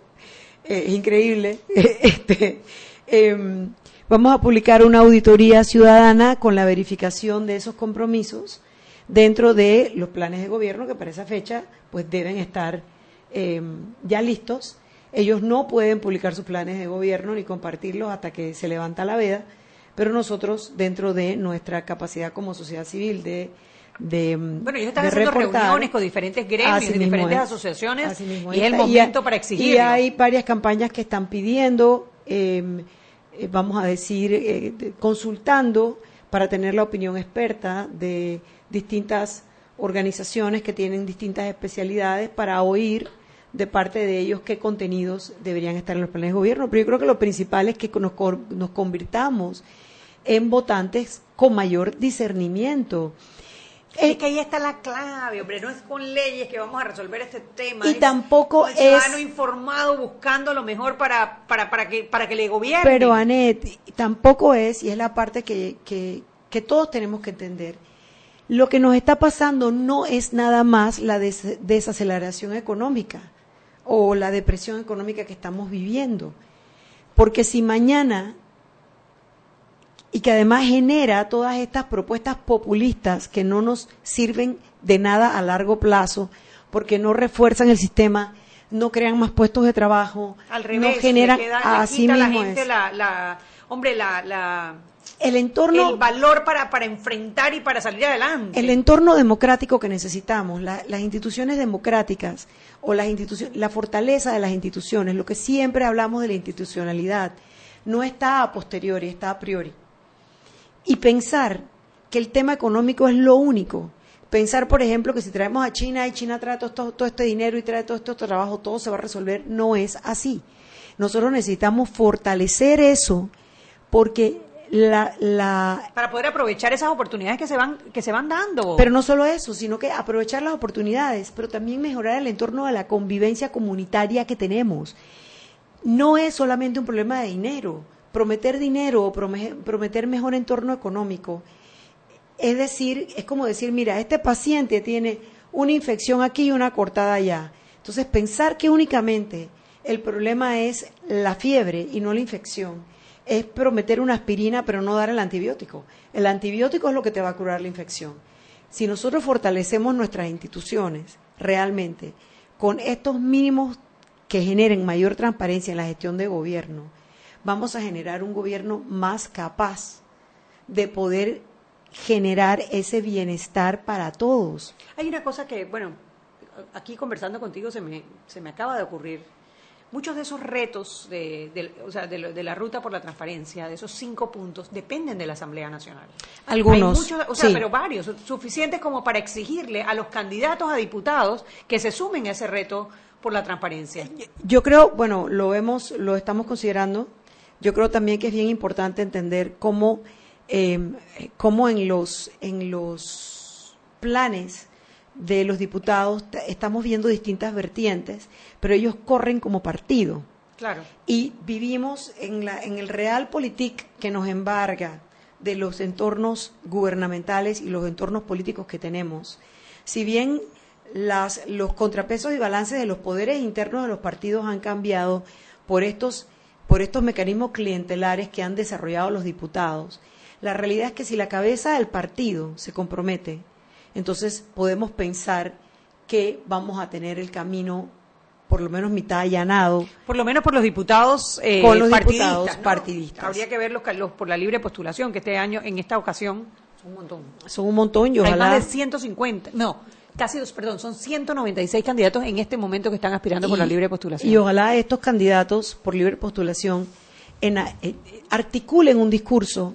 Eh, 0.64 0.86
es 0.88 0.94
increíble. 0.94 1.60
este, 1.70 2.62
em, 3.08 3.70
vamos 4.08 4.34
a 4.34 4.42
publicar 4.42 4.84
una 4.84 5.00
auditoría 5.00 5.64
ciudadana 5.64 6.38
con 6.38 6.56
la 6.56 6.66
verificación 6.66 7.46
de 7.46 7.58
esos 7.58 7.76
compromisos 7.76 8.62
dentro 9.08 9.54
de 9.54 9.92
los 9.96 10.10
planes 10.10 10.42
de 10.42 10.48
gobierno 10.48 10.88
que 10.88 10.96
para 10.96 11.12
esa 11.12 11.26
fecha 11.26 11.66
pues 11.92 12.10
deben 12.10 12.38
estar 12.38 12.82
em, 13.34 13.94
ya 14.04 14.22
listos. 14.22 14.78
Ellos 15.14 15.42
no 15.42 15.68
pueden 15.68 16.00
publicar 16.00 16.34
sus 16.34 16.46
planes 16.46 16.80
de 16.80 16.88
gobierno 16.88 17.36
ni 17.36 17.44
compartirlos 17.44 18.10
hasta 18.10 18.32
que 18.32 18.54
se 18.54 18.70
levanta 18.70 19.04
la 19.04 19.18
veda, 19.18 19.44
pero 19.96 20.14
nosotros 20.14 20.74
dentro 20.78 21.14
de 21.14 21.36
nuestra 21.36 21.84
capacidad 21.84 22.32
como 22.32 22.54
sociedad 22.54 22.86
civil 22.86 23.22
de 23.22 23.50
de 24.00 24.36
Bueno, 24.38 24.78
ellos 24.78 24.90
están 24.90 25.06
haciendo 25.06 25.32
reportar. 25.32 25.62
reuniones 25.64 25.90
con 25.90 26.02
diferentes 26.02 26.48
gremios, 26.48 26.82
mismo 26.82 27.04
diferentes 27.04 27.38
es. 27.38 27.44
asociaciones, 27.44 28.20
y 28.20 28.24
es 28.24 28.64
el 28.64 28.74
Y- 28.74 28.78
momento 28.78 29.24
para 29.24 29.36
Y 29.36 29.40
exigirlo. 29.40 29.84
hay 29.84 30.10
varias 30.12 30.44
campañas 30.44 30.92
que 30.92 31.02
están 31.02 31.30
pidiendo, 31.30 32.10
eh, 32.26 32.84
eh, 33.34 33.48
vamos 33.52 33.82
a 33.82 33.86
decir, 33.86 34.34
eh, 34.34 34.94
consultando 35.00 36.00
para 36.30 36.48
tener 36.50 36.74
la 36.74 36.84
opinión 36.84 37.18
experta 37.18 37.88
de 37.92 38.42
distintas 38.70 39.44
organizaciones 39.78 40.62
que 40.62 40.74
tienen 40.74 41.06
distintas 41.06 41.46
especialidades 41.46 42.30
para 42.30 42.62
oír 42.62 43.10
de 43.54 43.68
parte 43.68 44.00
de 44.00 44.20
ellos 44.20 44.42
qué 44.42 44.58
contenidos 44.58 45.34
deberían 45.44 45.76
estar 45.76 45.96
en 45.96 46.02
los 46.04 46.10
planes 46.12 46.30
de 46.30 46.34
gobierno. 46.34 46.70
Pero 46.70 46.82
yo 46.82 46.86
creo 46.86 47.00
que 47.00 47.06
lo 47.06 47.20
principal 47.20 47.68
es 47.68 47.78
que 47.78 47.90
nos, 48.00 48.14
nos 48.50 48.70
convirtamos 48.70 49.64
en 50.24 50.50
votantes 50.50 51.22
con 51.36 51.54
mayor 51.56 51.98
discernimiento. 51.98 53.14
Es 54.00 54.18
que 54.18 54.26
ahí 54.26 54.40
está 54.40 54.58
la 54.58 54.80
clave, 54.80 55.42
hombre, 55.42 55.60
no 55.60 55.70
es 55.70 55.82
con 55.82 56.14
leyes 56.14 56.48
que 56.48 56.58
vamos 56.60 56.82
a 56.82 56.86
resolver 56.86 57.22
este 57.22 57.42
tema. 57.42 57.86
Y 57.88 57.92
es 57.92 58.00
tampoco 58.00 58.64
un 58.66 58.72
ciudadano 58.72 59.16
es- 59.18 59.22
informado 59.22 59.98
buscando 59.98 60.54
lo 60.54 60.64
mejor 60.64 60.98
para, 60.98 61.46
para, 61.48 61.70
para, 61.70 61.90
que, 61.90 62.04
para 62.06 62.28
que 62.28 62.36
le 62.36 62.48
gobierne. 62.48 62.84
Pero 62.90 63.12
Anet, 63.14 63.80
tampoco 63.96 64.54
es, 64.54 64.82
y 64.84 64.90
es 64.90 64.98
la 64.98 65.14
parte 65.14 65.44
que, 65.44 65.78
que, 65.84 66.24
que 66.50 66.62
todos 66.62 66.90
tenemos 66.90 67.20
que 67.22 67.32
entender, 67.32 67.76
lo 68.48 68.70
que 68.70 68.80
nos 68.80 68.96
está 68.96 69.18
pasando 69.20 69.72
no 69.72 70.06
es 70.06 70.32
nada 70.34 70.64
más 70.64 71.00
la 71.00 71.20
des- 71.20 71.58
desaceleración 71.66 72.54
económica 72.54 73.22
o 73.86 74.16
la 74.16 74.32
depresión 74.32 74.80
económica 74.80 75.26
que 75.26 75.34
estamos 75.34 75.70
viviendo. 75.70 76.34
Porque 77.14 77.44
si 77.44 77.62
mañana, 77.62 78.36
y 80.12 80.20
que 80.22 80.32
además 80.32 80.66
genera 80.66 81.30
todas 81.30 81.56
estas 81.58 81.86
propuestas 81.86 82.36
populistas 82.36 83.28
que 83.28 83.44
no 83.44 83.62
nos 83.62 83.88
sirven 84.04 84.58
de 84.82 85.00
nada 85.00 85.38
a 85.38 85.42
largo 85.42 85.80
plazo, 85.80 86.30
porque 86.70 87.00
no 87.00 87.14
refuerzan 87.14 87.70
el 87.70 87.78
sistema, 87.78 88.34
no 88.72 88.92
crean 88.92 89.18
más 89.20 89.32
puestos 89.32 89.66
de 89.66 89.74
trabajo, 89.74 90.38
Al 90.50 90.64
revés, 90.64 90.96
no 90.96 91.02
generan 91.02 91.38
le, 91.38 91.44
quita 91.46 91.58
a 91.60 91.86
la 91.86 92.28
mismo 92.28 92.42
gente 92.44 92.62
es. 92.62 92.68
la, 92.68 92.92
la, 92.94 93.38
hombre, 93.70 93.96
la, 93.96 94.22
la, 94.24 94.74
el 95.20 95.36
entorno 95.36 95.90
el 95.92 95.98
valor 95.98 96.44
para, 96.44 96.70
para 96.70 96.86
enfrentar 96.86 97.54
y 97.54 97.60
para 97.60 97.80
salir 97.82 98.06
adelante. 98.06 98.60
el 98.60 98.70
entorno 98.70 99.16
democrático 99.16 99.80
que 99.80 99.90
necesitamos, 99.90 100.62
la- 100.62 100.84
las 100.88 101.02
instituciones 101.02 101.58
democráticas 101.58 102.48
o 102.82 102.94
las 102.94 103.08
instituciones, 103.08 103.56
la 103.58 103.70
fortaleza 103.70 104.32
de 104.32 104.40
las 104.40 104.52
instituciones, 104.52 105.16
lo 105.16 105.26
que 105.26 105.36
siempre 105.36 105.86
hablamos 105.86 106.22
de 106.22 106.28
la 106.30 106.34
institucionalidad, 106.34 107.34
no 107.86 108.04
está 108.04 108.42
a 108.42 108.52
posteriori, 108.52 109.08
está 109.10 109.30
a 109.32 109.40
priori. 109.40 109.74
Y 110.86 110.98
pensar 110.98 111.62
que 112.10 112.18
el 112.18 112.30
tema 112.30 112.54
económico 112.54 113.08
es 113.08 113.16
lo 113.16 113.36
único. 113.36 113.92
Pensar, 114.30 114.68
por 114.68 114.82
ejemplo, 114.82 115.14
que 115.14 115.22
si 115.22 115.30
traemos 115.30 115.66
a 115.66 115.74
China 115.74 116.08
y 116.08 116.12
China 116.12 116.40
trae 116.40 116.58
todo, 116.58 116.92
todo 116.92 117.06
este 117.06 117.24
dinero 117.24 117.58
y 117.58 117.64
trae 117.64 117.84
todo 117.84 117.98
este 117.98 118.16
trabajo, 118.16 118.60
todo 118.60 118.80
se 118.80 118.90
va 118.90 118.98
a 118.98 119.02
resolver, 119.02 119.44
no 119.48 119.76
es 119.76 119.98
así. 120.04 120.42
Nosotros 120.98 121.32
necesitamos 121.32 121.90
fortalecer 121.90 122.80
eso 122.80 123.30
porque 123.90 124.42
la, 124.72 125.14
la, 125.20 125.92
Para 125.94 126.10
poder 126.10 126.28
aprovechar 126.28 126.72
esas 126.72 126.90
oportunidades 126.90 127.38
que 127.38 127.48
se 127.48 127.58
van, 127.58 127.78
que 127.92 128.02
se 128.02 128.14
van 128.14 128.30
dando. 128.30 128.78
Pero 128.78 128.90
no 128.90 129.02
solo 129.02 129.26
eso, 129.26 129.54
sino 129.54 129.78
que 129.78 129.92
aprovechar 129.92 130.42
las 130.44 130.54
oportunidades, 130.54 131.34
pero 131.36 131.50
también 131.50 131.82
mejorar 131.82 132.18
el 132.18 132.28
entorno 132.28 132.66
de 132.66 132.72
la 132.72 132.88
convivencia 132.88 133.52
comunitaria 133.52 134.26
que 134.26 134.38
tenemos. 134.38 134.96
No 135.84 136.18
es 136.18 136.36
solamente 136.36 136.80
un 136.80 136.86
problema 136.86 137.20
de 137.22 137.28
dinero. 137.28 137.84
Prometer 138.12 138.60
dinero 138.60 139.04
o 139.06 139.12
prome- 139.12 139.56
prometer 139.64 140.08
mejor 140.08 140.36
entorno 140.36 140.74
económico. 140.74 141.44
Es 142.38 142.58
decir, 142.58 143.08
es 143.16 143.26
como 143.26 143.46
decir, 143.46 143.72
mira, 143.72 144.00
este 144.00 144.20
paciente 144.20 144.82
tiene 144.82 145.20
una 145.52 145.72
infección 145.72 146.22
aquí 146.22 146.46
y 146.48 146.52
una 146.52 146.72
cortada 146.72 147.14
allá. 147.14 147.52
Entonces, 147.78 148.06
pensar 148.06 148.58
que 148.58 148.70
únicamente 148.70 149.50
el 149.84 150.00
problema 150.02 150.60
es 150.60 150.92
la 151.08 151.36
fiebre 151.36 151.88
y 151.92 152.00
no 152.00 152.14
la 152.14 152.20
infección 152.20 152.84
es 153.26 153.46
prometer 153.46 154.02
una 154.02 154.16
aspirina 154.16 154.66
pero 154.66 154.82
no 154.82 154.96
dar 154.96 155.10
el 155.10 155.20
antibiótico. 155.20 155.86
El 156.14 156.26
antibiótico 156.26 156.90
es 156.90 156.94
lo 156.94 157.02
que 157.02 157.12
te 157.12 157.22
va 157.22 157.30
a 157.30 157.36
curar 157.36 157.62
la 157.62 157.68
infección. 157.68 158.14
Si 158.70 158.88
nosotros 158.88 159.24
fortalecemos 159.24 159.94
nuestras 159.94 160.30
instituciones 160.30 161.18
realmente 161.38 162.14
con 162.58 162.80
estos 162.80 163.20
mínimos 163.20 163.78
que 164.28 164.42
generen 164.42 164.86
mayor 164.86 165.16
transparencia 165.16 165.72
en 165.72 165.78
la 165.78 165.86
gestión 165.86 166.18
de 166.18 166.28
gobierno, 166.28 166.84
vamos 167.44 167.76
a 167.76 167.82
generar 167.82 168.24
un 168.24 168.34
gobierno 168.34 168.84
más 168.88 169.28
capaz 169.28 170.02
de 170.68 170.88
poder 170.88 171.42
generar 171.92 172.62
ese 172.72 173.02
bienestar 173.02 173.84
para 173.84 174.12
todos. 174.12 174.74
Hay 174.98 175.08
una 175.08 175.24
cosa 175.24 175.46
que, 175.48 175.66
bueno, 175.66 175.92
aquí 176.74 176.96
conversando 176.96 177.40
contigo 177.40 177.70
se 177.72 177.82
me, 177.82 178.04
se 178.28 178.40
me 178.42 178.50
acaba 178.52 178.78
de 178.78 178.84
ocurrir. 178.84 179.24
Muchos 179.92 180.16
de 180.16 180.22
esos 180.22 180.40
retos 180.40 181.08
de, 181.10 181.52
de- 181.54 181.76
o 181.86 181.92
sea, 181.92 182.08
de, 182.08 182.32
de 182.32 182.44
la 182.44 182.56
ruta 182.56 182.82
por 182.82 182.94
la 182.94 183.02
transparencia, 183.02 183.68
de 183.68 183.74
esos 183.74 183.92
cinco 183.92 184.32
puntos, 184.32 184.72
dependen 184.72 185.18
de 185.18 185.26
la 185.26 185.34
Asamblea 185.34 185.70
Nacional. 185.70 186.06
Algunos, 186.48 186.98
Hay 186.98 187.02
muchos, 187.18 187.28
o 187.30 187.36
sea, 187.36 187.50
sí. 187.50 187.54
pero 187.54 187.70
varios, 187.70 188.10
suficientes 188.26 188.80
como 188.80 189.04
para 189.04 189.20
exigirle 189.20 189.84
a 189.84 189.94
los 189.94 190.08
candidatos 190.08 190.72
a 190.72 190.76
diputados 190.78 191.44
que 191.68 191.78
se 191.78 191.92
sumen 191.92 192.26
a 192.28 192.32
ese 192.32 192.48
reto 192.48 192.88
por 193.22 193.34
la 193.34 193.44
transparencia. 193.44 194.08
Yo 194.46 194.64
creo, 194.64 194.92
bueno, 194.92 195.28
lo 195.28 195.50
vemos, 195.50 195.92
lo 195.92 196.16
estamos 196.16 196.48
considerando. 196.48 197.10
Yo 197.62 197.74
creo 197.74 197.90
también 197.90 198.20
que 198.20 198.28
es 198.28 198.34
bien 198.34 198.48
importante 198.48 199.02
entender 199.02 199.54
cómo, 199.60 200.02
eh, 200.48 200.80
cómo 201.38 201.70
en 201.70 201.88
los 201.88 202.32
en 202.42 202.72
los 202.72 203.78
planes 204.00 204.68
de 205.16 205.44
los 205.44 205.60
diputados 205.60 206.24
estamos 206.48 206.84
viendo 206.84 207.08
distintas 207.08 207.54
vertientes, 207.54 208.28
pero 208.60 208.74
ellos 208.74 208.96
corren 209.06 209.40
como 209.40 209.62
partido 209.62 210.24
Claro. 210.58 210.84
y 211.06 211.34
vivimos 211.46 212.14
en 212.20 212.46
la 212.46 212.62
en 212.64 212.78
el 212.78 212.88
realpolitik 212.88 213.86
que 214.00 214.12
nos 214.12 214.28
embarga 214.28 215.02
de 215.40 215.56
los 215.56 215.80
entornos 215.82 216.54
gubernamentales 216.66 217.62
y 217.62 217.70
los 217.70 217.88
entornos 217.88 218.24
políticos 218.24 218.68
que 218.68 218.78
tenemos. 218.80 219.40
Si 219.86 220.04
bien 220.04 220.40
las, 220.94 221.42
los 221.48 221.74
contrapesos 221.74 222.34
y 222.34 222.38
balances 222.38 222.80
de 222.80 222.86
los 222.86 223.00
poderes 223.00 223.42
internos 223.42 223.84
de 223.84 223.88
los 223.88 224.00
partidos 224.00 224.46
han 224.46 224.60
cambiado 224.60 225.24
por 225.66 225.84
estos, 225.84 226.28
por 226.72 226.82
estos 226.82 227.04
mecanismos 227.04 227.52
clientelares 227.52 228.30
que 228.30 228.44
han 228.44 228.56
desarrollado 228.56 229.10
los 229.10 229.26
diputados, 229.26 230.00
la 230.40 230.54
realidad 230.54 230.88
es 230.88 230.94
que 230.94 231.04
si 231.04 231.18
la 231.18 231.28
cabeza 231.28 231.74
del 231.74 231.88
partido 231.88 232.54
se 232.56 232.72
compromete, 232.72 233.42
entonces 233.94 234.46
podemos 234.56 234.90
pensar 234.90 235.56
que 236.08 236.42
vamos 236.46 236.80
a 236.80 236.90
tener 236.90 237.20
el 237.20 237.30
camino 237.30 237.90
por 238.48 238.62
lo 238.62 238.70
menos 238.70 238.90
mitad 238.90 239.20
allanado 239.20 239.86
Por 240.08 240.16
lo 240.16 240.24
menos 240.24 240.46
por 240.46 240.54
los 240.54 240.64
diputados 240.64 241.42
eh, 241.44 241.62
Con 241.62 241.78
los 241.78 241.90
partidistas, 241.90 242.30
diputados 242.30 242.58
¿no? 242.58 242.64
partidistas. 242.64 243.24
Habría 243.26 243.50
que 243.50 243.58
ver 243.58 243.72
los, 243.74 243.84
los 243.98 244.12
por 244.14 244.30
la 244.30 244.38
libre 244.38 244.62
postulación, 244.62 245.12
que 245.12 245.18
este 245.18 245.38
año, 245.38 245.60
en 245.62 245.78
esta 245.78 245.98
ocasión, 245.98 246.46
son 246.82 246.92
un 246.92 246.96
montón. 246.96 247.24
son 247.48 247.66
un 247.66 247.76
montón 247.76 248.16
y 248.16 248.20
Hay 248.20 248.28
ojalá 248.28 248.46
más 248.52 248.66
de 248.66 248.72
150, 248.72 249.52
no, 249.56 249.82
casi 250.22 250.38
dos, 250.38 250.52
perdón, 250.52 250.78
son 250.78 250.94
196 250.94 251.84
candidatos 251.84 252.24
en 252.24 252.38
este 252.38 252.56
momento 252.56 252.92
que 252.92 252.96
están 252.98 253.12
aspirando 253.14 253.50
por 253.50 253.58
la 253.58 253.66
libre 253.66 253.90
postulación. 253.90 254.32
Y 254.32 254.38
ojalá 254.38 254.76
estos 254.76 255.00
candidatos 255.00 255.74
por 255.74 255.96
libre 255.96 256.16
postulación 256.16 256.88
en- 257.42 257.58
eh, 257.58 257.96
articulen 258.30 258.98
un 259.00 259.10
discurso 259.10 259.74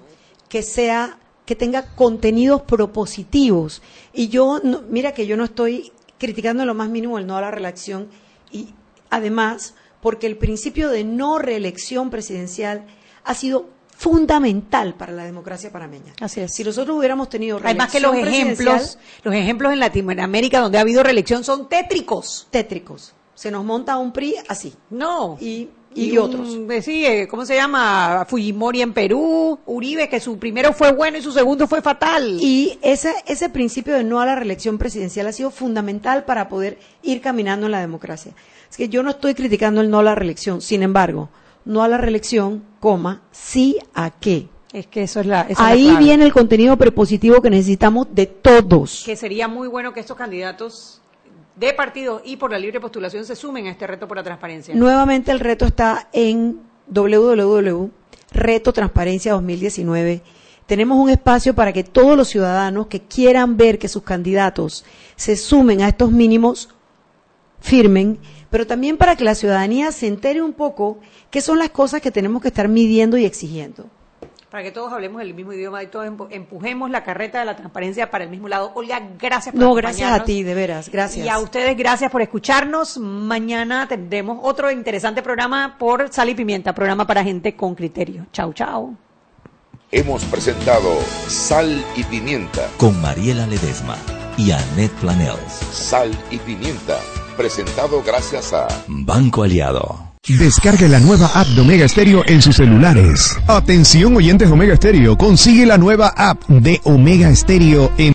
que 0.49 0.63
sea 0.63 1.19
que 1.45 1.57
tenga 1.57 1.95
contenidos 1.97 2.63
propositivos. 2.63 3.83
Y 4.15 4.29
yo, 4.29 4.61
no- 4.63 4.83
mira 4.89 5.13
que 5.13 5.27
yo 5.27 5.37
no 5.37 5.43
estoy 5.43 5.91
criticando 6.17 6.63
en 6.63 6.69
lo 6.69 6.75
más 6.75 6.89
mínimo 6.91 7.19
el 7.19 7.27
no 7.27 7.37
a 7.37 7.41
la 7.41 7.51
reelección 7.51 8.07
y 8.53 8.69
además 9.11 9.75
porque 10.01 10.29
el 10.29 10.37
principio 10.37 10.91
de 10.91 11.03
no 11.03 11.39
reelección 11.41 12.09
presidencial 12.11 12.87
ha 13.25 13.35
sido 13.35 13.69
fundamental 13.97 14.95
para 14.95 15.13
la 15.13 15.25
democracia 15.25 15.71
panameña. 15.73 16.13
Así 16.21 16.41
es. 16.41 16.55
Si 16.55 16.63
nosotros 16.63 16.97
hubiéramos 16.99 17.29
tenido 17.29 17.59
Además 17.63 17.91
que 17.91 18.01
los 18.01 18.15
ejemplos, 18.15 18.99
los 19.23 19.35
ejemplos 19.35 19.73
en 19.73 19.81
Latinoamérica 19.81 20.61
donde 20.61 20.79
ha 20.79 20.83
habido 20.83 21.03
reelección 21.03 21.43
son 21.45 21.69
tétricos. 21.69 22.47
tétricos. 22.51 23.15
Se 23.35 23.51
nos 23.51 23.65
monta 23.65 23.99
un 23.99 24.13
PRI 24.13 24.37
así. 24.49 24.73
No. 24.91 25.37
Y, 25.41 25.69
y, 25.95 26.17
un- 26.17 26.25
otros. 26.25 26.57
eh, 26.71 26.83
sí, 26.83 27.05
eh, 27.05 27.27
¿cómo 27.29 27.45
se 27.45 27.55
llama? 27.57 28.27
Fujimori 28.29 28.81
en 28.83 28.93
Perú, 28.93 29.59
Uribe, 29.67 30.09
que 30.09 30.21
su 30.21 30.39
primero 30.39 30.73
fue 30.73 30.93
bueno 30.93 31.19
y 31.19 31.23
su 31.23 31.33
segundo 31.33 31.67
fue 31.67 31.83
fatal. 31.83 32.39
Y 32.41 32.79
ese, 32.83 33.15
ese 33.27 33.49
principio 33.49 33.95
de 33.95 34.05
no 34.05 34.21
a 34.21 34.27
la 34.27 34.35
reelección 34.37 34.79
presidencial 34.79 35.27
ha 35.27 35.33
sido 35.33 35.51
fundamental 35.51 36.25
para 36.25 36.49
poder 36.49 36.79
ir 37.03 37.21
caminando 37.21 37.67
en 37.67 37.73
la 37.73 37.81
democracia. 37.81 38.33
Es 38.71 38.77
que 38.77 38.89
yo 38.89 39.03
no 39.03 39.11
estoy 39.11 39.35
criticando 39.35 39.81
el 39.81 39.91
no 39.91 39.99
a 40.01 40.03
la 40.03 40.15
reelección, 40.15 40.61
sin 40.61 40.83
embargo, 40.83 41.29
no 41.67 41.83
a 41.83 41.89
la 41.89 41.99
reelección, 41.99 42.65
coma, 42.81 43.23
sí 43.31 43.79
a 43.93 44.11
qué. 44.11 44.49
es 44.73 44.87
que 44.87 45.03
eso 45.03 45.21
es 45.21 45.27
la. 45.27 45.43
esa 45.43 45.53
es 45.53 45.59
la 45.59 45.67
Ahí 45.67 45.97
viene 45.99 46.25
el 46.25 46.33
contenido 46.33 46.79
prepositivo 46.79 47.43
que 47.43 47.51
necesitamos 47.51 48.07
de 48.13 48.25
todos. 48.25 49.03
que 49.05 49.17
sería 49.17 49.49
muy 49.49 49.69
bueno 49.69 49.93
que 49.93 50.01
estos 50.01 50.17
candidatos 50.17 51.03
de 51.57 51.73
partidos 51.73 52.23
y 52.25 52.37
por 52.37 52.51
la 52.51 52.59
libre 52.59 52.81
postulación 52.81 53.25
se 53.25 53.35
sumen 53.35 53.67
a 53.67 53.71
este 53.71 53.87
reto 53.87 54.07
por 54.07 54.17
la 54.17 54.23
transparencia. 54.23 54.75
Nuevamente 54.75 55.33
el 55.33 55.41
reto 55.41 55.67
está 55.67 56.09
en 56.13 56.61
www.reto 56.89 58.73
transparencia 58.73 59.33
2019. 59.33 60.23
Tenemos 60.67 60.99
un 60.99 61.11
espacio 61.11 61.55
para 61.55 61.73
que 61.73 61.85
todos 61.85 62.17
los 62.17 62.29
ciudadanos 62.29 62.89
que 62.89 63.01
quieran 63.01 63.57
ver 63.57 63.79
que 63.79 63.89
sus 63.89 64.03
candidatos 64.03 64.85
se 65.15 65.37
sumen 65.37 65.81
a 65.81 65.89
estos 65.89 66.11
mínimos 66.11 66.69
firmen, 67.61 68.19
pero 68.51 68.67
también 68.67 68.97
para 68.97 69.17
que 69.17 69.25
la 69.25 69.35
ciudadanía 69.35 69.93
se 69.93 70.07
entere 70.07 70.43
un 70.43 70.53
poco 70.53 70.99
qué 71.31 71.41
son 71.41 71.59
las 71.59 71.71
cosas 71.71 72.01
que 72.01 72.11
tenemos 72.11 72.43
que 72.43 72.49
estar 72.49 72.69
midiendo 72.69 73.17
y 73.19 73.25
exigiendo. 73.25 73.87
Para 74.51 74.63
que 74.63 74.71
todos 74.71 74.93
hablemos 74.93 75.21
el 75.21 75.35
mismo 75.35 75.53
idioma 75.53 75.83
y 75.83 75.89
todos 75.89 76.07
empu- 76.07 76.29
empujemos 76.31 76.89
la 76.89 77.03
carreta 77.05 77.41
de 77.41 77.45
la 77.45 77.57
transparencia 77.57 78.11
para 78.11 78.25
el 78.25 78.31
mismo 78.31 78.49
lado. 78.49 78.71
Olga, 78.75 79.03
gracias 79.19 79.53
por 79.55 79.61
No, 79.63 79.75
gracias 79.75 80.11
a 80.11 80.25
ti, 80.25 80.43
de 80.45 80.55
veras, 80.55 80.89
gracias. 80.89 81.27
Y 81.27 81.29
a 81.29 81.39
ustedes, 81.41 81.77
gracias 81.77 82.11
por 82.11 82.23
escucharnos. 82.23 82.97
Mañana 82.97 83.87
tendremos 83.89 84.39
otro 84.43 84.71
interesante 84.71 85.21
programa 85.21 85.77
por 85.79 86.11
Sal 86.13 86.31
y 86.31 86.35
Pimienta, 86.35 86.75
programa 86.75 87.07
para 87.07 87.23
gente 87.25 87.55
con 87.57 87.75
criterio. 87.75 88.27
Chau, 88.33 88.53
chau. 88.55 88.97
Hemos 89.91 90.25
presentado 90.25 90.97
Sal 91.29 91.85
y 91.97 92.05
Pimienta. 92.05 92.69
Con 92.79 92.99
Mariela 93.03 93.47
Ledesma 93.47 93.97
y 94.39 94.53
Annette 94.53 94.93
Planels. 95.01 95.53
Sal 95.73 96.11
y 96.31 96.39
Pimienta. 96.39 96.99
Presentado 97.37 98.03
gracias 98.03 98.53
a 98.53 98.67
Banco 98.89 99.43
Aliado. 99.43 100.07
Descargue 100.27 100.89
la 100.89 100.99
nueva 100.99 101.31
app 101.35 101.47
de 101.49 101.61
Omega 101.61 101.87
Stereo 101.87 102.25
en 102.27 102.43
sus 102.43 102.57
celulares. 102.57 103.39
Atención 103.47 104.17
oyentes 104.17 104.51
Omega 104.51 104.75
Stereo, 104.75 105.17
consigue 105.17 105.67
la 105.67 105.79
nueva 105.79 106.09
app 106.17 106.43
de 106.49 106.81
Omega 106.83 107.33
Stereo 107.37 107.93
en 107.97 108.13